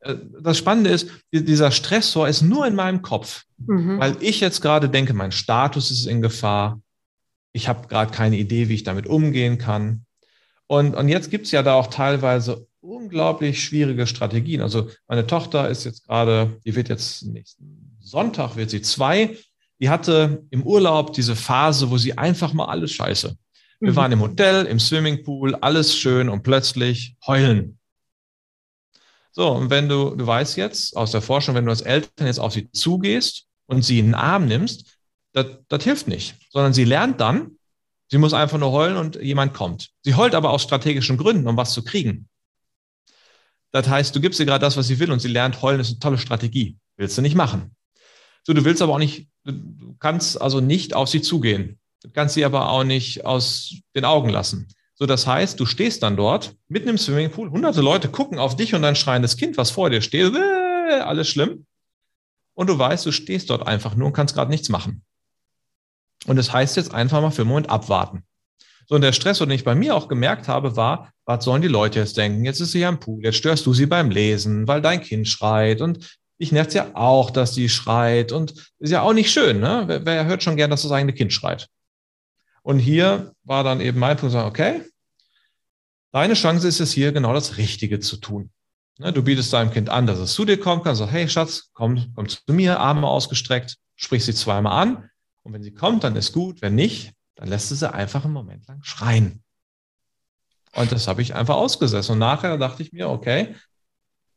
äh, 0.00 0.16
das 0.40 0.58
Spannende 0.58 0.90
ist, 0.90 1.10
dieser 1.32 1.70
Stressor 1.70 2.28
ist 2.28 2.42
nur 2.42 2.66
in 2.66 2.74
meinem 2.74 3.02
Kopf, 3.02 3.44
mhm. 3.58 3.98
weil 3.98 4.16
ich 4.20 4.40
jetzt 4.40 4.60
gerade 4.60 4.88
denke, 4.88 5.14
mein 5.14 5.32
Status 5.32 5.90
ist 5.90 6.06
in 6.06 6.22
Gefahr. 6.22 6.80
Ich 7.52 7.68
habe 7.68 7.88
gerade 7.88 8.12
keine 8.12 8.36
Idee, 8.36 8.68
wie 8.68 8.74
ich 8.74 8.84
damit 8.84 9.06
umgehen 9.06 9.58
kann. 9.58 10.04
Und, 10.68 10.94
und 10.94 11.08
jetzt 11.08 11.30
gibt 11.30 11.46
es 11.46 11.52
ja 11.52 11.64
da 11.64 11.74
auch 11.74 11.88
teilweise 11.88 12.68
unglaublich 12.80 13.62
schwierige 13.62 14.06
Strategien. 14.06 14.60
Also 14.60 14.88
meine 15.08 15.26
Tochter 15.26 15.68
ist 15.68 15.84
jetzt 15.84 16.06
gerade, 16.06 16.60
die 16.64 16.76
wird 16.76 16.88
jetzt 16.88 17.24
nächsten 17.24 17.98
Sonntag, 18.00 18.54
wird 18.54 18.70
sie 18.70 18.82
zwei. 18.82 19.36
Die 19.80 19.90
hatte 19.90 20.44
im 20.50 20.62
Urlaub 20.62 21.12
diese 21.12 21.34
Phase, 21.34 21.90
wo 21.90 21.98
sie 21.98 22.16
einfach 22.16 22.52
mal 22.52 22.66
alles 22.66 22.92
scheiße. 22.92 23.36
Wir 23.80 23.90
mhm. 23.90 23.96
waren 23.96 24.12
im 24.12 24.20
Hotel, 24.20 24.66
im 24.66 24.78
Swimmingpool, 24.78 25.56
alles 25.56 25.96
schön 25.96 26.28
und 26.28 26.44
plötzlich 26.44 27.16
heulen 27.26 27.78
so, 29.38 29.52
und 29.52 29.70
wenn 29.70 29.88
du, 29.88 30.16
du 30.16 30.26
weißt 30.26 30.56
jetzt 30.56 30.96
aus 30.96 31.12
der 31.12 31.22
Forschung, 31.22 31.54
wenn 31.54 31.64
du 31.64 31.70
als 31.70 31.82
Eltern 31.82 32.26
jetzt 32.26 32.40
auf 32.40 32.52
sie 32.52 32.72
zugehst 32.72 33.46
und 33.66 33.82
sie 33.82 34.00
in 34.00 34.06
den 34.06 34.14
Arm 34.16 34.48
nimmst, 34.48 34.98
das, 35.32 35.46
das 35.68 35.84
hilft 35.84 36.08
nicht, 36.08 36.34
sondern 36.50 36.72
sie 36.72 36.82
lernt 36.82 37.20
dann, 37.20 37.57
sie 38.08 38.18
muss 38.18 38.34
einfach 38.34 38.58
nur 38.58 38.72
heulen 38.72 38.96
und 38.96 39.16
jemand 39.16 39.54
kommt. 39.54 39.90
Sie 40.02 40.14
heult 40.14 40.34
aber 40.34 40.50
aus 40.50 40.62
strategischen 40.62 41.16
Gründen, 41.16 41.46
um 41.46 41.56
was 41.56 41.72
zu 41.72 41.84
kriegen. 41.84 42.28
Das 43.70 43.88
heißt, 43.88 44.14
du 44.14 44.20
gibst 44.20 44.40
ihr 44.40 44.46
gerade 44.46 44.64
das, 44.64 44.76
was 44.76 44.86
sie 44.86 44.98
will 44.98 45.12
und 45.12 45.20
sie 45.20 45.28
lernt, 45.28 45.62
heulen 45.62 45.80
ist 45.80 45.90
eine 45.90 45.98
tolle 45.98 46.18
Strategie. 46.18 46.76
Willst 46.96 47.16
du 47.16 47.22
nicht 47.22 47.34
machen. 47.34 47.74
So, 48.44 48.54
du 48.54 48.64
willst 48.64 48.80
aber 48.80 48.94
auch 48.94 48.98
nicht, 48.98 49.28
du 49.44 49.94
kannst 49.98 50.40
also 50.40 50.60
nicht 50.60 50.94
auf 50.94 51.08
sie 51.08 51.20
zugehen. 51.20 51.78
Du 52.02 52.10
kannst 52.10 52.34
sie 52.34 52.44
aber 52.44 52.70
auch 52.70 52.84
nicht 52.84 53.24
aus 53.26 53.74
den 53.94 54.04
Augen 54.04 54.30
lassen. 54.30 54.68
So, 54.94 55.06
das 55.06 55.26
heißt, 55.26 55.60
du 55.60 55.66
stehst 55.66 56.02
dann 56.02 56.16
dort 56.16 56.56
mitten 56.66 56.88
im 56.88 56.98
Swimmingpool, 56.98 57.50
hunderte 57.50 57.82
Leute 57.82 58.08
gucken 58.08 58.38
auf 58.38 58.56
dich 58.56 58.74
und 58.74 58.82
dein 58.82 58.96
schreiendes 58.96 59.36
Kind, 59.36 59.56
was 59.56 59.70
vor 59.70 59.90
dir 59.90 60.00
steht, 60.00 60.34
äh, 60.34 61.00
alles 61.00 61.28
schlimm. 61.28 61.66
Und 62.54 62.68
du 62.68 62.78
weißt, 62.78 63.06
du 63.06 63.12
stehst 63.12 63.50
dort 63.50 63.66
einfach 63.66 63.94
nur 63.94 64.08
und 64.08 64.12
kannst 64.12 64.34
gerade 64.34 64.50
nichts 64.50 64.68
machen. 64.68 65.04
Und 66.26 66.36
das 66.36 66.52
heißt 66.52 66.76
jetzt 66.76 66.92
einfach 66.92 67.20
mal 67.20 67.30
für 67.30 67.42
einen 67.42 67.50
Moment 67.50 67.70
abwarten. 67.70 68.24
So, 68.86 68.94
und 68.94 69.02
der 69.02 69.12
Stress, 69.12 69.38
den 69.38 69.50
ich 69.50 69.64
bei 69.64 69.74
mir 69.74 69.94
auch 69.94 70.08
gemerkt 70.08 70.48
habe, 70.48 70.76
war, 70.76 71.12
was 71.26 71.44
sollen 71.44 71.62
die 71.62 71.68
Leute 71.68 71.98
jetzt 71.98 72.16
denken? 72.16 72.44
Jetzt 72.44 72.60
ist 72.60 72.72
sie 72.72 72.80
ja 72.80 72.88
im 72.88 72.98
Pool, 72.98 73.22
jetzt 73.22 73.36
störst 73.36 73.66
du 73.66 73.74
sie 73.74 73.86
beim 73.86 74.10
Lesen, 74.10 74.66
weil 74.66 74.80
dein 74.80 75.02
Kind 75.02 75.28
schreit 75.28 75.82
und 75.82 76.18
ich 76.38 76.52
nervt 76.52 76.72
ja 76.72 76.90
auch, 76.94 77.30
dass 77.30 77.54
sie 77.54 77.68
schreit 77.68 78.32
und 78.32 78.54
ist 78.78 78.90
ja 78.90 79.02
auch 79.02 79.12
nicht 79.12 79.30
schön, 79.30 79.60
ne? 79.60 79.84
Wer, 79.86 80.06
wer 80.06 80.24
hört 80.24 80.42
schon 80.42 80.56
gern, 80.56 80.70
dass 80.70 80.82
das 80.82 80.92
eigene 80.92 81.12
Kind 81.12 81.32
schreit? 81.32 81.68
Und 82.62 82.78
hier 82.78 83.32
war 83.44 83.64
dann 83.64 83.80
eben 83.80 83.98
mein 83.98 84.16
Punkt, 84.16 84.34
okay, 84.34 84.82
deine 86.12 86.34
Chance 86.34 86.66
ist 86.66 86.80
es 86.80 86.92
hier 86.92 87.12
genau 87.12 87.34
das 87.34 87.56
Richtige 87.56 87.98
zu 88.00 88.16
tun. 88.16 88.50
Ne, 88.98 89.12
du 89.12 89.22
bietest 89.22 89.52
deinem 89.52 89.70
Kind 89.70 89.90
an, 89.90 90.06
dass 90.06 90.18
es 90.18 90.32
zu 90.32 90.44
dir 90.44 90.58
kommen 90.58 90.82
kann, 90.82 90.96
sagst, 90.96 91.12
hey 91.12 91.28
Schatz, 91.28 91.70
komm, 91.72 92.12
komm 92.14 92.28
zu 92.28 92.40
mir, 92.48 92.80
Arme 92.80 93.06
ausgestreckt, 93.06 93.76
sprich 93.96 94.24
sie 94.24 94.34
zweimal 94.34 94.82
an. 94.82 95.10
Und 95.48 95.54
wenn 95.54 95.62
sie 95.62 95.72
kommt, 95.72 96.04
dann 96.04 96.14
ist 96.14 96.34
gut. 96.34 96.60
Wenn 96.60 96.74
nicht, 96.74 97.14
dann 97.34 97.48
lässt 97.48 97.70
du 97.70 97.74
sie 97.74 97.90
einfach 97.90 98.24
einen 98.24 98.34
Moment 98.34 98.68
lang 98.68 98.82
schreien. 98.82 99.42
Und 100.74 100.92
das 100.92 101.08
habe 101.08 101.22
ich 101.22 101.34
einfach 101.34 101.56
ausgesessen. 101.56 102.12
Und 102.12 102.18
nachher 102.18 102.58
dachte 102.58 102.82
ich 102.82 102.92
mir, 102.92 103.08
okay, 103.08 103.54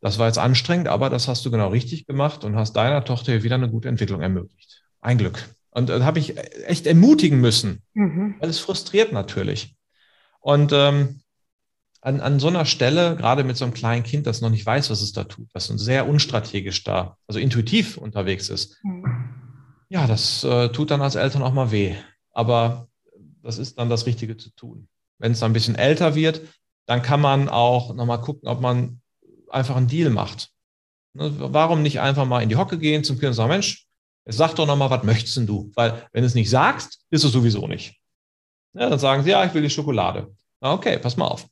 das 0.00 0.18
war 0.18 0.26
jetzt 0.26 0.38
anstrengend, 0.38 0.88
aber 0.88 1.10
das 1.10 1.28
hast 1.28 1.44
du 1.44 1.50
genau 1.50 1.68
richtig 1.68 2.06
gemacht 2.06 2.44
und 2.44 2.56
hast 2.56 2.72
deiner 2.72 3.04
Tochter 3.04 3.42
wieder 3.42 3.56
eine 3.56 3.68
gute 3.68 3.90
Entwicklung 3.90 4.22
ermöglicht. 4.22 4.82
Ein 5.02 5.18
Glück. 5.18 5.50
Und 5.70 5.90
da 5.90 6.02
habe 6.02 6.18
ich 6.18 6.34
echt 6.66 6.86
ermutigen 6.86 7.42
müssen, 7.42 7.82
mhm. 7.92 8.36
weil 8.40 8.48
es 8.48 8.58
frustriert 8.58 9.12
natürlich. 9.12 9.76
Und 10.40 10.72
ähm, 10.72 11.20
an, 12.00 12.20
an 12.22 12.40
so 12.40 12.48
einer 12.48 12.64
Stelle, 12.64 13.16
gerade 13.16 13.44
mit 13.44 13.58
so 13.58 13.66
einem 13.66 13.74
kleinen 13.74 14.02
Kind, 14.02 14.26
das 14.26 14.40
noch 14.40 14.50
nicht 14.50 14.64
weiß, 14.64 14.88
was 14.88 15.02
es 15.02 15.12
da 15.12 15.24
tut, 15.24 15.48
das 15.52 15.66
sehr 15.66 16.08
unstrategisch 16.08 16.84
da, 16.84 17.18
also 17.26 17.38
intuitiv 17.38 17.98
unterwegs 17.98 18.48
ist, 18.48 18.82
mhm. 18.82 19.21
Ja, 19.92 20.06
das 20.06 20.42
äh, 20.44 20.68
tut 20.70 20.90
dann 20.90 21.02
als 21.02 21.14
Eltern 21.14 21.42
auch 21.42 21.52
mal 21.52 21.70
weh. 21.70 21.94
Aber 22.32 22.88
das 23.42 23.58
ist 23.58 23.78
dann 23.78 23.90
das 23.90 24.06
Richtige 24.06 24.36
zu 24.36 24.50
tun. 24.50 24.88
Wenn 25.18 25.32
es 25.32 25.40
dann 25.40 25.50
ein 25.50 25.54
bisschen 25.54 25.74
älter 25.74 26.14
wird, 26.14 26.40
dann 26.86 27.02
kann 27.02 27.20
man 27.20 27.48
auch 27.48 27.94
nochmal 27.94 28.20
gucken, 28.20 28.48
ob 28.48 28.60
man 28.60 29.00
einfach 29.50 29.76
einen 29.76 29.88
Deal 29.88 30.10
macht. 30.10 30.50
Ne, 31.14 31.30
warum 31.36 31.82
nicht 31.82 32.00
einfach 32.00 32.24
mal 32.24 32.42
in 32.42 32.48
die 32.48 32.56
Hocke 32.56 32.78
gehen 32.78 33.04
zum 33.04 33.18
Kind 33.18 33.28
und 33.28 33.34
sagen, 33.34 33.50
Mensch, 33.50 33.86
Jetzt 34.24 34.36
sag 34.36 34.54
doch 34.54 34.66
nochmal, 34.66 34.90
was 34.90 35.02
möchtest 35.02 35.36
denn 35.36 35.46
du? 35.46 35.70
Weil 35.74 36.08
wenn 36.12 36.22
du 36.22 36.26
es 36.26 36.34
nicht 36.34 36.50
sagst, 36.50 37.04
bist 37.10 37.24
du 37.24 37.28
sowieso 37.28 37.66
nicht. 37.66 37.96
Ja, 38.74 38.88
dann 38.88 38.98
sagen 38.98 39.24
sie, 39.24 39.30
ja, 39.30 39.44
ich 39.44 39.52
will 39.52 39.62
die 39.62 39.70
Schokolade. 39.70 40.34
Na, 40.60 40.72
okay, 40.72 40.98
pass 40.98 41.16
mal 41.16 41.26
auf. 41.26 41.46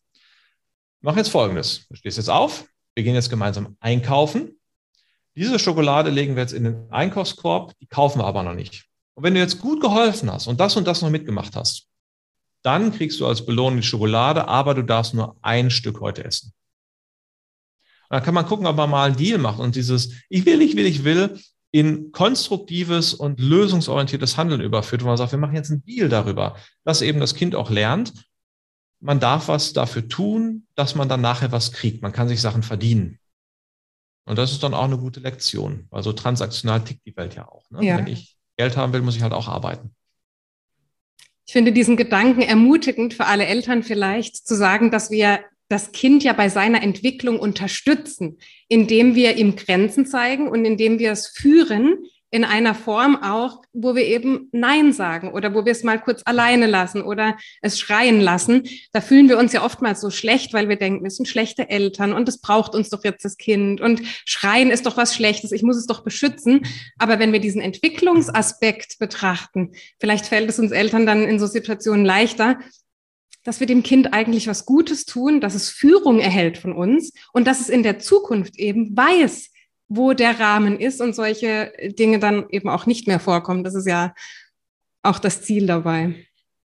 Mach 1.00 1.16
jetzt 1.16 1.30
folgendes. 1.30 1.86
Du 1.88 1.96
stehst 1.96 2.16
jetzt 2.16 2.30
auf, 2.30 2.64
wir 2.94 3.02
gehen 3.02 3.14
jetzt 3.14 3.30
gemeinsam 3.30 3.76
einkaufen. 3.80 4.59
Diese 5.36 5.58
Schokolade 5.58 6.10
legen 6.10 6.34
wir 6.34 6.42
jetzt 6.42 6.52
in 6.52 6.64
den 6.64 6.90
Einkaufskorb, 6.90 7.72
die 7.78 7.86
kaufen 7.86 8.20
wir 8.20 8.26
aber 8.26 8.42
noch 8.42 8.54
nicht. 8.54 8.86
Und 9.14 9.24
wenn 9.24 9.34
du 9.34 9.40
jetzt 9.40 9.60
gut 9.60 9.80
geholfen 9.80 10.30
hast 10.30 10.46
und 10.46 10.58
das 10.58 10.76
und 10.76 10.86
das 10.86 11.02
noch 11.02 11.10
mitgemacht 11.10 11.54
hast, 11.56 11.86
dann 12.62 12.92
kriegst 12.92 13.20
du 13.20 13.26
als 13.26 13.46
Belohnung 13.46 13.80
die 13.80 13.86
Schokolade, 13.86 14.48
aber 14.48 14.74
du 14.74 14.82
darfst 14.82 15.14
nur 15.14 15.36
ein 15.42 15.70
Stück 15.70 16.00
heute 16.00 16.24
essen. 16.24 16.52
Und 18.08 18.16
dann 18.16 18.22
kann 18.22 18.34
man 18.34 18.46
gucken, 18.46 18.66
ob 18.66 18.76
man 18.76 18.90
mal 18.90 19.06
einen 19.06 19.16
Deal 19.16 19.38
macht 19.38 19.60
und 19.60 19.76
dieses 19.76 20.12
Ich 20.28 20.44
will, 20.44 20.60
ich 20.62 20.74
will, 20.76 20.86
ich 20.86 21.04
will, 21.04 21.38
in 21.70 22.10
konstruktives 22.10 23.14
und 23.14 23.38
lösungsorientiertes 23.38 24.36
Handeln 24.36 24.60
überführt, 24.60 25.04
wo 25.04 25.06
man 25.06 25.16
sagt, 25.16 25.30
wir 25.30 25.38
machen 25.38 25.54
jetzt 25.54 25.70
einen 25.70 25.84
Deal 25.84 26.08
darüber, 26.08 26.56
dass 26.84 27.00
eben 27.00 27.20
das 27.20 27.36
Kind 27.36 27.54
auch 27.54 27.70
lernt, 27.70 28.12
man 28.98 29.20
darf 29.20 29.46
was 29.46 29.72
dafür 29.72 30.08
tun, 30.08 30.66
dass 30.74 30.96
man 30.96 31.08
dann 31.08 31.20
nachher 31.20 31.52
was 31.52 31.72
kriegt. 31.72 32.02
Man 32.02 32.12
kann 32.12 32.28
sich 32.28 32.40
Sachen 32.40 32.64
verdienen. 32.64 33.19
Und 34.24 34.38
das 34.38 34.52
ist 34.52 34.62
dann 34.62 34.74
auch 34.74 34.84
eine 34.84 34.98
gute 34.98 35.20
Lektion, 35.20 35.86
weil 35.90 36.02
so 36.02 36.12
transaktional 36.12 36.84
tickt 36.84 37.04
die 37.06 37.16
Welt 37.16 37.34
ja 37.34 37.48
auch. 37.48 37.68
Ne? 37.70 37.84
Ja. 37.84 37.98
Wenn 37.98 38.06
ich 38.06 38.36
Geld 38.56 38.76
haben 38.76 38.92
will, 38.92 39.02
muss 39.02 39.16
ich 39.16 39.22
halt 39.22 39.32
auch 39.32 39.48
arbeiten. 39.48 39.94
Ich 41.46 41.52
finde 41.52 41.72
diesen 41.72 41.96
Gedanken 41.96 42.42
ermutigend 42.42 43.14
für 43.14 43.26
alle 43.26 43.46
Eltern 43.46 43.82
vielleicht 43.82 44.46
zu 44.46 44.54
sagen, 44.54 44.90
dass 44.90 45.10
wir 45.10 45.40
das 45.68 45.92
Kind 45.92 46.22
ja 46.22 46.32
bei 46.32 46.48
seiner 46.48 46.82
Entwicklung 46.82 47.40
unterstützen, 47.40 48.38
indem 48.68 49.14
wir 49.14 49.36
ihm 49.36 49.56
Grenzen 49.56 50.04
zeigen 50.04 50.48
und 50.48 50.64
indem 50.64 50.98
wir 50.98 51.12
es 51.12 51.28
führen 51.28 52.04
in 52.30 52.44
einer 52.44 52.74
Form 52.74 53.22
auch, 53.22 53.62
wo 53.72 53.94
wir 53.94 54.04
eben 54.04 54.48
Nein 54.52 54.92
sagen 54.92 55.32
oder 55.32 55.54
wo 55.54 55.64
wir 55.64 55.72
es 55.72 55.82
mal 55.82 56.00
kurz 56.00 56.22
alleine 56.24 56.66
lassen 56.66 57.02
oder 57.02 57.36
es 57.60 57.78
schreien 57.78 58.20
lassen. 58.20 58.62
Da 58.92 59.00
fühlen 59.00 59.28
wir 59.28 59.38
uns 59.38 59.52
ja 59.52 59.64
oftmals 59.64 60.00
so 60.00 60.10
schlecht, 60.10 60.52
weil 60.52 60.68
wir 60.68 60.76
denken, 60.76 61.02
wir 61.02 61.10
sind 61.10 61.26
schlechte 61.26 61.68
Eltern 61.68 62.12
und 62.12 62.28
es 62.28 62.40
braucht 62.40 62.74
uns 62.74 62.88
doch 62.88 63.02
jetzt 63.04 63.24
das 63.24 63.36
Kind 63.36 63.80
und 63.80 64.02
schreien 64.24 64.70
ist 64.70 64.86
doch 64.86 64.96
was 64.96 65.14
Schlechtes, 65.14 65.52
ich 65.52 65.62
muss 65.62 65.76
es 65.76 65.86
doch 65.86 66.04
beschützen. 66.04 66.62
Aber 66.98 67.18
wenn 67.18 67.32
wir 67.32 67.40
diesen 67.40 67.60
Entwicklungsaspekt 67.60 68.98
betrachten, 68.98 69.72
vielleicht 69.98 70.26
fällt 70.26 70.48
es 70.48 70.58
uns 70.58 70.70
Eltern 70.70 71.06
dann 71.06 71.24
in 71.24 71.38
so 71.40 71.46
Situationen 71.46 72.04
leichter, 72.04 72.58
dass 73.42 73.60
wir 73.60 73.66
dem 73.66 73.82
Kind 73.82 74.12
eigentlich 74.12 74.46
was 74.46 74.66
Gutes 74.66 75.04
tun, 75.06 75.40
dass 75.40 75.54
es 75.54 75.70
Führung 75.70 76.20
erhält 76.20 76.58
von 76.58 76.72
uns 76.72 77.12
und 77.32 77.46
dass 77.46 77.60
es 77.60 77.68
in 77.68 77.82
der 77.82 77.98
Zukunft 77.98 78.56
eben 78.58 78.96
weiß, 78.96 79.49
wo 79.90 80.12
der 80.12 80.38
Rahmen 80.38 80.78
ist 80.78 81.00
und 81.00 81.14
solche 81.14 81.72
Dinge 81.98 82.20
dann 82.20 82.48
eben 82.48 82.68
auch 82.68 82.86
nicht 82.86 83.08
mehr 83.08 83.18
vorkommen. 83.18 83.64
Das 83.64 83.74
ist 83.74 83.88
ja 83.88 84.14
auch 85.02 85.18
das 85.18 85.42
Ziel 85.42 85.66
dabei. 85.66 86.14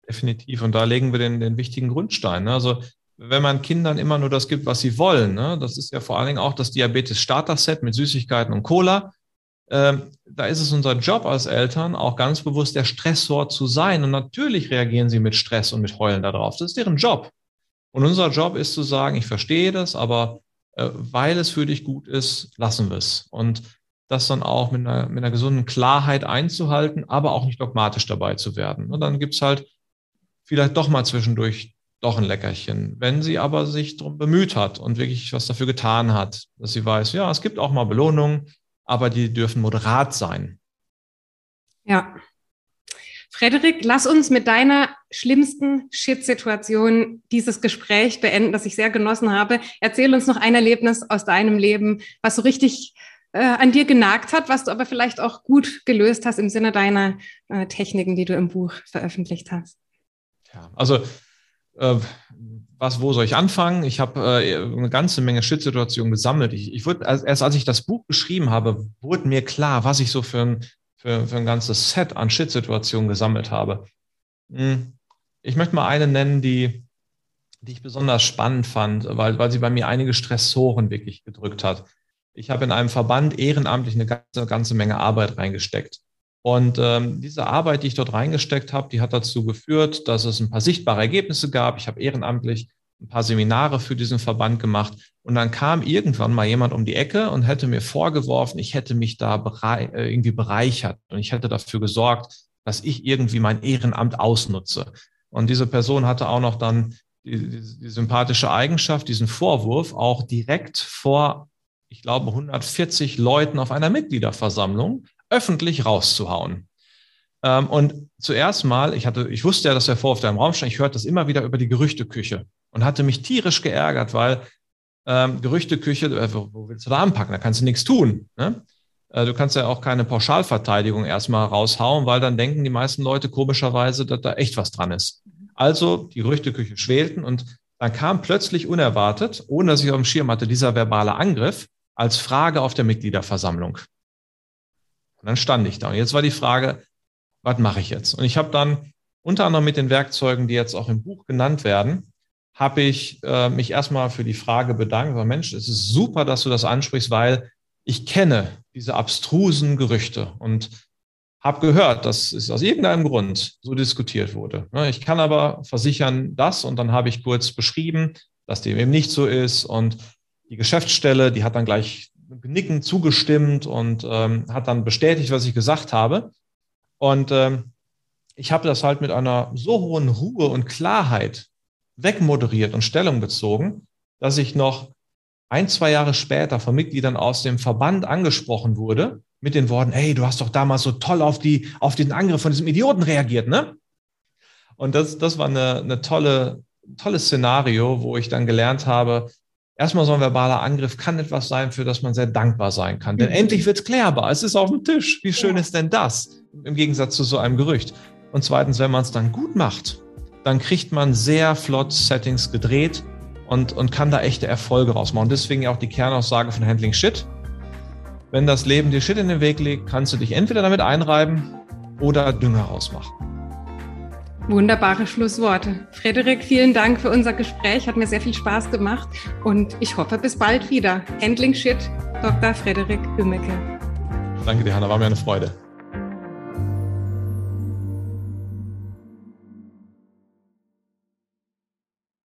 Definitiv. 0.09 0.63
Und 0.63 0.73
da 0.73 0.83
legen 0.85 1.11
wir 1.11 1.19
den, 1.19 1.39
den 1.39 1.55
wichtigen 1.55 1.89
Grundstein. 1.89 2.45
Ne? 2.45 2.53
Also 2.53 2.81
wenn 3.17 3.43
man 3.43 3.61
Kindern 3.61 3.99
immer 3.99 4.17
nur 4.17 4.31
das 4.31 4.47
gibt, 4.47 4.65
was 4.65 4.79
sie 4.79 4.97
wollen, 4.97 5.35
ne? 5.35 5.55
das 5.59 5.77
ist 5.77 5.93
ja 5.93 5.99
vor 5.99 6.17
allen 6.17 6.27
Dingen 6.27 6.39
auch 6.39 6.53
das 6.53 6.71
Diabetes-Starter-Set 6.71 7.83
mit 7.83 7.93
Süßigkeiten 7.93 8.51
und 8.51 8.63
Cola. 8.63 9.13
Ähm, 9.69 10.09
da 10.25 10.47
ist 10.47 10.59
es 10.59 10.73
unser 10.73 10.93
Job 10.93 11.27
als 11.27 11.45
Eltern, 11.45 11.95
auch 11.95 12.15
ganz 12.15 12.41
bewusst 12.41 12.75
der 12.75 12.85
Stressor 12.85 13.49
zu 13.49 13.67
sein. 13.67 14.03
Und 14.03 14.09
natürlich 14.09 14.71
reagieren 14.71 15.11
sie 15.11 15.19
mit 15.19 15.35
Stress 15.35 15.73
und 15.73 15.81
mit 15.81 15.99
Heulen 15.99 16.23
darauf. 16.23 16.57
Das 16.57 16.71
ist 16.71 16.77
deren 16.77 16.97
Job. 16.97 17.29
Und 17.91 18.03
unser 18.03 18.29
Job 18.29 18.55
ist 18.55 18.73
zu 18.73 18.81
sagen, 18.81 19.15
ich 19.15 19.27
verstehe 19.27 19.71
das, 19.71 19.95
aber 19.95 20.39
weil 20.93 21.37
es 21.37 21.49
für 21.49 21.65
dich 21.65 21.83
gut 21.83 22.07
ist, 22.07 22.51
lassen 22.57 22.89
wir 22.89 22.97
es. 22.97 23.27
Und 23.29 23.61
das 24.07 24.27
dann 24.27 24.43
auch 24.43 24.71
mit 24.71 24.85
einer, 24.85 25.07
mit 25.07 25.19
einer 25.19 25.31
gesunden 25.31 25.65
Klarheit 25.65 26.23
einzuhalten, 26.23 27.09
aber 27.09 27.31
auch 27.31 27.45
nicht 27.45 27.61
dogmatisch 27.61 28.05
dabei 28.05 28.35
zu 28.35 28.55
werden. 28.55 28.91
Und 28.91 28.99
dann 28.99 29.19
gibt's 29.19 29.41
halt 29.41 29.65
vielleicht 30.43 30.75
doch 30.75 30.89
mal 30.89 31.05
zwischendurch 31.05 31.75
doch 32.01 32.17
ein 32.17 32.25
Leckerchen. 32.25 32.95
Wenn 32.99 33.21
sie 33.21 33.39
aber 33.39 33.65
sich 33.65 33.97
darum 33.97 34.17
bemüht 34.17 34.55
hat 34.55 34.79
und 34.79 34.97
wirklich 34.97 35.31
was 35.31 35.45
dafür 35.45 35.67
getan 35.67 36.13
hat, 36.13 36.45
dass 36.57 36.73
sie 36.73 36.83
weiß, 36.83 37.13
ja, 37.13 37.31
es 37.31 37.41
gibt 37.41 37.59
auch 37.59 37.71
mal 37.71 37.85
Belohnungen, 37.85 38.47
aber 38.83 39.09
die 39.09 39.31
dürfen 39.31 39.61
moderat 39.61 40.13
sein. 40.13 40.59
Ja, 41.85 42.15
Frederik, 43.31 43.83
lass 43.83 44.05
uns 44.05 44.29
mit 44.29 44.45
deiner 44.45 44.89
schlimmsten 45.09 45.87
Shit-Situation 45.89 47.23
dieses 47.31 47.61
Gespräch 47.61 48.19
beenden, 48.19 48.51
das 48.51 48.65
ich 48.65 48.75
sehr 48.75 48.89
genossen 48.89 49.31
habe. 49.31 49.59
Erzähl 49.79 50.13
uns 50.13 50.27
noch 50.27 50.35
ein 50.35 50.53
Erlebnis 50.53 51.01
aus 51.09 51.23
deinem 51.23 51.57
Leben, 51.57 52.01
was 52.21 52.35
so 52.35 52.41
richtig 52.41 52.93
äh, 53.31 53.39
an 53.39 53.71
dir 53.71 53.85
genagt 53.85 54.33
hat, 54.33 54.49
was 54.49 54.65
du 54.65 54.71
aber 54.71 54.85
vielleicht 54.85 55.21
auch 55.21 55.43
gut 55.43 55.85
gelöst 55.85 56.25
hast 56.25 56.39
im 56.39 56.49
Sinne 56.49 56.73
deiner 56.73 57.17
äh, 57.47 57.67
Techniken, 57.67 58.17
die 58.17 58.25
du 58.25 58.35
im 58.35 58.49
Buch 58.49 58.73
veröffentlicht 58.85 59.51
hast. 59.51 59.77
Ja, 60.53 60.69
also 60.75 60.99
äh, 61.77 61.95
was, 62.77 62.99
wo 62.99 63.13
soll 63.13 63.23
ich 63.23 63.35
anfangen? 63.35 63.83
Ich 63.83 64.01
habe 64.01 64.43
äh, 64.43 64.55
eine 64.55 64.89
ganze 64.89 65.21
Menge 65.21 65.41
Shit-Situationen 65.41 66.11
gesammelt. 66.11 66.51
Ich, 66.51 66.73
ich 66.73 66.85
wurde, 66.85 67.05
erst 67.05 67.43
als 67.43 67.55
ich 67.55 67.63
das 67.63 67.83
Buch 67.83 68.05
geschrieben 68.07 68.49
habe, 68.49 68.87
wurde 68.99 69.27
mir 69.27 69.45
klar, 69.45 69.85
was 69.85 70.01
ich 70.01 70.11
so 70.11 70.21
für 70.21 70.41
ein 70.41 70.65
für, 71.01 71.27
für 71.27 71.37
ein 71.37 71.45
ganzes 71.45 71.91
Set 71.91 72.15
an 72.15 72.29
Shit-Situationen 72.29 73.09
gesammelt 73.09 73.49
habe. 73.49 73.85
Hm. 74.53 74.93
Ich 75.41 75.55
möchte 75.55 75.75
mal 75.75 75.87
eine 75.87 76.05
nennen, 76.05 76.43
die, 76.43 76.83
die 77.61 77.71
ich 77.71 77.81
besonders 77.81 78.21
spannend 78.21 78.67
fand, 78.67 79.07
weil, 79.09 79.39
weil 79.39 79.51
sie 79.51 79.57
bei 79.57 79.71
mir 79.71 79.87
einige 79.87 80.13
Stressoren 80.13 80.91
wirklich 80.91 81.23
gedrückt 81.23 81.63
hat. 81.63 81.85
Ich 82.33 82.51
habe 82.51 82.63
in 82.63 82.71
einem 82.71 82.89
Verband 82.89 83.39
ehrenamtlich 83.39 83.95
eine 83.95 84.05
ganze, 84.05 84.45
ganze 84.45 84.75
Menge 84.75 84.97
Arbeit 84.97 85.37
reingesteckt. 85.37 85.99
Und 86.43 86.77
ähm, 86.79 87.19
diese 87.19 87.47
Arbeit, 87.47 87.81
die 87.81 87.87
ich 87.87 87.95
dort 87.95 88.13
reingesteckt 88.13 88.71
habe, 88.71 88.89
die 88.89 89.01
hat 89.01 89.13
dazu 89.13 89.43
geführt, 89.43 90.07
dass 90.07 90.25
es 90.25 90.39
ein 90.39 90.51
paar 90.51 90.61
sichtbare 90.61 91.01
Ergebnisse 91.01 91.49
gab. 91.49 91.77
Ich 91.77 91.87
habe 91.87 91.99
ehrenamtlich 91.99 92.69
ein 93.01 93.07
paar 93.07 93.23
Seminare 93.23 93.79
für 93.79 93.95
diesen 93.95 94.19
Verband 94.19 94.59
gemacht. 94.59 94.93
Und 95.23 95.35
dann 95.35 95.51
kam 95.51 95.81
irgendwann 95.81 96.33
mal 96.33 96.45
jemand 96.45 96.73
um 96.73 96.85
die 96.85 96.95
Ecke 96.95 97.29
und 97.31 97.43
hätte 97.43 97.67
mir 97.67 97.81
vorgeworfen, 97.81 98.59
ich 98.59 98.73
hätte 98.73 98.95
mich 98.95 99.17
da 99.17 99.37
berei 99.37 99.85
äh, 99.93 100.11
irgendwie 100.11 100.31
bereichert 100.31 100.99
und 101.09 101.19
ich 101.19 101.31
hätte 101.31 101.49
dafür 101.49 101.79
gesorgt, 101.79 102.33
dass 102.63 102.83
ich 102.83 103.05
irgendwie 103.05 103.39
mein 103.39 103.63
Ehrenamt 103.63 104.19
ausnutze. 104.19 104.93
Und 105.29 105.49
diese 105.49 105.67
Person 105.67 106.05
hatte 106.05 106.29
auch 106.29 106.39
noch 106.39 106.55
dann 106.55 106.95
die, 107.23 107.37
die, 107.37 107.61
die 107.79 107.89
sympathische 107.89 108.51
Eigenschaft, 108.51 109.07
diesen 109.07 109.27
Vorwurf 109.27 109.93
auch 109.93 110.23
direkt 110.23 110.77
vor, 110.77 111.49
ich 111.89 112.01
glaube, 112.01 112.27
140 112.27 113.17
Leuten 113.17 113.59
auf 113.59 113.71
einer 113.71 113.89
Mitgliederversammlung 113.89 115.05
öffentlich 115.29 115.85
rauszuhauen. 115.85 116.67
Ähm, 117.43 117.67
und 117.67 118.09
zuerst 118.19 118.63
mal, 118.63 118.93
ich 118.93 119.07
hatte, 119.07 119.27
ich 119.29 119.43
wusste 119.43 119.69
ja, 119.69 119.73
dass 119.73 119.85
der 119.85 119.97
Vorwurf 119.97 120.19
da 120.19 120.29
im 120.29 120.37
Raum 120.37 120.53
stand, 120.53 120.71
ich 120.71 120.79
hörte 120.79 120.93
das 120.93 121.05
immer 121.05 121.27
wieder 121.27 121.43
über 121.43 121.57
die 121.57 121.67
Gerüchteküche 121.67 122.45
und 122.71 122.83
hatte 122.83 123.03
mich 123.03 123.21
tierisch 123.21 123.61
geärgert, 123.61 124.13
weil 124.13 124.41
ähm, 125.05 125.41
Gerüchteküche, 125.41 126.07
äh, 126.07 126.33
wo, 126.33 126.69
willst 126.69 126.85
du 126.85 126.89
da 126.89 126.97
anpacken? 126.97 127.31
Da 127.31 127.37
kannst 127.37 127.61
du 127.61 127.65
nichts 127.65 127.83
tun. 127.83 128.29
Ne? 128.35 128.63
Äh, 129.09 129.25
du 129.25 129.33
kannst 129.33 129.55
ja 129.55 129.67
auch 129.67 129.81
keine 129.81 130.05
Pauschalverteidigung 130.05 131.05
erstmal 131.05 131.47
raushauen, 131.47 132.05
weil 132.05 132.19
dann 132.19 132.37
denken 132.37 132.63
die 132.63 132.69
meisten 132.69 133.03
Leute 133.03 133.29
komischerweise, 133.29 134.05
dass 134.05 134.21
da 134.21 134.33
echt 134.33 134.57
was 134.57 134.71
dran 134.71 134.91
ist. 134.91 135.23
Also 135.53 136.09
die 136.13 136.21
Gerüchteküche 136.21 136.77
schwelten 136.77 137.23
und 137.23 137.45
dann 137.77 137.93
kam 137.93 138.21
plötzlich 138.21 138.67
unerwartet, 138.67 139.43
ohne 139.47 139.71
dass 139.71 139.83
ich 139.83 139.89
auf 139.89 139.97
dem 139.97 140.05
Schirm 140.05 140.29
hatte, 140.29 140.47
dieser 140.47 140.75
verbale 140.75 141.15
Angriff 141.15 141.67
als 141.95 142.17
Frage 142.17 142.61
auf 142.61 142.73
der 142.73 142.85
Mitgliederversammlung. 142.85 143.79
Und 145.17 145.27
dann 145.27 145.35
stand 145.35 145.67
ich 145.67 145.79
da. 145.79 145.89
Und 145.89 145.95
jetzt 145.95 146.13
war 146.13 146.21
die 146.21 146.31
Frage, 146.31 146.83
was 147.43 147.57
mache 147.57 147.79
ich 147.79 147.89
jetzt? 147.89 148.13
Und 148.13 148.23
ich 148.23 148.37
habe 148.37 148.51
dann 148.51 148.93
unter 149.23 149.45
anderem 149.45 149.65
mit 149.65 149.77
den 149.77 149.89
Werkzeugen, 149.89 150.47
die 150.47 150.53
jetzt 150.53 150.75
auch 150.75 150.89
im 150.89 151.03
Buch 151.03 151.25
genannt 151.25 151.63
werden, 151.63 152.10
habe 152.53 152.81
ich 152.81 153.19
äh, 153.23 153.49
mich 153.49 153.71
erstmal 153.71 154.09
für 154.09 154.23
die 154.23 154.33
Frage 154.33 154.73
bedankt. 154.73 155.11
Aber 155.11 155.25
Mensch, 155.25 155.53
es 155.53 155.67
ist 155.67 155.89
super, 155.89 156.25
dass 156.25 156.43
du 156.43 156.49
das 156.49 156.65
ansprichst, 156.65 157.09
weil 157.09 157.51
ich 157.83 158.05
kenne 158.05 158.63
diese 158.75 158.93
abstrusen 158.93 159.77
Gerüchte 159.77 160.33
und 160.39 160.69
habe 161.39 161.59
gehört, 161.59 162.05
dass 162.05 162.31
es 162.31 162.51
aus 162.51 162.61
irgendeinem 162.61 163.03
Grund 163.03 163.57
so 163.61 163.73
diskutiert 163.73 164.35
wurde. 164.35 164.67
Ne, 164.71 164.89
ich 164.89 165.01
kann 165.01 165.19
aber 165.19 165.63
versichern, 165.63 166.35
das 166.35 166.63
und 166.63 166.77
dann 166.77 166.91
habe 166.91 167.09
ich 167.09 167.23
kurz 167.23 167.51
beschrieben, 167.51 168.13
dass 168.45 168.61
dem 168.61 168.77
eben 168.77 168.91
nicht 168.91 169.09
so 169.09 169.25
ist 169.25 169.65
und 169.65 169.97
die 170.49 170.57
Geschäftsstelle, 170.57 171.31
die 171.31 171.43
hat 171.43 171.55
dann 171.55 171.65
gleich 171.65 172.11
nicken 172.43 172.81
zugestimmt 172.81 173.65
und 173.65 174.05
ähm, 174.07 174.45
hat 174.49 174.67
dann 174.67 174.83
bestätigt, 174.83 175.31
was 175.31 175.45
ich 175.45 175.53
gesagt 175.53 175.93
habe. 175.93 176.31
Und 176.97 177.31
ähm, 177.31 177.71
ich 178.35 178.51
habe 178.51 178.67
das 178.67 178.83
halt 178.83 179.01
mit 179.01 179.11
einer 179.11 179.51
so 179.55 179.79
hohen 179.79 180.09
Ruhe 180.09 180.47
und 180.47 180.65
Klarheit 180.65 181.50
wegmoderiert 182.03 182.73
und 182.73 182.81
Stellung 182.83 183.19
bezogen, 183.19 183.87
dass 184.19 184.37
ich 184.37 184.55
noch 184.55 184.91
ein, 185.49 185.67
zwei 185.67 185.91
Jahre 185.91 186.13
später 186.13 186.59
von 186.59 186.75
Mitgliedern 186.75 187.17
aus 187.17 187.43
dem 187.43 187.59
Verband 187.59 188.05
angesprochen 188.05 188.77
wurde 188.77 189.21
mit 189.41 189.55
den 189.55 189.69
Worten, 189.69 189.91
hey, 189.91 190.13
du 190.13 190.25
hast 190.25 190.39
doch 190.39 190.49
damals 190.49 190.83
so 190.83 190.93
toll 190.93 191.21
auf, 191.21 191.39
die, 191.39 191.67
auf 191.79 191.95
den 191.95 192.11
Angriff 192.11 192.41
von 192.41 192.51
diesem 192.51 192.67
Idioten 192.67 193.03
reagiert, 193.03 193.47
ne? 193.47 193.75
Und 194.77 194.95
das, 194.95 195.17
das 195.17 195.37
war 195.37 195.47
eine, 195.47 195.79
eine 195.79 196.01
tolle, 196.01 196.63
tolles 196.97 197.25
Szenario, 197.25 198.01
wo 198.01 198.17
ich 198.17 198.29
dann 198.29 198.45
gelernt 198.45 198.87
habe, 198.87 199.29
erstmal 199.75 200.05
so 200.05 200.13
ein 200.13 200.19
verbaler 200.19 200.61
Angriff 200.61 200.97
kann 200.97 201.19
etwas 201.19 201.47
sein, 201.47 201.71
für 201.71 201.83
das 201.83 202.01
man 202.01 202.13
sehr 202.13 202.27
dankbar 202.27 202.71
sein 202.71 202.99
kann. 202.99 203.17
Denn 203.17 203.29
mhm. 203.29 203.35
endlich 203.35 203.65
wird 203.65 203.79
es 203.79 203.83
klärbar. 203.83 204.31
Es 204.31 204.43
ist 204.43 204.55
auf 204.55 204.69
dem 204.69 204.83
Tisch. 204.83 205.19
Wie 205.23 205.33
schön 205.33 205.55
ja. 205.55 205.61
ist 205.61 205.73
denn 205.73 205.89
das? 205.89 206.41
Im 206.63 206.75
Gegensatz 206.75 207.15
zu 207.15 207.23
so 207.23 207.37
einem 207.39 207.57
Gerücht. 207.57 207.93
Und 208.31 208.43
zweitens, 208.43 208.79
wenn 208.79 208.91
man 208.91 209.01
es 209.01 209.11
dann 209.11 209.31
gut 209.31 209.55
macht, 209.55 210.01
dann 210.43 210.59
kriegt 210.59 210.91
man 210.91 211.13
sehr 211.13 211.55
flott 211.55 211.91
Settings 211.93 212.51
gedreht 212.51 213.03
und, 213.47 213.73
und 213.73 213.91
kann 213.91 214.11
da 214.11 214.21
echte 214.21 214.47
Erfolge 214.47 214.91
rausmachen. 214.91 215.29
Deswegen 215.29 215.67
auch 215.67 215.77
die 215.77 215.89
Kernaussage 215.89 216.51
von 216.51 216.65
Handling 216.65 216.93
Shit. 216.93 217.25
Wenn 218.31 218.47
das 218.47 218.65
Leben 218.65 218.91
dir 218.91 219.01
Shit 219.01 219.17
in 219.17 219.27
den 219.27 219.41
Weg 219.41 219.59
legt, 219.59 219.87
kannst 219.87 220.13
du 220.13 220.17
dich 220.17 220.31
entweder 220.31 220.61
damit 220.61 220.79
einreiben 220.79 221.59
oder 221.99 222.31
Dünger 222.31 222.63
rausmachen. 222.63 223.11
Wunderbare 224.47 225.05
Schlussworte. 225.05 225.87
Frederik, 225.91 226.43
vielen 226.43 226.73
Dank 226.73 226.99
für 226.99 227.11
unser 227.11 227.33
Gespräch. 227.33 227.87
Hat 227.87 227.95
mir 227.95 228.07
sehr 228.07 228.21
viel 228.21 228.33
Spaß 228.33 228.71
gemacht 228.71 229.07
und 229.43 229.77
ich 229.79 229.95
hoffe 229.97 230.17
bis 230.17 230.37
bald 230.37 230.69
wieder. 230.69 231.03
Handling 231.21 231.53
Shit, 231.53 231.77
Dr. 232.21 232.53
Frederik 232.53 232.99
Hümmecke. 233.17 233.51
Danke 234.45 234.63
dir, 234.63 234.73
Hanna. 234.73 234.89
War 234.89 234.97
mir 234.97 235.05
eine 235.05 235.15
Freude. 235.15 235.51